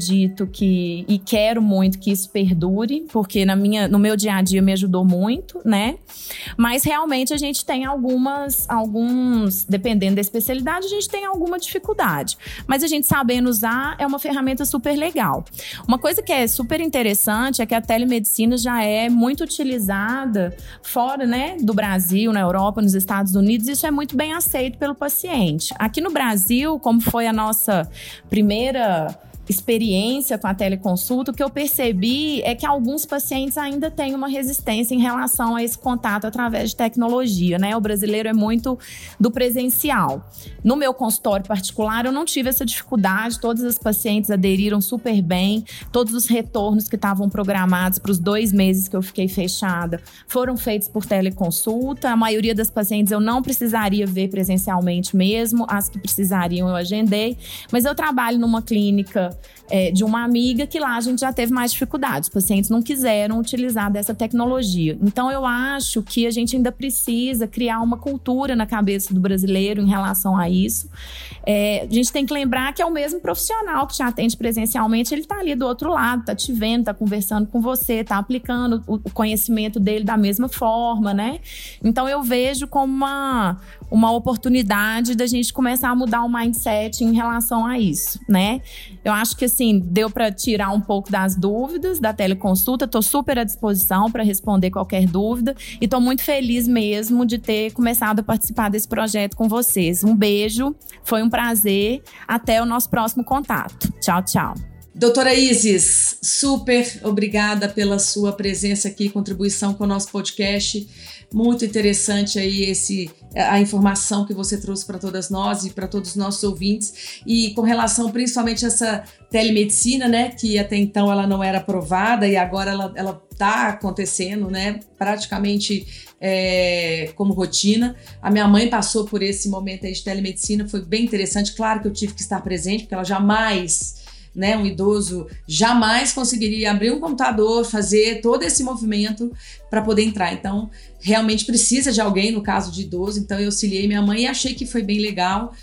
que 0.48 1.06
e 1.08 1.18
quero 1.18 1.62
muito 1.62 2.00
que 2.00 2.12
isso 2.12 2.30
perdure, 2.30 3.06
porque 3.12 3.46
na 3.46 3.56
minha, 3.56 3.88
no 3.88 3.98
meu 3.98 4.16
dia 4.16 4.36
a 4.36 4.42
dia 4.42 4.62
me 4.62 4.74
ajudou 4.74 5.04
muito, 5.04 5.62
né? 5.66 5.96
Mas 6.56 6.84
realmente 6.84 7.34
a 7.34 7.38
gente 7.38 7.66
tem 7.66 7.86
algumas, 7.86 8.70
alguns, 8.70 9.64
dependendo 9.64 10.16
da 10.16 10.22
especialidade, 10.22 10.86
a 10.86 10.90
gente 10.90 11.10
tem 11.10 11.26
alguma 11.26 11.58
dificuldade. 11.58 12.38
Mas 12.66 12.84
a 12.84 12.88
gente 12.88 13.08
sabendo 13.08 13.50
usar 13.50 13.96
é 13.98 14.06
uma 14.06 14.20
ferramenta 14.20 14.66
super 14.66 14.96
legal. 14.96 15.46
Uma 15.88 15.98
coisa 15.98 16.22
que 16.22 16.32
é 16.32 16.48
super 16.48 16.80
interessante 16.82 17.62
é 17.62 17.66
que 17.66 17.76
a 17.76 17.82
telemedicina 17.82 18.58
já 18.58 18.84
é 18.84 19.10
muito 19.10 19.44
utilizada 19.44 20.56
fora 20.82 21.26
né, 21.26 21.58
do 21.62 21.74
Brasil, 21.74 22.32
na 22.32 22.42
Europa, 22.42 22.82
nos 22.82 22.94
Estados 22.94 23.36
Unidos. 23.36 23.68
Isso 23.68 23.86
é 23.86 23.92
muito 23.92 24.16
bem 24.16 24.34
aceito 24.34 24.78
pelo 24.78 24.96
paciente. 24.96 25.74
Aqui 25.78 26.02
no 26.02 26.12
Brasil, 26.12 26.80
como 26.80 27.02
foi 27.02 27.28
a 27.28 27.34
nossa 27.34 27.90
primeira 28.30 29.18
experiência 29.50 30.38
com 30.38 30.48
a 30.48 30.54
teleconsulta, 30.54 31.32
o 31.32 31.34
que 31.34 31.44
eu 31.44 31.50
percebi 31.50 32.42
é 32.42 32.54
que 32.54 32.66
alguns 32.66 33.06
pacientes 33.06 33.58
ainda 33.58 33.90
têm 33.90 34.14
uma 34.14 34.28
resistência 34.28 34.94
em 34.94 35.00
relação 35.00 35.56
a 35.56 35.64
esse 35.64 35.78
contato 35.78 36.26
através 36.26 36.72
de 36.72 36.76
tecnologia, 36.76 37.58
né? 37.58 37.76
O 37.76 37.82
brasileiro 37.82 38.28
é 38.28 38.34
muito 38.34 38.78
do 39.20 39.32
presencial. 39.32 40.30
No 40.64 40.76
meu 40.76 40.94
consultório 40.94 41.46
particular, 41.46 42.06
eu 42.06 42.12
não 42.12 42.26
tive 42.26 42.50
essa 42.50 42.66
dificuldade, 42.66 43.40
todas 43.40 43.64
as 43.64 43.78
pacientes 43.78 44.30
aderiram 44.30 44.82
super 44.82 45.22
bem, 45.22 45.64
todos 45.92 46.14
os 46.14 46.26
retornos 46.26 46.88
que 46.88 46.96
estavam 46.96 47.30
programados 47.30 48.00
para 48.00 48.12
os 48.12 48.20
dois 48.20 48.52
meses 48.52 48.88
que 48.88 48.96
eu 48.96 49.02
fiquei 49.02 49.28
fechada 49.28 50.02
foram 50.28 50.58
feitos 50.58 50.88
por 50.88 51.06
teleconsulta. 51.06 52.10
A 52.10 52.16
maioria 52.16 52.54
das 52.54 52.70
pacientes 52.70 53.12
eu 53.12 53.20
não 53.20 53.42
precisaria 53.42 54.06
ver 54.06 54.30
presencialmente 54.30 55.16
mesmo, 55.16 55.66
as 55.70 55.88
que 55.90 56.00
precisariam 56.00 56.68
eu 56.68 56.76
agendei, 56.76 57.38
mas 57.72 57.86
eu 57.86 57.96
trabalho 57.96 58.38
numa 58.38 58.62
clínica 58.62 59.37
é, 59.70 59.92
de 59.92 60.04
uma 60.04 60.24
amiga 60.24 60.66
que 60.66 60.80
lá 60.80 60.96
a 60.96 61.02
gente 61.02 61.22
já 61.22 61.34
teve 61.34 61.54
mais 61.54 61.72
dificuldades. 61.72 62.28
Os 62.28 62.34
pacientes 62.34 62.70
não 62.70 62.82
quiseram 62.82 63.40
utilizar 63.40 63.92
dessa 63.92 64.14
tecnologia. 64.14 64.98
Então, 65.02 65.30
eu 65.32 65.46
acho 65.46 66.02
que 66.02 66.26
a 66.26 66.32
gente 66.32 66.56
ainda 66.56 66.72
precisa 66.72 67.48
criar 67.48 67.82
uma 67.82 67.98
cultura 67.98 68.56
na 68.56 68.66
cabeça 68.66 69.14
do 69.14 69.20
brasileiro 69.20 69.82
em 69.82 69.88
relação 69.88 70.38
a 70.38 70.50
isso. 70.50 70.90
É, 71.46 71.88
a 71.90 71.94
gente 71.94 72.12
tem 72.12 72.26
que 72.26 72.34
lembrar 72.34 72.74
que 72.74 72.82
é 72.82 72.86
o 72.86 72.92
mesmo 72.92 73.20
profissional 73.20 73.88
que 73.88 73.96
te 73.96 74.04
atende 74.04 74.36
presencialmente, 74.36 75.14
ele 75.14 75.22
está 75.22 75.40
ali 75.40 75.56
do 75.56 75.66
outro 75.66 75.92
lado, 75.92 76.22
está 76.22 76.36
te 76.36 76.52
vendo, 76.54 76.82
está 76.82 76.94
conversando 76.94 77.48
com 77.48 77.62
você, 77.62 77.96
está 77.96 78.18
aplicando 78.18 78.84
o 78.88 79.10
conhecimento 79.12 79.80
dele 79.80 80.04
da 80.04 80.18
mesma 80.18 80.48
forma, 80.48 81.14
né? 81.14 81.40
Então, 81.84 82.08
eu 82.08 82.22
vejo 82.24 82.68
como 82.68 82.94
uma, 82.94 83.58
uma 83.92 84.12
oportunidade 84.12 85.16
da 85.16 85.28
gente 85.28 85.54
começar 85.54 85.90
a 85.90 85.96
mudar 85.96 86.24
o 86.24 86.30
mindset 86.30 87.04
em 87.04 87.14
relação 87.14 87.66
a 87.66 87.78
isso, 87.78 88.20
né? 88.28 88.62
Eu 89.04 89.14
acho 89.14 89.27
que 89.36 89.46
assim, 89.46 89.80
deu 89.80 90.10
para 90.10 90.32
tirar 90.32 90.72
um 90.72 90.80
pouco 90.80 91.12
das 91.12 91.36
dúvidas 91.36 92.00
da 92.00 92.14
teleconsulta. 92.14 92.86
Estou 92.86 93.02
super 93.02 93.40
à 93.40 93.44
disposição 93.44 94.12
para 94.12 94.24
responder 94.24 94.72
qualquer 94.72 95.06
dúvida 95.06 95.56
e 95.82 95.86
estou 95.86 96.00
muito 96.00 96.24
feliz 96.24 96.68
mesmo 96.68 97.26
de 97.26 97.38
ter 97.38 97.72
começado 97.72 98.20
a 98.20 98.24
participar 98.24 98.70
desse 98.70 98.88
projeto 98.88 99.36
com 99.36 99.48
vocês. 99.48 100.04
Um 100.04 100.16
beijo, 100.16 100.76
foi 101.04 101.24
um 101.24 101.30
prazer. 101.30 102.02
Até 102.28 102.62
o 102.62 102.66
nosso 102.66 102.90
próximo 102.90 103.24
contato. 103.24 103.92
Tchau, 104.00 104.24
tchau. 104.24 104.54
Doutora 104.98 105.32
Isis, 105.36 106.18
super 106.24 107.02
obrigada 107.04 107.70
pela 107.70 108.00
sua 108.00 108.34
presença 108.34 108.88
aqui, 108.88 109.10
contribuição 109.10 109.72
com 109.72 109.84
o 109.84 109.88
nosso 109.88 110.10
podcast. 110.10 110.90
Muito 111.32 111.64
interessante 111.64 112.40
aí 112.40 112.64
esse 112.64 113.12
a 113.36 113.60
informação 113.60 114.26
que 114.26 114.34
você 114.34 114.58
trouxe 114.58 114.84
para 114.86 114.98
todas 114.98 115.30
nós 115.30 115.66
e 115.66 115.70
para 115.70 115.88
todos 115.88 116.12
os 116.12 116.16
nossos 116.16 116.44
ouvintes 116.44 117.22
e 117.28 117.52
com 117.52 117.62
relação 117.62 118.10
principalmente 118.10 118.66
a 118.66 118.70
essa 118.70 119.04
telemedicina, 119.30 120.08
né, 120.08 120.30
que 120.30 120.58
até 120.58 120.78
então 120.78 121.12
ela 121.12 121.28
não 121.28 121.44
era 121.44 121.58
aprovada 121.58 122.28
e 122.28 122.38
agora 122.38 122.72
ela 122.72 122.94
ela 122.96 123.22
está 123.32 123.68
acontecendo, 123.68 124.50
né, 124.50 124.80
praticamente 124.98 125.86
é, 126.20 127.12
como 127.16 127.34
rotina. 127.34 127.96
A 128.22 128.32
minha 128.32 128.48
mãe 128.48 128.68
passou 128.70 129.06
por 129.06 129.22
esse 129.22 129.48
momento 129.50 129.86
aí 129.86 129.92
de 129.92 130.04
telemedicina, 130.04 130.68
foi 130.68 130.82
bem 130.82 131.04
interessante. 131.04 131.54
Claro 131.54 131.82
que 131.82 131.88
eu 131.88 131.94
tive 131.94 132.14
que 132.14 132.22
estar 132.22 132.42
presente, 132.42 132.84
porque 132.84 132.96
ela 132.96 133.04
jamais 133.04 133.98
né, 134.38 134.56
um 134.56 134.68
idoso 134.68 135.26
jamais 135.48 136.14
conseguiria 136.14 136.70
abrir 136.70 136.92
um 136.92 137.00
computador, 137.00 137.66
fazer 137.66 138.22
todo 138.22 138.44
esse 138.44 138.64
movimento 138.64 139.32
para 139.68 139.82
poder 139.82 140.04
entrar. 140.04 140.32
Então, 140.32 140.70
realmente 141.00 141.44
precisa 141.44 141.92
de 141.92 142.00
alguém 142.00 142.32
no 142.32 142.44
caso 142.44 142.72
de 142.72 142.84
idoso. 142.84 143.20
Então, 143.20 143.40
eu 143.40 143.48
auxiliei 143.48 143.88
minha 143.88 144.02
mãe 144.02 144.22
e 144.22 144.28
achei 144.28 144.54
que 144.54 144.68
foi 144.68 144.84
bem 144.84 145.00
legal. 145.00 145.54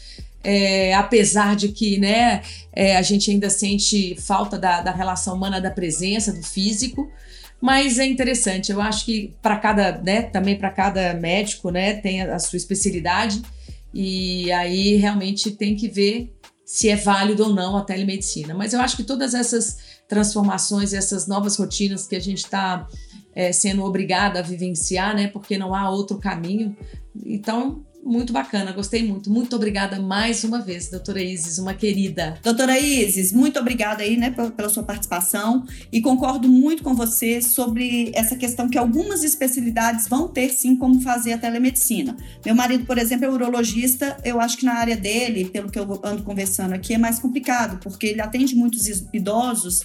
É, 0.44 0.92
apesar 0.94 1.56
de 1.56 1.68
que 1.68 1.98
né, 1.98 2.42
é, 2.72 2.96
a 2.96 3.02
gente 3.02 3.30
ainda 3.30 3.48
sente 3.48 4.14
falta 4.20 4.58
da, 4.58 4.82
da 4.82 4.92
relação 4.92 5.34
humana, 5.34 5.60
da 5.60 5.70
presença, 5.70 6.32
do 6.32 6.42
físico. 6.42 7.10
Mas 7.60 7.98
é 7.98 8.04
interessante, 8.04 8.70
eu 8.70 8.80
acho 8.80 9.06
que 9.06 9.34
para 9.40 9.56
cada, 9.56 9.92
né, 10.02 10.22
também 10.22 10.56
para 10.56 10.68
cada 10.70 11.14
médico, 11.14 11.70
né, 11.70 11.94
tem 11.94 12.20
a, 12.20 12.38
sua 12.38 12.58
especialidade 12.58 13.40
e 13.92 14.52
aí 14.52 14.96
realmente 14.96 15.50
tem 15.50 15.74
que 15.74 15.88
ver 15.88 16.30
se 16.66 16.90
é 16.90 16.96
válido 16.96 17.44
ou 17.44 17.54
não 17.54 17.76
a 17.76 17.82
telemedicina. 17.82 18.52
Mas 18.52 18.74
eu 18.74 18.80
acho 18.80 18.96
que 18.96 19.04
todas 19.04 19.32
essas 19.32 19.78
transformações, 20.06 20.92
essas 20.92 21.26
novas 21.26 21.56
rotinas 21.56 22.06
que 22.06 22.16
a 22.16 22.20
gente 22.20 22.38
está 22.38 22.86
é, 23.34 23.50
sendo 23.52 23.82
obrigada 23.82 24.40
a 24.40 24.42
vivenciar, 24.42 25.14
né? 25.14 25.28
Porque 25.28 25.56
não 25.56 25.74
há 25.74 25.88
outro 25.88 26.18
caminho. 26.18 26.76
Então, 27.24 27.84
muito 28.04 28.32
bacana, 28.32 28.72
gostei 28.72 29.02
muito. 29.06 29.30
Muito 29.30 29.56
obrigada 29.56 29.98
mais 29.98 30.44
uma 30.44 30.60
vez, 30.60 30.88
doutora 30.88 31.22
Isis, 31.22 31.58
uma 31.58 31.72
querida. 31.72 32.38
Doutora 32.42 32.78
Isis, 32.78 33.32
muito 33.32 33.58
obrigada 33.58 34.02
aí, 34.02 34.16
né, 34.16 34.30
pela 34.30 34.68
sua 34.68 34.82
participação 34.82 35.64
e 35.90 36.00
concordo 36.00 36.48
muito 36.48 36.82
com 36.82 36.94
você 36.94 37.40
sobre 37.40 38.12
essa 38.14 38.36
questão 38.36 38.68
que 38.68 38.76
algumas 38.76 39.24
especialidades 39.24 40.06
vão 40.06 40.28
ter 40.28 40.50
sim 40.52 40.76
como 40.76 41.00
fazer 41.00 41.32
a 41.32 41.38
telemedicina. 41.38 42.16
Meu 42.44 42.54
marido, 42.54 42.84
por 42.84 42.98
exemplo, 42.98 43.24
é 43.24 43.30
urologista, 43.30 44.16
eu 44.24 44.40
acho 44.40 44.58
que 44.58 44.64
na 44.64 44.74
área 44.74 44.96
dele, 44.96 45.46
pelo 45.46 45.70
que 45.70 45.78
eu 45.78 46.00
ando 46.04 46.22
conversando 46.22 46.74
aqui, 46.74 46.94
é 46.94 46.98
mais 46.98 47.18
complicado, 47.18 47.80
porque 47.82 48.06
ele 48.06 48.20
atende 48.20 48.54
muitos 48.54 48.86
idosos 49.12 49.82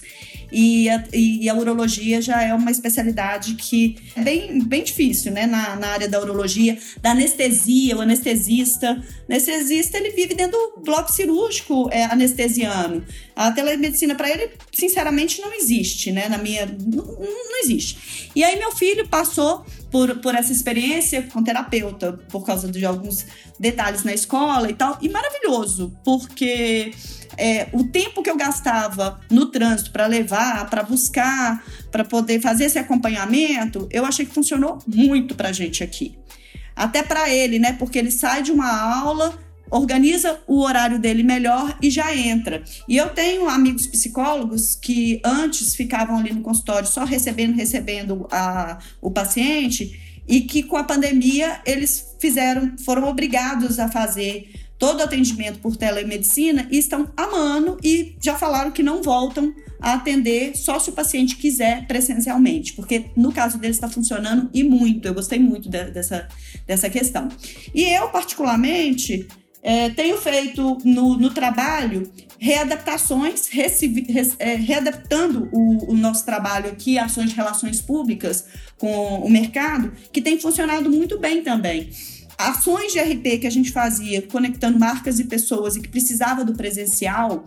e 0.52 0.88
a, 0.88 1.04
e 1.12 1.48
a 1.48 1.54
urologia 1.54 2.20
já 2.20 2.42
é 2.42 2.52
uma 2.52 2.70
especialidade 2.70 3.54
que 3.54 3.96
é 4.16 4.22
bem, 4.22 4.62
bem 4.62 4.82
difícil, 4.82 5.32
né, 5.32 5.46
na, 5.46 5.76
na 5.76 5.88
área 5.88 6.08
da 6.08 6.20
urologia, 6.20 6.76
da 7.00 7.12
anestesia, 7.12 7.96
o 7.96 8.00
anestesista. 8.10 9.02
Anestesista, 9.28 9.96
ele 9.96 10.10
vive 10.10 10.34
dentro 10.34 10.58
do 10.58 10.82
bloco 10.82 11.12
cirúrgico 11.12 11.88
é, 11.92 12.04
anestesiano. 12.04 13.04
A 13.34 13.52
telemedicina 13.52 14.14
para 14.14 14.28
ele, 14.28 14.50
sinceramente, 14.72 15.40
não 15.40 15.54
existe, 15.54 16.10
né? 16.10 16.28
Na 16.28 16.38
minha. 16.38 16.66
Não, 16.66 17.04
não 17.04 17.60
existe. 17.62 18.30
E 18.34 18.42
aí, 18.42 18.58
meu 18.58 18.72
filho 18.72 19.08
passou 19.08 19.64
por, 19.90 20.16
por 20.18 20.34
essa 20.34 20.52
experiência 20.52 21.22
com 21.22 21.42
terapeuta, 21.42 22.12
por 22.30 22.44
causa 22.44 22.70
de 22.70 22.84
alguns 22.84 23.26
detalhes 23.58 24.02
na 24.02 24.12
escola 24.12 24.70
e 24.70 24.74
tal. 24.74 24.98
E 25.00 25.08
maravilhoso, 25.08 25.96
porque. 26.04 26.92
É, 27.38 27.68
o 27.72 27.84
tempo 27.84 28.22
que 28.22 28.28
eu 28.28 28.36
gastava 28.36 29.20
no 29.30 29.46
trânsito 29.46 29.92
para 29.92 30.06
levar, 30.06 30.68
para 30.68 30.82
buscar, 30.82 31.64
para 31.90 32.04
poder 32.04 32.40
fazer 32.40 32.64
esse 32.64 32.78
acompanhamento, 32.78 33.88
eu 33.90 34.04
achei 34.04 34.26
que 34.26 34.34
funcionou 34.34 34.80
muito 34.86 35.34
para 35.36 35.52
gente 35.52 35.82
aqui 35.82 36.18
até 36.80 37.02
para 37.02 37.28
ele, 37.28 37.58
né? 37.58 37.74
Porque 37.74 37.98
ele 37.98 38.10
sai 38.10 38.42
de 38.42 38.50
uma 38.50 38.70
aula, 38.70 39.38
organiza 39.70 40.40
o 40.46 40.62
horário 40.62 40.98
dele 40.98 41.22
melhor 41.22 41.76
e 41.82 41.90
já 41.90 42.16
entra. 42.16 42.62
E 42.88 42.96
eu 42.96 43.10
tenho 43.10 43.50
amigos 43.50 43.86
psicólogos 43.86 44.74
que 44.74 45.20
antes 45.22 45.74
ficavam 45.74 46.16
ali 46.16 46.32
no 46.32 46.40
consultório 46.40 46.88
só 46.88 47.04
recebendo, 47.04 47.54
recebendo 47.54 48.26
a, 48.32 48.78
o 48.98 49.10
paciente 49.10 50.22
e 50.26 50.40
que 50.40 50.62
com 50.62 50.78
a 50.78 50.84
pandemia 50.84 51.60
eles 51.66 52.16
fizeram, 52.18 52.74
foram 52.82 53.06
obrigados 53.06 53.78
a 53.78 53.86
fazer 53.86 54.50
todo 54.80 55.02
atendimento 55.02 55.58
por 55.58 55.76
telemedicina 55.76 56.66
e 56.70 56.78
estão 56.78 57.12
amando 57.14 57.76
e 57.84 58.16
já 58.18 58.34
falaram 58.34 58.70
que 58.70 58.82
não 58.82 59.02
voltam 59.02 59.54
a 59.78 59.92
atender 59.92 60.56
só 60.56 60.78
se 60.78 60.88
o 60.88 60.94
paciente 60.94 61.36
quiser 61.36 61.86
presencialmente, 61.86 62.72
porque 62.72 63.04
no 63.14 63.30
caso 63.30 63.58
dele 63.58 63.74
está 63.74 63.90
funcionando 63.90 64.48
e 64.54 64.64
muito. 64.64 65.06
Eu 65.06 65.12
gostei 65.12 65.38
muito 65.38 65.68
de, 65.68 65.84
dessa, 65.90 66.26
dessa 66.66 66.88
questão. 66.88 67.28
E 67.74 67.84
eu, 67.84 68.08
particularmente, 68.08 69.28
é, 69.62 69.90
tenho 69.90 70.16
feito 70.16 70.78
no, 70.82 71.18
no 71.18 71.28
trabalho 71.28 72.10
readaptações, 72.38 73.48
res, 73.48 73.82
é, 74.38 74.54
readaptando 74.54 75.50
o, 75.52 75.92
o, 75.92 75.94
nosso 75.94 76.24
trabalho 76.24 76.70
aqui, 76.70 76.98
ações 76.98 77.28
de 77.28 77.36
relações 77.36 77.82
públicas 77.82 78.46
com 78.78 79.18
o 79.18 79.28
mercado, 79.28 79.92
que 80.10 80.22
tem 80.22 80.40
funcionado 80.40 80.88
muito 80.88 81.18
bem 81.18 81.42
também 81.42 81.90
ações 82.48 82.92
de 82.92 82.98
RP 82.98 83.40
que 83.40 83.46
a 83.46 83.50
gente 83.50 83.70
fazia 83.70 84.22
conectando 84.22 84.78
marcas 84.78 85.18
e 85.18 85.24
pessoas 85.24 85.76
e 85.76 85.80
que 85.80 85.88
precisava 85.88 86.44
do 86.44 86.54
presencial, 86.54 87.44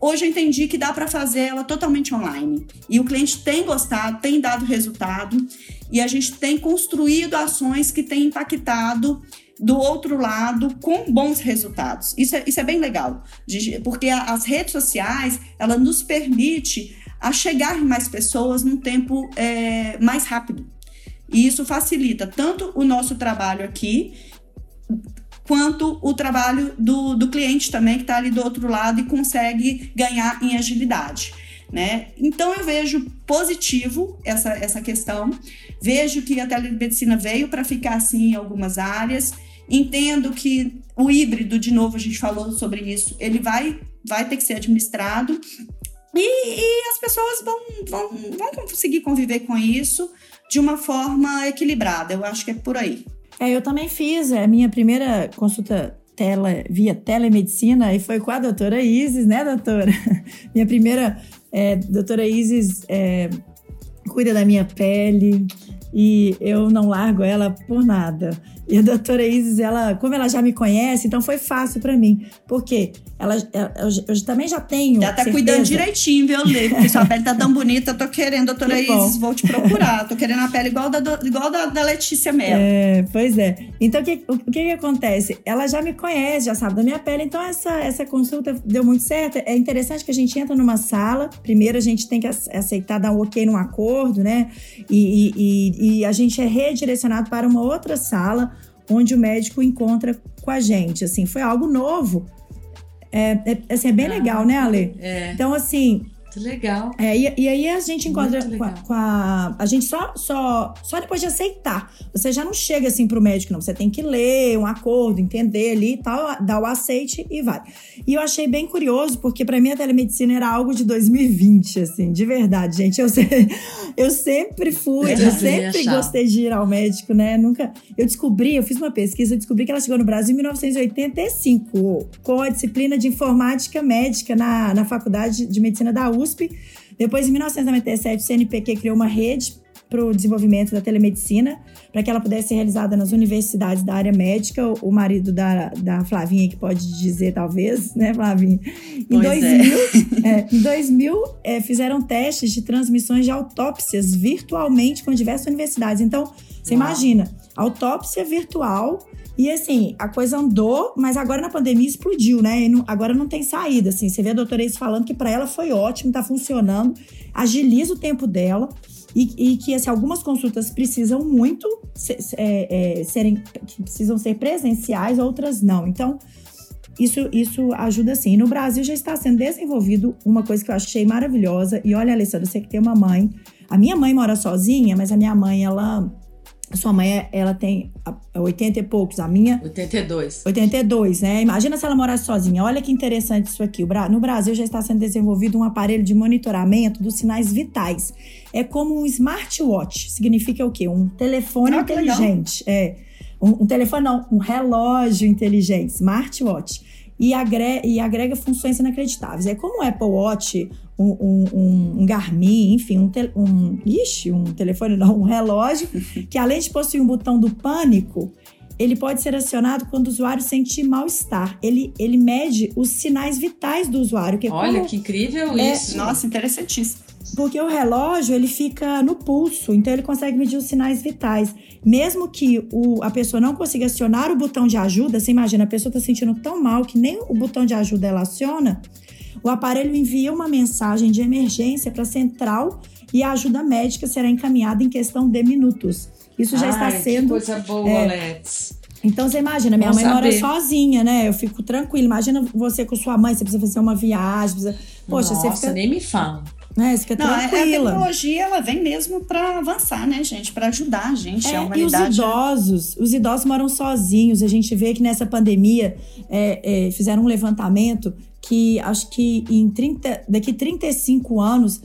hoje 0.00 0.24
eu 0.24 0.30
entendi 0.30 0.66
que 0.66 0.76
dá 0.76 0.92
para 0.92 1.06
fazer 1.06 1.40
ela 1.40 1.64
totalmente 1.64 2.14
online. 2.14 2.66
E 2.88 2.98
o 2.98 3.04
cliente 3.04 3.42
tem 3.42 3.64
gostado, 3.64 4.20
tem 4.20 4.40
dado 4.40 4.64
resultado 4.64 5.36
e 5.90 6.00
a 6.00 6.06
gente 6.06 6.32
tem 6.34 6.58
construído 6.58 7.34
ações 7.34 7.90
que 7.90 8.02
têm 8.02 8.24
impactado 8.24 9.22
do 9.60 9.76
outro 9.76 10.18
lado 10.18 10.74
com 10.80 11.10
bons 11.12 11.38
resultados. 11.38 12.14
Isso 12.18 12.34
é, 12.34 12.42
isso 12.46 12.58
é 12.58 12.64
bem 12.64 12.80
legal, 12.80 13.22
porque 13.84 14.08
as 14.08 14.44
redes 14.44 14.72
sociais 14.72 15.38
ela 15.58 15.78
nos 15.78 16.02
permite 16.02 16.96
a 17.20 17.32
chegar 17.32 17.76
mais 17.76 18.08
pessoas 18.08 18.64
num 18.64 18.76
tempo 18.76 19.30
é, 19.36 19.96
mais 20.00 20.24
rápido. 20.24 20.66
E 21.32 21.46
isso 21.46 21.64
facilita 21.64 22.26
tanto 22.26 22.72
o 22.74 22.84
nosso 22.84 23.14
trabalho 23.14 23.64
aqui 23.64 24.12
quanto 25.44 25.98
o 26.02 26.14
trabalho 26.14 26.74
do, 26.78 27.14
do 27.14 27.28
cliente 27.28 27.70
também, 27.70 27.96
que 27.96 28.02
está 28.02 28.16
ali 28.16 28.30
do 28.30 28.42
outro 28.42 28.68
lado 28.68 29.00
e 29.00 29.04
consegue 29.04 29.92
ganhar 29.94 30.42
em 30.42 30.56
agilidade. 30.56 31.34
Né? 31.72 32.08
Então 32.18 32.52
eu 32.54 32.64
vejo 32.64 33.10
positivo 33.26 34.18
essa, 34.24 34.50
essa 34.50 34.82
questão, 34.82 35.30
vejo 35.80 36.20
que 36.20 36.38
a 36.38 36.46
telemedicina 36.46 37.16
veio 37.16 37.48
para 37.48 37.64
ficar 37.64 37.94
assim 37.94 38.32
em 38.32 38.34
algumas 38.34 38.76
áreas, 38.76 39.32
entendo 39.70 40.32
que 40.32 40.82
o 40.94 41.10
híbrido, 41.10 41.58
de 41.58 41.72
novo, 41.72 41.96
a 41.96 42.00
gente 42.00 42.18
falou 42.18 42.52
sobre 42.52 42.82
isso, 42.82 43.16
ele 43.18 43.38
vai, 43.38 43.80
vai 44.06 44.28
ter 44.28 44.36
que 44.36 44.44
ser 44.44 44.54
administrado 44.54 45.40
e, 46.14 46.60
e 46.60 46.90
as 46.90 46.98
pessoas 46.98 47.40
vão, 47.42 47.58
vão, 47.88 48.08
vão 48.36 48.50
conseguir 48.50 49.00
conviver 49.00 49.40
com 49.40 49.56
isso 49.56 50.10
de 50.50 50.60
uma 50.60 50.76
forma 50.76 51.48
equilibrada. 51.48 52.12
Eu 52.12 52.22
acho 52.22 52.44
que 52.44 52.50
é 52.50 52.54
por 52.54 52.76
aí. 52.76 53.06
É, 53.38 53.50
eu 53.50 53.62
também 53.62 53.88
fiz 53.88 54.32
a 54.32 54.46
minha 54.46 54.68
primeira 54.68 55.28
consulta 55.36 55.98
tele, 56.14 56.64
via 56.70 56.94
telemedicina 56.94 57.94
e 57.94 57.98
foi 57.98 58.20
com 58.20 58.30
a 58.30 58.38
doutora 58.38 58.80
Isis, 58.80 59.26
né, 59.26 59.44
doutora? 59.44 59.90
minha 60.54 60.66
primeira, 60.66 61.20
é, 61.50 61.76
doutora 61.76 62.26
Isis 62.26 62.82
é, 62.88 63.28
cuida 64.08 64.32
da 64.32 64.44
minha 64.44 64.64
pele 64.64 65.46
e 65.92 66.36
eu 66.40 66.70
não 66.70 66.88
largo 66.88 67.22
ela 67.22 67.50
por 67.50 67.84
nada. 67.84 68.30
E 68.68 68.78
a 68.78 68.82
doutora 68.82 69.26
Isis, 69.26 69.58
ela, 69.58 69.94
como 69.96 70.14
ela 70.14 70.28
já 70.28 70.40
me 70.40 70.52
conhece, 70.52 71.06
então 71.06 71.20
foi 71.20 71.36
fácil 71.36 71.80
para 71.80 71.96
mim. 71.96 72.26
Porque 72.46 72.92
ela, 73.18 73.36
eu, 73.36 73.88
eu, 74.08 74.24
também 74.24 74.46
já 74.48 74.60
tenho. 74.60 75.00
Já 75.00 75.10
tá 75.10 75.24
certeza. 75.24 75.36
cuidando 75.36 75.64
direitinho, 75.64 76.26
viu, 76.26 76.44
Lê? 76.44 76.68
Porque 76.68 76.88
sua 76.88 77.04
pele 77.04 77.22
tá 77.22 77.34
tão 77.34 77.52
bonita, 77.52 77.90
eu 77.90 77.98
tô 77.98 78.08
querendo, 78.08 78.46
doutora 78.46 78.80
Isis, 78.80 79.16
vou 79.16 79.34
te 79.34 79.46
procurar. 79.46 80.06
Tô 80.08 80.16
querendo 80.16 80.40
a 80.40 80.48
pele 80.48 80.68
igual 80.68 80.88
da, 80.88 80.98
igual 81.24 81.50
da, 81.50 81.66
da 81.66 81.82
Letícia 81.82 82.32
Mello. 82.32 82.60
É, 82.60 83.04
pois 83.12 83.36
é. 83.36 83.56
Então, 83.80 84.00
o 84.00 84.04
que, 84.04 84.24
o, 84.28 84.38
que 84.38 84.50
que 84.50 84.70
acontece? 84.70 85.38
Ela 85.44 85.66
já 85.66 85.82
me 85.82 85.92
conhece, 85.92 86.46
já 86.46 86.54
sabe 86.54 86.76
da 86.76 86.82
minha 86.82 86.98
pele, 86.98 87.24
então 87.24 87.42
essa, 87.42 87.70
essa 87.80 88.06
consulta 88.06 88.54
deu 88.64 88.84
muito 88.84 89.02
certo. 89.02 89.38
É 89.38 89.56
interessante 89.56 90.04
que 90.04 90.10
a 90.10 90.14
gente 90.14 90.38
entra 90.38 90.54
numa 90.54 90.76
sala, 90.76 91.30
primeiro 91.42 91.78
a 91.78 91.80
gente 91.80 92.08
tem 92.08 92.20
que 92.20 92.26
aceitar, 92.26 92.98
dar 92.98 93.12
um 93.12 93.20
ok 93.20 93.44
num 93.44 93.56
acordo, 93.56 94.22
né? 94.22 94.50
E, 94.88 95.32
e, 95.36 95.98
e 95.98 96.04
a 96.04 96.12
gente 96.12 96.40
é 96.40 96.46
redirecionado 96.46 97.28
para 97.28 97.46
uma 97.46 97.60
outra 97.60 97.96
sala 97.96 98.52
onde 98.90 99.14
o 99.14 99.18
médico 99.18 99.62
encontra 99.62 100.16
com 100.40 100.50
a 100.50 100.60
gente. 100.60 101.04
Assim, 101.04 101.26
foi 101.26 101.42
algo 101.42 101.66
novo. 101.66 102.26
É, 103.10 103.32
é, 103.44 103.74
assim, 103.74 103.88
é 103.88 103.92
bem 103.92 104.06
ah, 104.06 104.10
legal, 104.10 104.44
né, 104.44 104.58
Ale? 104.58 104.94
É. 104.98 105.32
Então, 105.32 105.52
assim, 105.52 106.06
muito 106.32 106.40
legal. 106.40 106.90
É, 106.98 107.16
e, 107.16 107.34
e, 107.36 107.48
aí 107.48 107.68
a 107.68 107.80
gente 107.80 108.08
encontra 108.08 108.42
com 108.42 108.64
a, 108.64 108.70
com 108.70 108.92
a, 108.92 109.56
a. 109.58 109.66
gente 109.66 109.84
só, 109.84 110.12
só, 110.16 110.72
só 110.82 111.00
depois 111.00 111.20
de 111.20 111.26
aceitar. 111.26 111.92
Você 112.12 112.32
já 112.32 112.44
não 112.44 112.52
chega 112.52 112.88
assim 112.88 113.06
pro 113.06 113.20
médico, 113.20 113.52
não. 113.52 113.60
Você 113.60 113.74
tem 113.74 113.90
que 113.90 114.02
ler 114.02 114.58
um 114.58 114.66
acordo, 114.66 115.20
entender 115.20 115.72
ali 115.72 115.94
e 115.94 115.96
tal, 115.98 116.42
dar 116.42 116.60
o 116.60 116.64
aceite 116.64 117.26
e 117.30 117.42
vai. 117.42 117.60
E 118.06 118.14
eu 118.14 118.20
achei 118.20 118.46
bem 118.46 118.66
curioso, 118.66 119.18
porque 119.18 119.44
para 119.44 119.60
mim 119.60 119.72
a 119.72 119.76
telemedicina 119.76 120.34
era 120.34 120.48
algo 120.48 120.74
de 120.74 120.84
2020, 120.84 121.80
assim, 121.80 122.12
de 122.12 122.24
verdade, 122.24 122.76
gente. 122.76 123.00
Eu, 123.00 123.06
eu 123.96 124.10
sempre 124.10 124.72
fui, 124.72 125.12
eu 125.12 125.30
sempre 125.32 125.84
gostei 125.84 126.26
de 126.26 126.42
ir 126.42 126.52
ao 126.52 126.66
médico, 126.66 127.12
né? 127.12 127.36
Nunca. 127.36 127.72
Eu 127.96 128.06
descobri, 128.06 128.56
eu 128.56 128.62
fiz 128.62 128.76
uma 128.76 128.90
pesquisa, 128.90 129.34
eu 129.34 129.38
descobri 129.38 129.64
que 129.64 129.70
ela 129.70 129.80
chegou 129.80 129.98
no 129.98 130.04
Brasil 130.04 130.32
em 130.32 130.36
1985, 130.36 132.08
com 132.22 132.40
a 132.40 132.48
disciplina 132.48 132.96
de 132.96 133.08
informática 133.08 133.82
médica 133.82 134.34
na, 134.34 134.74
na 134.74 134.84
Faculdade 134.84 135.46
de 135.46 135.60
Medicina 135.60 135.92
da 135.92 136.10
USP 136.10 136.21
USP. 136.22 136.50
Depois, 136.98 137.28
em 137.28 137.32
1997, 137.32 138.22
o 138.22 138.26
CNPq 138.26 138.76
criou 138.76 138.94
uma 138.94 139.06
rede 139.06 139.60
para 139.92 140.02
o 140.02 140.14
desenvolvimento 140.14 140.72
da 140.72 140.80
telemedicina, 140.80 141.60
para 141.92 142.02
que 142.02 142.08
ela 142.08 142.18
pudesse 142.18 142.48
ser 142.48 142.54
realizada 142.54 142.96
nas 142.96 143.12
universidades 143.12 143.82
da 143.82 143.94
área 143.94 144.10
médica. 144.10 144.72
O 144.80 144.90
marido 144.90 145.30
da, 145.30 145.68
da 145.68 146.02
Flavinha, 146.02 146.48
que 146.48 146.56
pode 146.56 146.98
dizer, 146.98 147.34
talvez, 147.34 147.94
né, 147.94 148.14
Flavinha? 148.14 148.58
Em 148.96 149.04
pois 149.04 149.22
2000, 149.22 149.78
é. 150.24 150.28
É, 150.30 150.48
em 150.50 150.62
2000 150.62 151.24
é, 151.44 151.60
fizeram 151.60 152.00
testes 152.00 152.52
de 152.52 152.62
transmissões 152.62 153.26
de 153.26 153.30
autópsias 153.30 154.14
virtualmente 154.14 155.04
com 155.04 155.12
diversas 155.12 155.46
universidades. 155.48 156.00
Então, 156.00 156.32
você 156.62 156.74
Uau. 156.74 156.82
imagina, 156.82 157.30
autópsia 157.54 158.24
virtual 158.24 158.98
E 159.36 159.50
assim, 159.50 159.94
a 159.98 160.08
coisa 160.08 160.36
andou, 160.38 160.92
mas 160.96 161.16
agora 161.16 161.40
na 161.40 161.48
pandemia 161.48 161.88
explodiu, 161.88 162.42
né? 162.42 162.68
Não, 162.68 162.84
agora 162.86 163.14
não 163.14 163.26
tem 163.26 163.42
saída, 163.42 163.88
assim. 163.88 164.08
Você 164.08 164.22
vê 164.22 164.30
a 164.30 164.34
doutora 164.34 164.62
Ace 164.62 164.78
falando 164.78 165.04
que 165.04 165.14
para 165.14 165.30
ela 165.30 165.46
foi 165.46 165.72
ótimo, 165.72 166.12
tá 166.12 166.22
funcionando, 166.22 166.94
agiliza 167.32 167.94
o 167.94 167.98
tempo 167.98 168.26
dela. 168.26 168.68
E, 169.14 169.52
e 169.52 169.56
que 169.56 169.74
assim, 169.74 169.90
algumas 169.90 170.22
consultas 170.22 170.70
precisam 170.70 171.22
muito 171.24 171.66
se, 171.94 172.16
é, 172.36 173.00
é, 173.00 173.04
serem, 173.04 173.42
precisam 173.82 174.16
ser 174.18 174.34
presenciais, 174.36 175.18
outras 175.18 175.60
não. 175.60 175.86
Então, 175.86 176.18
isso, 176.98 177.28
isso 177.32 177.72
ajuda 177.72 178.14
sim. 178.14 178.34
E 178.34 178.36
no 178.36 178.46
Brasil 178.46 178.84
já 178.84 178.94
está 178.94 179.16
sendo 179.16 179.38
desenvolvido 179.38 180.14
uma 180.24 180.42
coisa 180.42 180.64
que 180.64 180.70
eu 180.70 180.74
achei 180.74 181.06
maravilhosa. 181.06 181.80
E 181.84 181.94
olha, 181.94 182.12
Alessandra, 182.12 182.46
você 182.46 182.60
que 182.60 182.68
tem 182.68 182.80
uma 182.80 182.94
mãe. 182.94 183.30
A 183.68 183.78
minha 183.78 183.96
mãe 183.96 184.12
mora 184.12 184.36
sozinha, 184.36 184.94
mas 184.94 185.10
a 185.10 185.16
minha 185.16 185.34
mãe, 185.34 185.64
ela 185.64 186.10
sua 186.76 186.92
mãe, 186.92 187.28
ela 187.32 187.54
tem 187.54 187.92
80 188.34 188.78
e 188.78 188.82
poucos, 188.82 189.20
a 189.20 189.28
minha... 189.28 189.60
82. 189.62 190.46
82, 190.46 191.20
né? 191.20 191.42
Imagina 191.42 191.76
se 191.76 191.84
ela 191.84 191.94
morasse 191.94 192.24
sozinha. 192.24 192.64
Olha 192.64 192.80
que 192.80 192.90
interessante 192.90 193.46
isso 193.46 193.62
aqui. 193.62 193.84
No 194.10 194.20
Brasil 194.20 194.54
já 194.54 194.64
está 194.64 194.80
sendo 194.82 195.00
desenvolvido 195.00 195.58
um 195.58 195.64
aparelho 195.64 196.02
de 196.02 196.14
monitoramento 196.14 197.02
dos 197.02 197.14
sinais 197.14 197.52
vitais. 197.52 198.12
É 198.52 198.64
como 198.64 199.00
um 199.00 199.06
smartwatch. 199.06 200.10
Significa 200.10 200.64
o 200.64 200.70
quê? 200.70 200.88
Um 200.88 201.08
telefone 201.08 201.76
ah, 201.76 201.80
inteligente. 201.80 202.64
É. 202.66 202.96
Um, 203.40 203.62
um 203.62 203.66
telefone 203.66 204.04
não, 204.04 204.26
um 204.30 204.38
relógio 204.38 205.28
inteligente, 205.28 205.90
smartwatch 205.90 206.92
e 207.22 207.32
agrega, 207.32 207.86
e 207.86 208.00
agrega 208.00 208.34
funções 208.34 208.80
inacreditáveis. 208.80 209.46
É 209.46 209.54
como 209.54 209.80
o 209.80 209.86
Apple 209.86 210.08
Watch, 210.08 210.68
um, 210.98 211.16
um, 211.20 212.00
um 212.00 212.04
Garmin, 212.04 212.74
enfim, 212.74 212.98
um, 212.98 213.08
te, 213.08 213.30
um, 213.36 213.78
ixi, 213.86 214.32
um 214.32 214.42
telefone 214.42 214.96
não, 214.96 215.20
um 215.20 215.22
relógio, 215.22 215.86
que 216.28 216.36
além 216.36 216.58
de 216.58 216.68
possuir 216.70 217.00
um 217.00 217.06
botão 217.06 217.38
do 217.38 217.48
pânico, 217.48 218.32
ele 218.76 218.96
pode 218.96 219.22
ser 219.22 219.36
acionado 219.36 219.86
quando 219.86 220.08
o 220.08 220.10
usuário 220.10 220.42
sentir 220.42 220.82
mal-estar. 220.82 221.56
Ele, 221.62 221.94
ele 221.96 222.16
mede 222.16 222.72
os 222.74 222.88
sinais 222.88 223.38
vitais 223.38 223.86
do 223.86 224.00
usuário. 224.00 224.36
Que 224.36 224.48
é 224.48 224.50
Olha, 224.50 224.78
como, 224.78 224.86
que 224.86 224.96
incrível 224.96 225.56
é, 225.56 225.74
isso. 225.74 225.96
Nossa, 225.96 226.26
interessantíssimo. 226.26 227.04
Porque 227.36 227.60
o 227.60 227.68
relógio, 227.68 228.34
ele 228.34 228.46
fica 228.46 229.02
no 229.02 229.14
pulso, 229.14 229.72
então 229.72 229.92
ele 229.92 230.02
consegue 230.02 230.36
medir 230.36 230.56
os 230.56 230.64
sinais 230.64 231.02
vitais. 231.02 231.54
Mesmo 231.84 232.28
que 232.28 232.66
o, 232.72 233.02
a 233.02 233.10
pessoa 233.10 233.40
não 233.40 233.54
consiga 233.54 233.86
acionar 233.86 234.30
o 234.30 234.36
botão 234.36 234.66
de 234.66 234.76
ajuda, 234.76 235.18
você 235.18 235.30
imagina, 235.30 235.64
a 235.64 235.66
pessoa 235.66 235.90
está 235.90 236.00
sentindo 236.00 236.34
tão 236.34 236.62
mal 236.62 236.84
que 236.84 236.98
nem 236.98 237.20
o 237.28 237.34
botão 237.34 237.64
de 237.64 237.74
ajuda 237.74 238.06
ela 238.06 238.22
aciona, 238.22 238.80
o 239.42 239.48
aparelho 239.48 239.94
envia 239.94 240.32
uma 240.32 240.48
mensagem 240.48 241.10
de 241.10 241.20
emergência 241.20 241.90
para 241.90 242.02
a 242.02 242.06
central 242.06 242.80
e 243.12 243.22
a 243.22 243.32
ajuda 243.32 243.62
médica 243.62 244.06
será 244.06 244.28
encaminhada 244.28 244.82
em 244.82 244.88
questão 244.88 245.28
de 245.28 245.42
minutos. 245.42 246.08
Isso 246.38 246.56
já 246.56 246.66
Ai, 246.66 246.70
está 246.70 246.90
sendo. 247.02 247.22
Que 247.24 247.28
coisa 247.28 247.58
boa, 247.60 247.88
é, 247.88 248.04
Alex. 248.04 248.78
Então 249.04 249.28
você 249.28 249.38
imagina, 249.38 249.76
minha 249.76 249.92
mãe 249.92 250.04
mora 250.04 250.30
saber. 250.30 250.38
sozinha, 250.38 251.02
né? 251.02 251.28
Eu 251.28 251.32
fico 251.32 251.62
tranquila. 251.62 252.04
Imagina 252.04 252.44
você 252.54 252.84
com 252.84 252.94
sua 252.94 253.18
mãe, 253.18 253.34
você 253.34 253.44
precisa 253.44 253.60
fazer 253.60 253.80
uma 253.80 253.96
viagem. 253.96 254.54
Precisa... 254.54 254.76
Poxa, 255.08 255.34
Nossa, 255.34 255.50
você 255.50 255.56
fica. 255.56 255.72
nem 255.72 255.90
me 255.90 256.00
fala. 256.00 256.44
Né, 256.76 256.96
você 256.96 257.02
fica 257.02 257.16
Não, 257.22 257.26
a- 257.30 257.36
a 257.44 257.48
tranquila. 257.48 257.90
tecnologia 257.90 258.42
ela 258.44 258.60
vem 258.60 258.82
mesmo 258.82 259.20
para 259.24 259.58
avançar, 259.58 260.06
né, 260.06 260.24
gente? 260.24 260.52
Para 260.52 260.68
ajudar 260.68 261.10
a 261.10 261.14
gente, 261.14 261.46
É, 261.46 261.56
a 261.58 261.76
e 261.76 261.84
os 261.84 261.92
idosos, 261.92 262.96
os 262.96 263.12
idosos 263.12 263.44
moram 263.44 263.68
sozinhos. 263.68 264.42
A 264.42 264.48
gente 264.48 264.74
vê 264.74 264.94
que 264.94 265.02
nessa 265.02 265.26
pandemia 265.26 265.96
é, 266.30 266.86
é, 266.86 266.90
fizeram 266.90 267.22
um 267.24 267.26
levantamento 267.26 268.14
que 268.40 268.80
acho 268.80 269.10
que 269.10 269.44
em 269.50 269.68
30, 269.68 270.22
daqui 270.28 270.52
35 270.52 271.40
anos, 271.40 271.82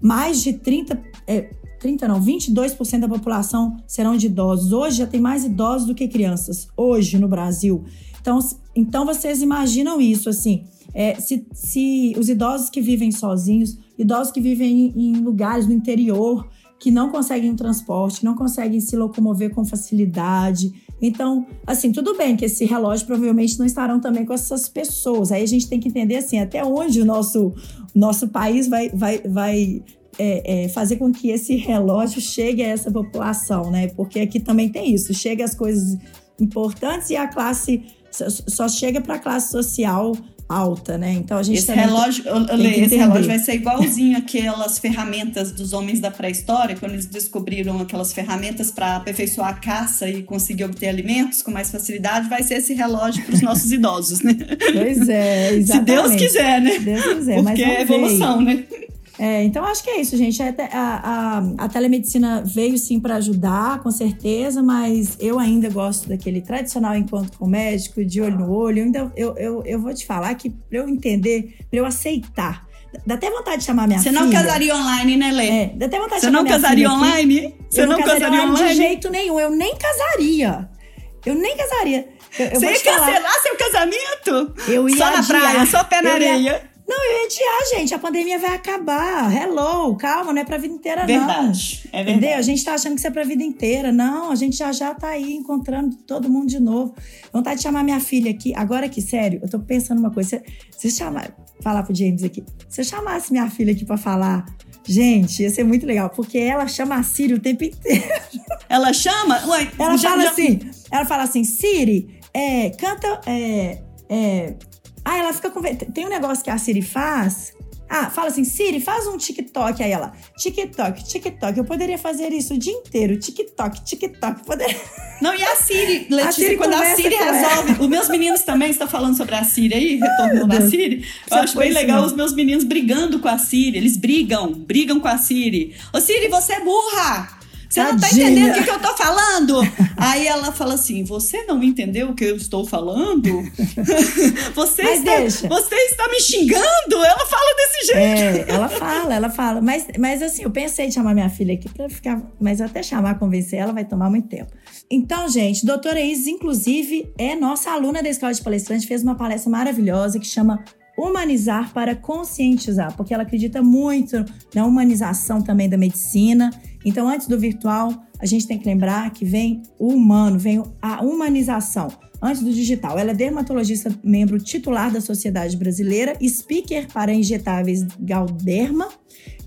mais 0.00 0.42
de 0.42 0.54
30, 0.54 0.98
é, 1.26 1.50
30 1.78 2.08
não, 2.08 2.20
22% 2.20 3.00
da 3.00 3.08
população 3.08 3.76
serão 3.86 4.16
de 4.16 4.26
idosos. 4.26 4.72
Hoje 4.72 4.96
já 4.98 5.06
tem 5.06 5.20
mais 5.20 5.44
idosos 5.44 5.86
do 5.86 5.94
que 5.94 6.08
crianças, 6.08 6.66
hoje 6.76 7.18
no 7.18 7.28
Brasil. 7.28 7.84
Então, 8.20 8.38
então 8.74 9.04
vocês 9.06 9.40
imaginam 9.42 10.00
isso, 10.00 10.28
assim, 10.28 10.64
é, 10.94 11.14
se, 11.16 11.46
se 11.52 12.14
os 12.18 12.28
idosos 12.28 12.70
que 12.70 12.80
vivem 12.80 13.10
sozinhos, 13.10 13.78
idosos 13.98 14.32
que 14.32 14.40
vivem 14.40 14.92
em, 14.96 15.10
em 15.10 15.12
lugares 15.16 15.66
no 15.66 15.72
interior, 15.72 16.48
que 16.80 16.90
não 16.90 17.10
conseguem 17.10 17.50
um 17.50 17.56
transporte, 17.56 18.24
não 18.24 18.34
conseguem 18.34 18.80
se 18.80 18.96
locomover 18.96 19.54
com 19.54 19.64
facilidade. 19.64 20.72
Então, 21.00 21.46
assim, 21.66 21.92
tudo 21.92 22.16
bem 22.16 22.36
que 22.36 22.46
esse 22.46 22.64
relógio 22.64 23.06
provavelmente 23.06 23.58
não 23.58 23.66
estarão 23.66 24.00
também 24.00 24.24
com 24.24 24.32
essas 24.32 24.68
pessoas. 24.68 25.30
Aí 25.30 25.42
a 25.42 25.46
gente 25.46 25.68
tem 25.68 25.78
que 25.78 25.88
entender, 25.88 26.16
assim, 26.16 26.38
até 26.38 26.64
onde 26.64 27.02
o 27.02 27.04
nosso, 27.04 27.52
nosso 27.94 28.28
país 28.28 28.66
vai, 28.66 28.88
vai, 28.88 29.18
vai 29.18 29.82
é, 30.18 30.64
é, 30.64 30.68
fazer 30.68 30.96
com 30.96 31.12
que 31.12 31.28
esse 31.28 31.54
relógio 31.56 32.20
chegue 32.20 32.62
a 32.62 32.68
essa 32.68 32.90
população, 32.90 33.70
né? 33.70 33.88
Porque 33.88 34.20
aqui 34.20 34.40
também 34.40 34.70
tem 34.70 34.94
isso, 34.94 35.12
chega 35.12 35.44
as 35.44 35.54
coisas 35.54 35.98
importantes 36.40 37.10
e 37.10 37.16
a 37.16 37.28
classe 37.28 37.82
só 38.10 38.68
chega 38.68 39.00
para 39.00 39.14
a 39.16 39.18
classe 39.18 39.52
social 39.52 40.12
alta, 40.52 40.98
né? 40.98 41.12
Então 41.12 41.38
a 41.38 41.42
gente 41.44 41.58
Esse 41.58 41.72
relógio, 41.72 42.24
eu- 42.26 42.46
eu 42.46 42.56
leio, 42.56 42.84
esse 42.84 42.96
relógio 42.96 43.26
vai 43.26 43.38
ser 43.38 43.54
igualzinho 43.54 44.18
aquelas 44.18 44.78
ferramentas 44.80 45.52
dos 45.52 45.72
homens 45.72 46.00
da 46.00 46.10
pré-história, 46.10 46.76
quando 46.76 46.92
eles 46.92 47.06
descobriram 47.06 47.80
aquelas 47.80 48.12
ferramentas 48.12 48.70
para 48.72 48.96
aperfeiçoar 48.96 49.50
a 49.50 49.54
caça 49.54 50.08
e 50.08 50.22
conseguir 50.24 50.64
obter 50.64 50.88
alimentos 50.88 51.40
com 51.40 51.52
mais 51.52 51.70
facilidade, 51.70 52.28
vai 52.28 52.42
ser 52.42 52.54
esse 52.54 52.74
relógio 52.74 53.24
para 53.24 53.34
os 53.34 53.42
nossos 53.42 53.70
idosos, 53.70 54.22
né? 54.22 54.36
Pois 54.72 55.08
é, 55.08 55.50
Se 55.50 55.54
exatamente. 55.56 55.86
Deus 55.86 56.14
quiser, 56.16 56.60
né? 56.60 56.70
Se 56.72 56.80
Deus 56.80 57.04
quiser, 57.04 57.42
mas 57.42 57.44
Porque 57.46 57.62
é 57.62 57.66
vamos 57.66 57.88
ver 57.88 57.94
evolução, 57.94 58.40
né? 58.40 58.64
É, 59.22 59.44
então 59.44 59.62
acho 59.66 59.84
que 59.84 59.90
é 59.90 60.00
isso, 60.00 60.16
gente. 60.16 60.42
A, 60.42 60.46
a, 60.72 61.38
a- 61.38 61.42
a 61.58 61.68
telemedicina 61.68 62.42
veio 62.42 62.78
sim 62.78 62.98
para 62.98 63.16
ajudar, 63.16 63.82
com 63.82 63.90
certeza, 63.90 64.62
mas 64.62 65.18
eu 65.20 65.38
ainda 65.38 65.68
gosto 65.68 66.08
daquele 66.08 66.40
tradicional 66.40 66.96
encontro 66.96 67.38
com 67.38 67.44
o 67.44 67.48
médico, 67.48 68.02
de 68.02 68.18
olho 68.22 68.38
no 68.38 68.50
olho. 68.50 68.82
Então, 68.82 69.12
eu, 69.14 69.36
eu, 69.36 69.62
eu 69.66 69.78
vou 69.78 69.92
te 69.92 70.06
falar 70.06 70.34
que 70.36 70.48
para 70.48 70.78
eu 70.78 70.88
entender, 70.88 71.54
para 71.68 71.78
eu 71.80 71.84
aceitar, 71.84 72.66
dá 73.06 73.14
até 73.16 73.30
vontade 73.30 73.58
de 73.58 73.64
chamar 73.64 73.86
minha 73.86 73.98
Você 73.98 74.08
filha. 74.08 74.22
não 74.22 74.30
casaria 74.30 74.74
online, 74.74 75.16
né, 75.18 75.32
Lê? 75.32 75.46
É, 75.48 75.66
dá 75.76 75.84
até 75.84 75.98
vontade 75.98 76.14
de 76.14 76.20
Você 76.22 76.26
chamar 76.28 76.36
não 76.38 76.42
minha 76.44 76.54
casaria 76.54 76.88
filha 76.88 76.88
aqui. 76.88 77.04
online? 77.04 77.54
Você 77.68 77.84
não 77.86 78.02
casaria 78.02 78.42
online 78.42 78.68
de 78.70 78.74
jeito 78.74 79.10
nenhum. 79.10 79.38
Eu 79.38 79.50
nem 79.50 79.76
casaria. 79.76 80.68
Eu 81.26 81.34
nem 81.34 81.56
casaria. 81.58 82.08
Eu, 82.38 82.46
eu 82.46 82.60
Você 82.60 82.66
ia 82.72 82.80
falar. 82.80 83.06
cancelar 83.06 83.42
seu 83.42 83.56
casamento? 83.58 84.54
Eu 84.66 84.88
ia 84.88 84.96
Só 84.96 85.04
na 85.10 85.18
adiar. 85.18 85.26
praia, 85.26 85.66
só 85.66 85.84
pé 85.84 86.00
na 86.00 86.10
Eu 86.10 86.18
ia- 86.22 86.32
areia. 86.32 86.69
Não, 86.90 87.04
eu 87.04 87.18
ia 87.20 87.26
adiar, 87.26 87.78
gente. 87.78 87.94
A 87.94 87.98
pandemia 88.00 88.38
vai 88.38 88.54
acabar. 88.56 89.32
Hello, 89.32 89.94
calma, 89.96 90.32
não 90.32 90.42
é 90.42 90.44
pra 90.44 90.58
vida 90.58 90.74
inteira, 90.74 91.02
não. 91.02 91.06
Verdade, 91.06 91.88
é 91.92 91.96
verdade. 91.98 92.18
Entendeu? 92.18 92.38
A 92.38 92.42
gente 92.42 92.64
tá 92.64 92.74
achando 92.74 92.94
que 92.94 92.98
isso 92.98 93.06
é 93.06 93.10
pra 93.10 93.22
vida 93.22 93.44
inteira. 93.44 93.92
Não, 93.92 94.32
a 94.32 94.34
gente 94.34 94.56
já 94.56 94.72
já 94.72 94.92
tá 94.94 95.08
aí 95.10 95.34
encontrando 95.34 95.94
todo 96.06 96.28
mundo 96.28 96.48
de 96.48 96.58
novo. 96.58 96.94
Vontade 97.32 97.58
de 97.58 97.62
chamar 97.62 97.84
minha 97.84 98.00
filha 98.00 98.30
aqui. 98.32 98.52
Agora 98.56 98.88
que, 98.88 99.00
sério, 99.00 99.38
eu 99.40 99.48
tô 99.48 99.60
pensando 99.60 100.00
uma 100.00 100.10
coisa. 100.10 100.42
Se, 100.76 100.90
se 100.90 100.96
chamar, 100.98 101.30
falar 101.62 101.84
pro 101.84 101.94
James 101.94 102.24
aqui. 102.24 102.42
Se 102.68 102.80
eu 102.80 102.84
chamasse 102.84 103.30
minha 103.30 103.48
filha 103.48 103.72
aqui 103.72 103.84
pra 103.84 103.96
falar, 103.96 104.44
gente, 104.84 105.42
ia 105.44 105.50
ser 105.50 105.62
muito 105.62 105.86
legal. 105.86 106.10
Porque 106.10 106.38
ela 106.38 106.66
chama 106.66 106.96
a 106.96 107.02
Siri 107.04 107.34
o 107.34 107.40
tempo 107.40 107.62
inteiro. 107.64 108.02
Ela 108.68 108.92
chama? 108.92 109.44
Ué, 109.48 109.68
Ela 109.78 109.96
já- 109.96 110.10
fala 110.10 110.22
já- 110.22 110.30
assim, 110.30 110.60
ela 110.92 111.04
fala 111.04 111.22
assim, 111.24 111.42
Siri, 111.42 112.20
é, 112.32 112.70
canta, 112.70 113.20
é, 113.26 113.78
é... 114.08 114.54
Ah, 115.10 115.18
ela 115.18 115.32
fica 115.32 115.50
com... 115.50 115.60
Tem 115.60 116.06
um 116.06 116.08
negócio 116.08 116.44
que 116.44 116.50
a 116.50 116.56
Siri 116.56 116.82
faz... 116.82 117.52
Ah, 117.88 118.08
fala 118.08 118.28
assim, 118.28 118.44
Siri, 118.44 118.78
faz 118.78 119.08
um 119.08 119.16
TikTok. 119.16 119.82
Aí 119.82 119.90
ela, 119.90 120.12
TikTok, 120.38 121.02
TikTok. 121.02 121.58
Eu 121.58 121.64
poderia 121.64 121.98
fazer 121.98 122.32
isso 122.32 122.54
o 122.54 122.56
dia 122.56 122.72
inteiro. 122.72 123.18
TikTok, 123.18 123.84
TikTok. 123.84 124.44
Poderia... 124.44 124.80
Não, 125.20 125.34
e 125.34 125.42
a 125.42 125.56
Siri, 125.56 126.06
Letícia, 126.08 126.44
Siri 126.44 126.56
quando 126.56 126.74
a 126.74 126.94
Siri 126.94 127.16
resolve. 127.16 127.82
Os 127.82 127.88
meus 127.88 128.08
meninos 128.08 128.42
também 128.42 128.70
estão 128.70 128.86
falando 128.86 129.16
sobre 129.16 129.34
a 129.34 129.42
Siri 129.42 129.74
aí, 129.74 129.96
retorno 129.96 130.46
da 130.46 130.58
Deus. 130.58 130.70
Siri. 130.70 131.04
Eu 131.28 131.38
acho 131.38 131.58
bem 131.58 131.72
legal 131.72 131.96
mesmo. 131.96 132.10
os 132.12 132.16
meus 132.16 132.32
meninos 132.32 132.62
brigando 132.62 133.18
com 133.18 133.26
a 133.26 133.36
Siri. 133.36 133.76
Eles 133.76 133.96
brigam, 133.96 134.52
brigam 134.52 135.00
com 135.00 135.08
a 135.08 135.18
Siri. 135.18 135.74
Ô 135.92 136.00
Siri, 136.00 136.28
você 136.28 136.52
é 136.52 136.60
burra! 136.60 137.39
Você 137.70 137.82
não 137.84 137.90
tá 137.96 138.08
Tadinha. 138.08 138.26
entendendo 138.30 138.50
o 138.50 138.54
que, 138.54 138.64
que 138.64 138.70
eu 138.70 138.80
tô 138.80 138.96
falando? 138.96 139.60
Aí 139.96 140.26
ela 140.26 140.50
fala 140.50 140.74
assim: 140.74 141.04
Você 141.04 141.44
não 141.44 141.62
entendeu 141.62 142.10
o 142.10 142.14
que 142.14 142.24
eu 142.24 142.36
estou 142.36 142.66
falando? 142.66 143.42
Você, 144.54 144.82
Mas 144.82 144.98
está, 144.98 145.16
deixa. 145.16 145.48
você 145.48 145.74
está 145.74 146.08
me 146.08 146.20
xingando? 146.20 146.96
Ela 146.96 147.26
fala 147.26 147.56
desse 147.56 147.86
jeito. 147.86 148.50
É, 148.50 148.54
ela 148.54 148.68
fala, 148.68 149.14
ela 149.14 149.30
fala. 149.30 149.60
Mas, 149.60 149.86
mas 149.98 150.20
assim, 150.22 150.42
eu 150.42 150.50
pensei 150.50 150.86
em 150.86 150.90
chamar 150.90 151.14
minha 151.14 151.30
filha 151.30 151.54
aqui 151.54 151.68
pra 151.68 151.88
ficar. 151.88 152.20
Mas 152.40 152.60
até 152.60 152.82
chamar, 152.82 153.18
convencer 153.18 153.60
ela, 153.60 153.72
vai 153.72 153.84
tomar 153.84 154.10
muito 154.10 154.28
tempo. 154.28 154.50
Então, 154.90 155.28
gente, 155.28 155.64
doutora 155.64 156.00
Isis, 156.00 156.26
inclusive, 156.26 157.12
é 157.16 157.36
nossa 157.36 157.70
aluna 157.70 158.02
da 158.02 158.08
Escola 158.08 158.32
de 158.34 158.42
Palestrante, 158.42 158.86
fez 158.86 159.02
uma 159.04 159.14
palestra 159.14 159.50
maravilhosa 159.50 160.18
que 160.18 160.26
chama 160.26 160.64
Humanizar 160.96 161.72
para 161.72 161.94
Conscientizar, 161.94 162.96
porque 162.96 163.14
ela 163.14 163.22
acredita 163.22 163.62
muito 163.62 164.24
na 164.54 164.66
humanização 164.66 165.42
também 165.42 165.68
da 165.68 165.76
medicina. 165.76 166.50
Então, 166.84 167.08
antes 167.08 167.26
do 167.26 167.38
virtual, 167.38 167.92
a 168.18 168.26
gente 168.26 168.46
tem 168.46 168.58
que 168.58 168.66
lembrar 168.66 169.10
que 169.10 169.24
vem 169.24 169.62
o 169.78 169.88
humano, 169.88 170.38
vem 170.38 170.62
a 170.80 171.02
humanização 171.02 171.88
antes 172.22 172.42
do 172.42 172.52
digital. 172.52 172.98
Ela 172.98 173.12
é 173.12 173.14
dermatologista, 173.14 173.90
membro 174.04 174.38
titular 174.38 174.92
da 174.92 175.00
Sociedade 175.00 175.56
Brasileira, 175.56 176.16
speaker 176.22 176.86
para 176.92 177.12
injetáveis 177.12 177.86
Galderma 177.98 178.88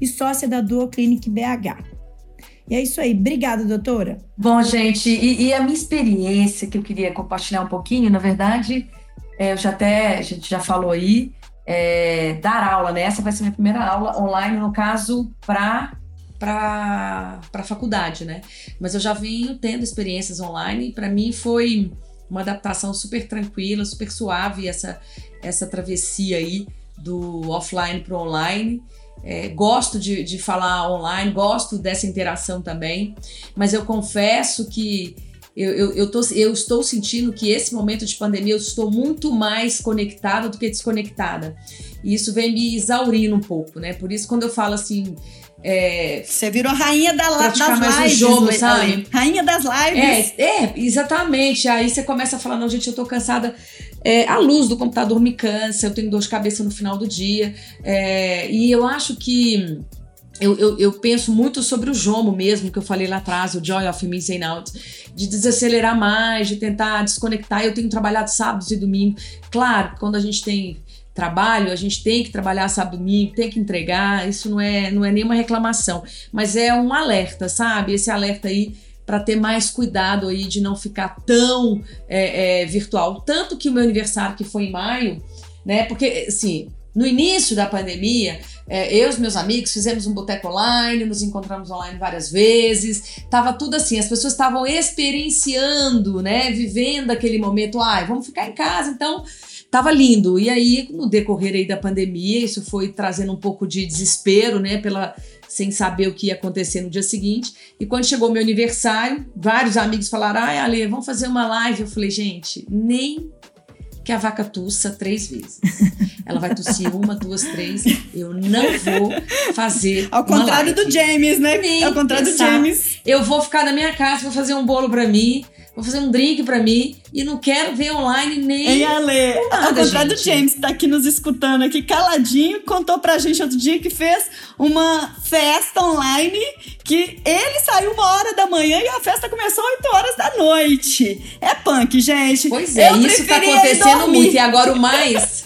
e 0.01 0.07
sócia 0.07 0.47
da 0.47 0.61
Duo 0.61 0.87
Clinic 0.87 1.29
BH. 1.29 1.83
E 2.69 2.75
é 2.75 2.81
isso 2.81 3.01
aí. 3.01 3.13
Obrigada, 3.13 3.65
doutora. 3.65 4.17
Bom, 4.37 4.61
gente, 4.63 5.09
e, 5.09 5.43
e 5.43 5.53
a 5.53 5.61
minha 5.61 5.73
experiência 5.73 6.67
que 6.67 6.77
eu 6.77 6.81
queria 6.81 7.11
compartilhar 7.11 7.61
um 7.61 7.67
pouquinho, 7.67 8.09
na 8.09 8.19
verdade, 8.19 8.87
eu 9.51 9.57
já 9.57 9.69
até, 9.69 10.17
a 10.17 10.21
gente 10.21 10.49
já 10.49 10.59
falou 10.59 10.91
aí, 10.91 11.33
é, 11.65 12.33
dar 12.41 12.71
aula, 12.71 12.91
né? 12.91 13.01
Essa 13.01 13.21
vai 13.21 13.31
ser 13.31 13.43
minha 13.43 13.53
primeira 13.53 13.83
aula 13.83 14.17
online, 14.21 14.57
no 14.57 14.71
caso, 14.71 15.31
para 15.45 15.93
para 16.39 17.39
a 17.53 17.63
faculdade, 17.63 18.25
né? 18.25 18.41
Mas 18.77 18.93
eu 18.93 18.99
já 18.99 19.13
venho 19.13 19.57
tendo 19.57 19.81
experiências 19.81 20.41
online 20.41 20.91
para 20.91 21.07
mim 21.07 21.31
foi 21.31 21.89
uma 22.29 22.41
adaptação 22.41 22.93
super 22.93 23.27
tranquila, 23.27 23.85
super 23.85 24.11
suave 24.11 24.67
essa, 24.67 24.99
essa 25.41 25.65
travessia 25.67 26.37
aí 26.37 26.67
do 26.97 27.49
offline 27.49 28.01
para 28.01 28.17
online. 28.17 28.81
É, 29.23 29.47
gosto 29.49 29.97
de, 29.97 30.21
de 30.23 30.37
falar 30.37 30.91
online, 30.91 31.31
gosto 31.31 31.77
dessa 31.77 32.05
interação 32.05 32.61
também, 32.61 33.15
mas 33.55 33.71
eu 33.71 33.85
confesso 33.85 34.67
que 34.67 35.15
eu, 35.55 35.71
eu, 35.71 35.93
eu, 35.93 36.11
tô, 36.11 36.21
eu 36.31 36.51
estou 36.51 36.81
sentindo 36.81 37.31
que 37.31 37.51
esse 37.51 37.73
momento 37.73 38.05
de 38.05 38.15
pandemia 38.15 38.53
eu 38.53 38.57
estou 38.57 38.89
muito 38.89 39.31
mais 39.31 39.79
conectada 39.79 40.49
do 40.49 40.57
que 40.57 40.67
desconectada. 40.67 41.55
E 42.03 42.13
isso 42.13 42.33
vem 42.33 42.51
me 42.51 42.75
exaurindo 42.75 43.35
um 43.35 43.39
pouco, 43.39 43.79
né? 43.79 43.93
Por 43.93 44.11
isso, 44.11 44.27
quando 44.27 44.43
eu 44.43 44.49
falo 44.49 44.73
assim. 44.73 45.15
É, 45.65 46.23
Você 46.27 46.51
virou 46.51 46.73
rainha 46.73 47.13
da, 47.13 47.47
das 47.47 47.57
lives. 47.57 48.17
Jogo, 48.17 48.51
sabe? 48.51 49.07
Rainha 49.09 49.43
das 49.43 49.63
lives. 49.63 50.33
É, 50.37 50.43
é, 50.43 50.73
exatamente. 50.75 51.67
Aí 51.69 51.89
você 51.89 52.03
começa 52.03 52.35
a 52.35 52.39
falar: 52.39 52.57
não, 52.57 52.67
gente, 52.67 52.87
eu 52.87 52.93
tô 52.93 53.05
cansada. 53.05 53.55
É, 54.03 54.27
a 54.27 54.37
luz 54.39 54.67
do 54.67 54.75
computador 54.75 55.17
me 55.21 55.33
cansa, 55.33 55.87
eu 55.87 55.93
tenho 55.93 56.09
dor 56.09 56.19
de 56.19 56.27
cabeça 56.27 56.63
no 56.63 56.71
final 56.71 56.97
do 56.97 57.07
dia. 57.07 57.55
É, 57.81 58.51
e 58.51 58.69
eu 58.69 58.85
acho 58.85 59.15
que 59.15 59.79
eu, 60.39 60.57
eu, 60.57 60.79
eu, 60.79 60.91
penso 60.93 61.31
muito 61.31 61.61
sobre 61.61 61.89
o 61.89 61.93
Jomo 61.93 62.31
mesmo, 62.31 62.71
que 62.71 62.77
eu 62.77 62.81
falei 62.81 63.07
lá 63.07 63.17
atrás, 63.17 63.53
o 63.53 63.63
Joy 63.63 63.87
of 63.87 64.05
Missing 64.07 64.43
Out, 64.43 64.71
de 65.13 65.27
desacelerar 65.27 65.97
mais, 65.97 66.47
de 66.47 66.55
tentar 66.55 67.03
desconectar. 67.03 67.63
Eu 67.63 67.73
tenho 67.73 67.87
trabalhado 67.87 68.29
sábados 68.29 68.71
e 68.71 68.75
domingos. 68.75 69.23
Claro, 69.51 69.95
quando 69.99 70.15
a 70.15 70.19
gente 70.19 70.43
tem 70.43 70.77
trabalho, 71.13 71.71
a 71.71 71.75
gente 71.75 72.03
tem 72.03 72.23
que 72.23 72.31
trabalhar 72.31 72.67
sábado 72.67 72.95
e 72.95 72.97
domingo, 72.97 73.35
tem 73.35 73.49
que 73.49 73.59
entregar, 73.59 74.27
isso 74.27 74.49
não 74.49 74.59
é, 74.59 74.89
não 74.89 75.05
é 75.05 75.11
nenhuma 75.11 75.35
reclamação, 75.35 76.03
mas 76.31 76.55
é 76.55 76.73
um 76.73 76.91
alerta, 76.91 77.47
sabe? 77.47 77.93
Esse 77.93 78.09
alerta 78.09 78.47
aí 78.47 78.73
para 79.05 79.19
ter 79.19 79.35
mais 79.35 79.69
cuidado 79.69 80.27
aí 80.27 80.45
de 80.45 80.61
não 80.61 80.75
ficar 80.75 81.17
tão 81.25 81.83
é, 82.07 82.61
é, 82.61 82.65
virtual. 82.65 83.21
Tanto 83.21 83.57
que 83.57 83.69
o 83.69 83.71
meu 83.71 83.83
aniversário, 83.83 84.35
que 84.35 84.43
foi 84.43 84.65
em 84.65 84.71
maio, 84.71 85.21
né? 85.65 85.83
Porque, 85.83 86.25
assim, 86.27 86.69
no 86.95 87.05
início 87.05 87.55
da 87.55 87.65
pandemia, 87.65 88.39
é, 88.67 88.95
eu 88.95 89.07
e 89.07 89.09
os 89.09 89.17
meus 89.17 89.35
amigos 89.35 89.73
fizemos 89.73 90.05
um 90.05 90.13
boteco 90.13 90.47
online, 90.47 91.05
nos 91.05 91.21
encontramos 91.21 91.69
online 91.71 91.97
várias 91.97 92.31
vezes, 92.31 93.23
tava 93.29 93.53
tudo 93.53 93.75
assim, 93.75 93.99
as 93.99 94.07
pessoas 94.07 94.33
estavam 94.33 94.65
experienciando, 94.65 96.21
né, 96.21 96.51
vivendo 96.51 97.11
aquele 97.11 97.37
momento, 97.37 97.79
ai, 97.79 98.05
vamos 98.05 98.25
ficar 98.25 98.47
em 98.47 98.53
casa, 98.53 98.91
então 98.91 99.23
tava 99.71 99.91
lindo. 99.91 100.37
E 100.37 100.51
aí, 100.51 100.87
no 100.91 101.09
decorrer 101.09 101.55
aí 101.55 101.67
da 101.67 101.75
pandemia, 101.75 102.45
isso 102.45 102.63
foi 102.63 102.89
trazendo 102.89 103.33
um 103.33 103.37
pouco 103.37 103.65
de 103.65 103.85
desespero, 103.85 104.59
né, 104.59 104.77
pela 104.77 105.15
sem 105.47 105.69
saber 105.69 106.07
o 106.07 106.13
que 106.15 106.27
ia 106.27 106.33
acontecer 106.33 106.81
no 106.81 106.89
dia 106.89 107.03
seguinte. 107.03 107.53
E 107.79 107.85
quando 107.85 108.05
chegou 108.05 108.31
meu 108.31 108.41
aniversário, 108.41 109.25
vários 109.35 109.77
amigos 109.77 110.09
falaram: 110.09 110.41
"Ai, 110.41 110.57
Ale, 110.57 110.87
vamos 110.87 111.05
fazer 111.05 111.27
uma 111.27 111.47
live". 111.47 111.81
Eu 111.81 111.87
falei: 111.87 112.09
"Gente, 112.09 112.65
nem 112.69 113.31
que 114.03 114.11
a 114.11 114.17
vaca 114.17 114.43
tussa 114.43 114.89
três 114.91 115.27
vezes. 115.27 115.59
Ela 116.25 116.39
vai 116.39 116.53
tossir 116.53 116.93
uma, 116.95 117.15
duas, 117.15 117.43
três. 117.43 117.83
Eu 118.13 118.33
não 118.33 118.63
vou 118.79 119.11
fazer. 119.53 120.07
Ao 120.11 120.23
contrário 120.23 120.73
do 120.75 120.89
James, 120.89 121.39
né? 121.39 121.57
Nem 121.57 121.83
Ao 121.83 121.93
contrário 121.93 122.25
pensar. 122.25 122.45
do 122.45 122.51
James. 122.53 122.99
Eu 123.05 123.23
vou 123.23 123.41
ficar 123.41 123.65
na 123.65 123.71
minha 123.73 123.93
casa, 123.93 124.23
vou 124.23 124.31
fazer 124.31 124.53
um 124.53 124.65
bolo 124.65 124.89
para 124.89 125.07
mim, 125.07 125.45
vou 125.75 125.83
fazer 125.83 125.99
um 125.99 126.11
drink 126.11 126.43
para 126.43 126.59
mim 126.61 126.95
e 127.13 127.23
não 127.23 127.37
quero 127.37 127.75
ver 127.75 127.91
online 127.91 128.43
nem. 128.43 128.67
Ei, 128.67 128.83
Ale, 128.83 129.33
nada, 129.49 129.67
ao 129.67 129.75
contrário 129.75 130.09
do 130.11 130.17
gente. 130.17 130.25
James, 130.25 130.53
que 130.53 130.61
tá 130.61 130.67
aqui 130.69 130.87
nos 130.87 131.05
escutando 131.05 131.63
aqui 131.63 131.81
caladinho, 131.81 132.61
contou 132.61 132.99
pra 132.99 133.17
gente 133.17 133.41
outro 133.41 133.57
dia 133.57 133.79
que 133.79 133.89
fez 133.89 134.29
uma 134.57 135.15
festa 135.23 135.81
online 135.81 136.39
que 136.83 137.19
ele 137.25 137.59
saiu 137.61 137.91
uma 137.93 138.05
hora 138.05 138.35
da 138.35 138.45
manhã 138.45 138.79
e 138.79 138.87
a 138.87 138.99
festa 138.99 139.29
começou 139.29 139.63
8 139.63 139.95
horas 139.95 140.17
da 140.17 140.37
noite. 140.37 141.37
É 141.39 141.55
punk, 141.55 141.99
gente. 142.01 142.49
Pois 142.49 142.75
é, 142.75 142.89
Eu 142.89 143.01
isso 143.01 143.25
tá 143.25 143.37
acontecendo 143.37 144.07
muito. 144.09 144.33
E 144.33 144.37
agora 144.37 144.73
o 144.73 144.79
mais. 144.79 145.45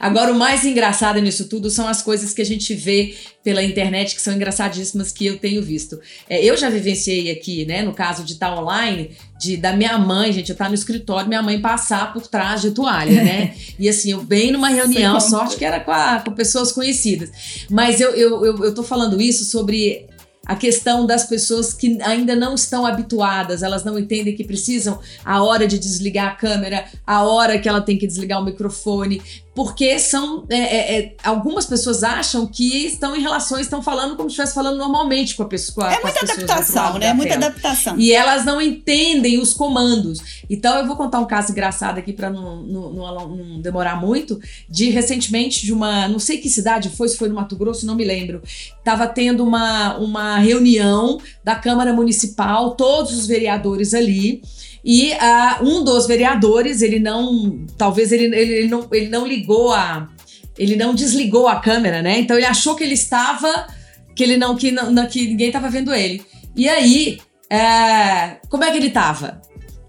Agora 0.00 0.32
o 0.32 0.34
mais 0.34 0.64
engraçado 0.64 1.20
nisso 1.20 1.48
tudo 1.48 1.70
são 1.70 1.86
as 1.86 2.02
coisas 2.02 2.32
que 2.32 2.42
a 2.42 2.44
gente 2.44 2.74
vê 2.74 3.14
pela 3.44 3.62
internet 3.62 4.14
que 4.14 4.20
são 4.20 4.34
engraçadíssimas 4.34 5.12
que 5.12 5.26
eu 5.26 5.38
tenho 5.38 5.62
visto. 5.62 6.00
É, 6.28 6.44
eu 6.44 6.56
já 6.56 6.68
vivenciei 6.68 7.30
aqui, 7.30 7.64
né, 7.64 7.82
no 7.82 7.92
caso 7.92 8.24
de 8.24 8.32
estar 8.32 8.58
online, 8.58 9.10
de 9.38 9.56
da 9.56 9.72
minha 9.74 9.98
mãe, 9.98 10.32
gente, 10.32 10.48
eu 10.48 10.54
estar 10.54 10.68
no 10.68 10.74
escritório, 10.74 11.28
minha 11.28 11.42
mãe 11.42 11.60
passar 11.60 12.12
por 12.12 12.26
trás 12.26 12.62
de 12.62 12.70
toalha, 12.70 13.22
né? 13.22 13.54
E 13.78 13.88
assim, 13.88 14.10
eu 14.12 14.22
bem 14.22 14.50
numa 14.52 14.68
reunião, 14.68 15.14
sorte 15.20 15.56
que 15.56 15.64
era 15.64 15.80
com, 15.80 15.90
a- 15.92 16.20
com 16.24 16.32
pessoas 16.32 16.72
conhecidas. 16.72 17.30
Mas 17.70 18.00
eu, 18.00 18.10
eu, 18.14 18.44
eu, 18.46 18.64
eu 18.64 18.74
tô 18.74 18.82
falando 18.82 19.20
isso 19.20 19.44
sobre 19.44 20.06
a 20.46 20.54
questão 20.54 21.04
das 21.04 21.24
pessoas 21.24 21.72
que 21.74 21.98
ainda 22.02 22.36
não 22.36 22.54
estão 22.54 22.86
habituadas, 22.86 23.62
elas 23.64 23.84
não 23.84 23.98
entendem 23.98 24.34
que 24.36 24.44
precisam 24.44 24.98
a 25.24 25.42
hora 25.42 25.66
de 25.66 25.76
desligar 25.78 26.28
a 26.28 26.34
câmera, 26.36 26.84
a 27.06 27.24
hora 27.24 27.58
que 27.58 27.68
ela 27.68 27.80
tem 27.80 27.98
que 27.98 28.06
desligar 28.06 28.40
o 28.40 28.44
microfone, 28.44 29.20
porque 29.56 29.98
são 29.98 30.44
é, 30.50 30.56
é, 30.58 30.98
é, 31.00 31.16
algumas 31.24 31.64
pessoas 31.64 32.04
acham 32.04 32.46
que 32.46 32.86
estão 32.86 33.16
em 33.16 33.20
relações, 33.22 33.62
estão 33.62 33.82
falando 33.82 34.14
como 34.14 34.28
se 34.28 34.34
estivesse 34.34 34.54
falando 34.54 34.76
normalmente 34.76 35.34
com 35.34 35.42
a 35.42 35.46
pessoa. 35.46 35.90
É 35.92 36.00
muita 36.02 36.20
adaptação, 36.20 36.98
né? 36.98 37.08
da 37.08 37.14
Muita 37.14 37.32
tela. 37.32 37.46
adaptação. 37.46 37.98
E 37.98 38.12
elas 38.12 38.44
não 38.44 38.60
entendem 38.60 39.40
os 39.40 39.54
comandos. 39.54 40.42
Então 40.48 40.76
eu 40.78 40.86
vou 40.86 40.94
contar 40.94 41.18
um 41.20 41.24
caso 41.24 41.52
engraçado 41.52 41.96
aqui 41.98 42.12
para 42.12 42.28
não, 42.28 42.62
não, 42.62 42.92
não- 42.92 43.28
não 43.36 43.60
demorar 43.60 43.98
muito. 43.98 44.38
De 44.68 44.90
recentemente, 44.90 45.64
de 45.64 45.72
uma. 45.72 46.06
Não 46.06 46.18
sei 46.18 46.36
que 46.36 46.50
cidade 46.50 46.90
foi, 46.90 47.08
se 47.08 47.16
foi 47.16 47.28
no 47.30 47.34
Mato 47.34 47.56
Grosso, 47.56 47.86
não 47.86 47.94
me 47.94 48.04
lembro. 48.04 48.42
Tava 48.84 49.06
tendo 49.06 49.42
uma, 49.42 49.96
uma 49.96 50.38
reunião 50.38 51.18
da 51.42 51.54
Câmara 51.56 51.94
Municipal, 51.94 52.72
todos 52.76 53.16
os 53.16 53.26
vereadores 53.26 53.94
ali. 53.94 54.42
E 54.88 55.12
ah, 55.14 55.58
um 55.62 55.82
dos 55.82 56.06
vereadores, 56.06 56.80
ele 56.80 57.00
não. 57.00 57.66
Talvez 57.76 58.12
ele, 58.12 58.26
ele, 58.26 58.52
ele 58.52 58.68
não, 58.68 58.86
ele 58.92 59.08
não 59.08 59.26
ligou 59.26 59.74
a. 59.74 60.08
Ele 60.56 60.76
não 60.76 60.94
desligou 60.94 61.48
a 61.48 61.58
câmera, 61.58 62.00
né? 62.00 62.20
Então 62.20 62.36
ele 62.36 62.46
achou 62.46 62.76
que 62.76 62.84
ele 62.84 62.94
estava. 62.94 63.66
Que 64.14 64.22
ele 64.22 64.36
não. 64.36 64.54
Que, 64.54 64.70
não, 64.70 65.06
que 65.08 65.26
ninguém 65.26 65.48
estava 65.48 65.68
vendo 65.68 65.92
ele. 65.92 66.24
E 66.54 66.68
aí, 66.68 67.18
é, 67.50 68.36
como 68.48 68.62
é 68.62 68.70
que 68.70 68.76
ele 68.76 68.90
tava? 68.90 69.42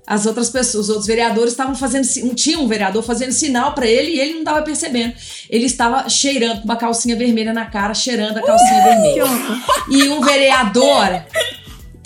As 0.05 0.25
outras 0.25 0.49
pessoas, 0.49 0.85
os 0.85 0.89
outros 0.89 1.05
vereadores 1.05 1.51
estavam 1.51 1.75
fazendo. 1.75 2.07
Um, 2.23 2.33
tinha 2.33 2.57
um 2.57 2.67
vereador 2.67 3.03
fazendo 3.03 3.33
sinal 3.33 3.75
pra 3.75 3.85
ele 3.85 4.13
e 4.13 4.19
ele 4.19 4.33
não 4.33 4.39
estava 4.39 4.63
percebendo. 4.63 5.13
Ele 5.47 5.65
estava 5.65 6.09
cheirando 6.09 6.61
com 6.61 6.65
uma 6.65 6.75
calcinha 6.75 7.15
vermelha 7.15 7.53
na 7.53 7.67
cara, 7.67 7.93
cheirando 7.93 8.37
a 8.37 8.41
calcinha 8.41 8.81
vermelha. 8.81 9.25
E 9.91 10.09
um 10.09 10.21
vereador 10.21 11.23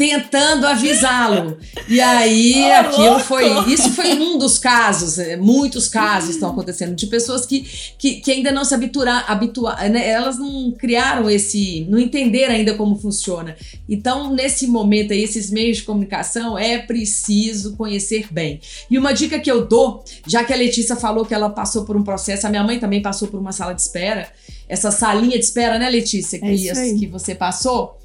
tentando 0.02 0.66
avisá-lo. 0.66 1.60
E 1.88 2.02
aí, 2.02 2.56
Ô, 2.74 2.74
aquilo 2.74 3.06
louco! 3.06 3.24
foi. 3.24 3.72
Isso 3.72 3.92
foi 3.92 4.14
um 4.14 4.36
dos 4.36 4.58
casos, 4.58 5.20
é, 5.20 5.38
muitos 5.38 5.88
casos 5.88 6.32
estão 6.32 6.50
acontecendo, 6.50 6.96
de 6.96 7.06
pessoas 7.06 7.46
que, 7.46 7.68
que, 8.00 8.16
que 8.16 8.32
ainda 8.32 8.52
não 8.52 8.66
se 8.66 8.74
habituar, 8.74 9.26
habituar, 9.28 9.88
né, 9.92 10.10
elas 10.10 10.40
não 10.40 10.72
criaram 10.72 11.30
esse. 11.30 11.86
não 11.88 12.00
entenderam 12.00 12.56
ainda 12.56 12.74
como 12.74 12.96
funciona. 12.96 13.56
Então, 13.88 14.34
nesse 14.34 14.66
momento 14.66 15.14
aí, 15.14 15.22
esses 15.22 15.52
meios 15.52 15.78
de 15.78 15.84
comunicação 15.84 16.58
é 16.58 16.80
preciso 16.80 17.76
conhecer 17.76 18.26
bem. 18.32 18.60
E 18.90 18.98
uma 18.98 19.14
dica 19.14 19.40
que 19.40 19.52
eu 19.52 19.68
dou, 19.68 20.04
já 20.26 20.44
que 20.44 20.52
a 20.52 20.56
Letícia 20.56 20.96
falou 20.96 21.26
que 21.26 21.34
ela 21.36 21.52
passou 21.52 21.86
por 21.86 21.96
um 21.96 22.04
processo, 22.04 22.48
a 22.48 22.50
minha 22.50 22.64
mãe 22.64 22.80
também 22.80 23.04
passou 23.04 23.28
por 23.28 23.40
uma 23.40 23.52
sala 23.52 23.74
de 23.74 23.82
espera, 23.84 24.28
essa 24.68 24.90
salinha 24.90 25.38
de 25.38 25.46
espera, 25.46 25.78
né, 25.78 25.88
Letícia, 25.92 26.40
que, 26.40 26.46
É 26.96 26.98
que 26.98 27.06
você 27.06 27.36
passou. 27.36 28.01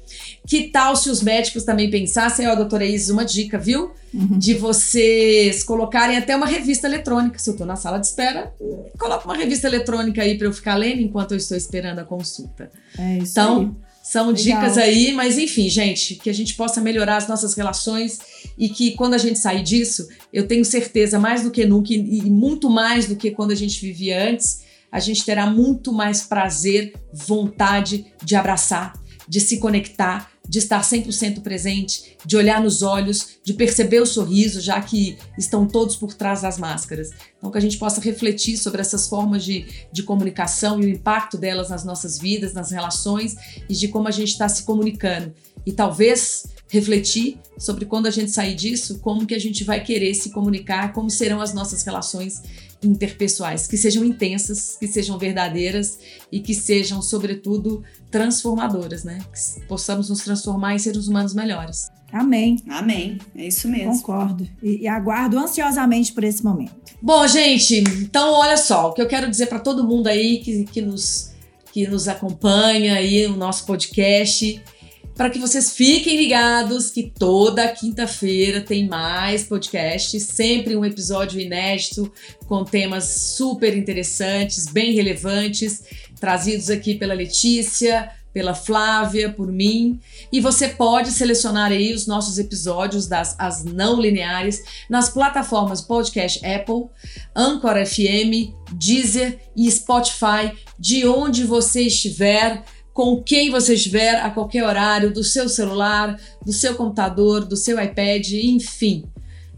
Que 0.47 0.69
tal 0.69 0.95
se 0.95 1.09
os 1.09 1.21
médicos 1.21 1.63
também 1.65 1.89
pensassem, 1.91 2.47
ó, 2.47 2.55
doutora 2.55 2.85
Isis, 2.85 3.09
uma 3.09 3.25
dica, 3.25 3.57
viu? 3.57 3.91
Uhum. 4.13 4.39
De 4.39 4.53
vocês 4.53 5.61
colocarem 5.63 6.15
até 6.17 6.35
uma 6.35 6.45
revista 6.47 6.87
eletrônica. 6.87 7.37
Se 7.37 7.49
eu 7.49 7.57
tô 7.57 7.65
na 7.65 7.75
sala 7.75 7.99
de 7.99 8.07
espera, 8.07 8.53
coloca 8.97 9.25
uma 9.25 9.35
revista 9.35 9.67
eletrônica 9.67 10.21
aí 10.21 10.37
para 10.37 10.47
eu 10.47 10.53
ficar 10.53 10.75
lendo 10.75 11.01
enquanto 11.01 11.31
eu 11.31 11.37
estou 11.37 11.57
esperando 11.57 11.99
a 11.99 12.05
consulta. 12.05 12.71
É 12.97 13.17
isso 13.17 13.31
Então, 13.33 13.59
aí. 13.59 13.69
são 14.01 14.27
Legal. 14.27 14.41
dicas 14.43 14.77
aí, 14.77 15.11
mas 15.11 15.37
enfim, 15.37 15.67
gente, 15.69 16.15
que 16.15 16.29
a 16.29 16.33
gente 16.33 16.55
possa 16.55 16.79
melhorar 16.79 17.17
as 17.17 17.27
nossas 17.27 17.53
relações 17.53 18.17
e 18.57 18.69
que 18.69 18.91
quando 18.91 19.15
a 19.15 19.17
gente 19.17 19.37
sair 19.39 19.61
disso, 19.63 20.07
eu 20.31 20.47
tenho 20.47 20.63
certeza, 20.63 21.19
mais 21.19 21.43
do 21.43 21.51
que 21.51 21.65
nunca 21.65 21.91
e 21.93 22.21
muito 22.29 22.69
mais 22.69 23.05
do 23.05 23.17
que 23.17 23.31
quando 23.31 23.51
a 23.51 23.55
gente 23.55 23.81
vivia 23.81 24.29
antes, 24.29 24.61
a 24.89 25.01
gente 25.01 25.25
terá 25.25 25.45
muito 25.45 25.91
mais 25.91 26.21
prazer, 26.23 26.93
vontade 27.13 28.05
de 28.23 28.35
abraçar, 28.37 28.93
de 29.27 29.41
se 29.41 29.59
conectar, 29.59 30.31
de 30.47 30.59
estar 30.59 30.81
100% 30.81 31.41
presente, 31.41 32.17
de 32.25 32.37
olhar 32.37 32.61
nos 32.61 32.81
olhos, 32.81 33.37
de 33.43 33.53
perceber 33.53 34.01
o 34.01 34.05
sorriso, 34.05 34.61
já 34.61 34.81
que 34.81 35.17
estão 35.37 35.67
todos 35.67 35.95
por 35.95 36.13
trás 36.13 36.41
das 36.41 36.57
máscaras. 36.57 37.11
Então, 37.37 37.51
que 37.51 37.57
a 37.57 37.61
gente 37.61 37.77
possa 37.77 38.01
refletir 38.01 38.57
sobre 38.57 38.81
essas 38.81 39.07
formas 39.07 39.43
de, 39.43 39.65
de 39.91 40.03
comunicação 40.03 40.81
e 40.81 40.85
o 40.85 40.89
impacto 40.89 41.37
delas 41.37 41.69
nas 41.69 41.83
nossas 41.83 42.17
vidas, 42.17 42.53
nas 42.53 42.71
relações 42.71 43.35
e 43.69 43.73
de 43.73 43.87
como 43.87 44.07
a 44.07 44.11
gente 44.11 44.29
está 44.29 44.47
se 44.47 44.63
comunicando. 44.63 45.33
e 45.65 45.71
talvez 45.71 46.45
refletir 46.69 47.39
sobre 47.57 47.85
quando 47.85 48.07
a 48.07 48.11
gente 48.11 48.31
sair 48.31 48.55
disso, 48.55 48.99
como 48.99 49.25
que 49.25 49.33
a 49.33 49.39
gente 49.39 49.63
vai 49.63 49.83
querer 49.83 50.13
se 50.13 50.31
comunicar, 50.31 50.91
como 50.93 51.09
serão 51.09 51.39
as 51.39 51.53
nossas 51.53 51.83
relações 51.83 52.41
interpessoais, 52.83 53.67
que 53.67 53.77
sejam 53.77 54.03
intensas, 54.03 54.77
que 54.79 54.87
sejam 54.87 55.17
verdadeiras 55.17 55.99
e 56.31 56.39
que 56.39 56.53
sejam, 56.53 57.01
sobretudo, 57.01 57.83
transformadoras, 58.11 59.03
né? 59.03 59.19
Que 59.33 59.65
possamos 59.65 60.09
nos 60.09 60.21
transformar 60.23 60.75
em 60.75 60.79
seres 60.79 61.07
humanos 61.07 61.33
melhores. 61.33 61.89
Amém. 62.11 62.57
Amém. 62.69 63.17
É 63.35 63.47
isso 63.47 63.67
mesmo. 63.67 63.91
Concordo. 63.93 64.47
E, 64.63 64.83
e 64.83 64.87
aguardo 64.87 65.37
ansiosamente 65.37 66.13
por 66.13 66.23
esse 66.23 66.43
momento. 66.43 66.75
Bom, 67.01 67.27
gente, 67.27 67.83
então 68.01 68.33
olha 68.33 68.57
só, 68.57 68.89
o 68.89 68.93
que 68.93 69.01
eu 69.01 69.07
quero 69.07 69.29
dizer 69.29 69.47
para 69.47 69.59
todo 69.59 69.83
mundo 69.83 70.07
aí 70.07 70.39
que, 70.39 70.63
que, 70.65 70.81
nos, 70.81 71.31
que 71.71 71.87
nos 71.87 72.07
acompanha 72.07 72.95
aí 72.95 73.27
no 73.27 73.35
nosso 73.35 73.65
podcast 73.65 74.61
para 75.17 75.31
que 75.31 75.39
vocês 75.39 75.71
fiquem 75.71 76.15
ligados 76.15 76.91
que 76.91 77.11
toda 77.17 77.67
quinta-feira 77.67 78.61
tem 78.61 78.87
mais 78.87 79.43
podcast, 79.43 80.19
sempre 80.19 80.77
um 80.77 80.85
episódio 80.85 81.41
inédito 81.41 82.11
com 82.45 82.63
temas 82.63 83.05
super 83.35 83.75
interessantes, 83.75 84.67
bem 84.67 84.93
relevantes, 84.93 85.83
trazidos 86.19 86.69
aqui 86.69 86.93
pela 86.93 87.15
Letícia, 87.15 88.11
pela 88.31 88.53
Flávia, 88.53 89.31
por 89.33 89.51
mim. 89.51 89.99
E 90.31 90.39
você 90.39 90.67
pode 90.67 91.09
selecionar 91.09 91.71
aí 91.71 91.91
os 91.95 92.05
nossos 92.05 92.37
episódios 92.37 93.07
das 93.07 93.35
as 93.39 93.63
não 93.63 93.99
lineares 93.99 94.63
nas 94.87 95.09
plataformas 95.09 95.81
podcast 95.81 96.45
Apple, 96.45 96.85
Anchor 97.35 97.83
FM, 97.83 98.53
Deezer 98.73 99.39
e 99.55 99.71
Spotify, 99.71 100.55
de 100.77 101.07
onde 101.07 101.43
você 101.43 101.81
estiver 101.81 102.63
com 102.97 103.21
quem 103.21 103.51
você 103.51 103.75
estiver 103.75 104.15
a 104.15 104.31
qualquer 104.31 104.63
horário, 104.63 105.13
do 105.13 105.23
seu 105.23 105.47
celular, 105.47 106.19
do 106.43 106.51
seu 106.51 106.73
computador, 106.73 107.45
do 107.45 107.55
seu 107.55 107.79
iPad, 107.79 108.27
enfim. 108.31 109.05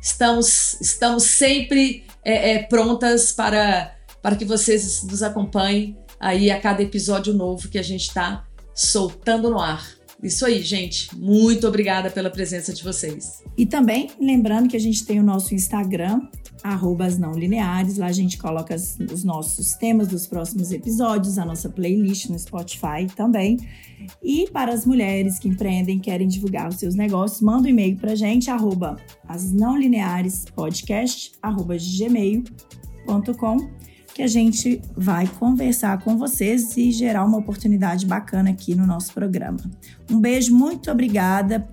Estamos, 0.01 0.77
estamos 0.81 1.23
sempre 1.23 2.03
é, 2.21 2.55
é, 2.55 2.63
prontas 2.63 3.31
para, 3.31 3.95
para 4.21 4.35
que 4.35 4.43
vocês 4.43 5.03
nos 5.03 5.23
acompanhem 5.23 5.97
aí 6.19 6.51
a 6.51 6.59
cada 6.59 6.83
episódio 6.83 7.33
novo 7.33 7.69
que 7.69 7.79
a 7.79 7.81
gente 7.81 8.01
está 8.01 8.45
soltando 8.75 9.49
no 9.49 9.57
ar. 9.61 9.87
Isso 10.21 10.45
aí, 10.45 10.61
gente. 10.61 11.15
Muito 11.15 11.65
obrigada 11.65 12.09
pela 12.09 12.29
presença 12.29 12.73
de 12.73 12.83
vocês. 12.83 13.41
E 13.57 13.65
também 13.65 14.11
lembrando 14.19 14.67
que 14.67 14.75
a 14.75 14.81
gente 14.81 15.05
tem 15.05 15.17
o 15.17 15.23
nosso 15.23 15.55
Instagram, 15.55 16.19
arrobas 16.63 17.17
não 17.17 17.31
lineares. 17.31 17.97
Lá 17.97 18.07
a 18.07 18.11
gente 18.11 18.37
coloca 18.37 18.75
os 18.75 19.23
nossos 19.23 19.73
temas 19.73 20.07
dos 20.07 20.27
próximos 20.27 20.71
episódios, 20.71 21.37
a 21.37 21.45
nossa 21.45 21.69
playlist 21.69 22.29
no 22.29 22.37
Spotify 22.37 23.07
também. 23.15 23.57
E 24.23 24.49
para 24.51 24.73
as 24.73 24.85
mulheres 24.85 25.39
que 25.39 25.47
empreendem, 25.47 25.99
querem 25.99 26.27
divulgar 26.27 26.69
os 26.69 26.75
seus 26.75 26.95
negócios, 26.95 27.41
manda 27.41 27.67
um 27.67 27.71
e-mail 27.71 27.97
para 27.97 28.13
a 28.13 28.15
gente, 28.15 28.49
arroba 28.49 28.97
as 29.27 29.51
não 29.51 29.77
lineares 29.77 30.45
podcast, 30.55 31.31
arroba 31.41 31.75
gmail.com 31.77 33.79
que 34.13 34.23
a 34.23 34.27
gente 34.27 34.81
vai 34.97 35.27
conversar 35.27 36.03
com 36.03 36.17
vocês 36.17 36.75
e 36.75 36.91
gerar 36.91 37.23
uma 37.23 37.37
oportunidade 37.37 38.05
bacana 38.05 38.49
aqui 38.49 38.75
no 38.75 38.85
nosso 38.85 39.13
programa. 39.13 39.59
Um 40.11 40.19
beijo, 40.19 40.53
muito 40.53 40.91
obrigada, 40.91 41.65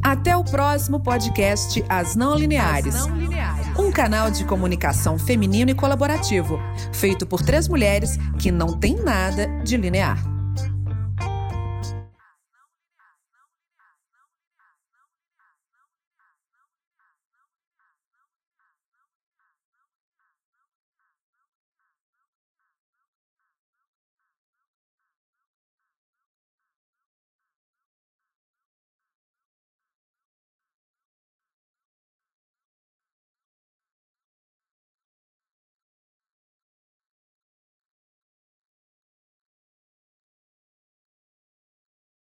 Até 0.03 0.37
o 0.37 0.45
próximo 0.45 1.01
podcast 1.01 1.85
As 1.89 2.15
Não 2.15 2.37
Lineares. 2.37 2.95
As 2.95 3.07
não 3.07 3.17
lineares. 3.17 3.79
Um 3.79 3.91
canal 3.91 4.31
de 4.31 4.45
comunicação 4.45 5.19
feminino 5.19 5.71
e 5.71 5.75
colaborativo, 5.75 6.59
feito 6.93 7.27
por 7.27 7.43
três 7.43 7.69
mulheres 7.69 8.17
que 8.39 8.51
não 8.51 8.79
têm 8.79 8.97
nada 8.97 9.49
de 9.65 9.77
linear. 9.77 10.34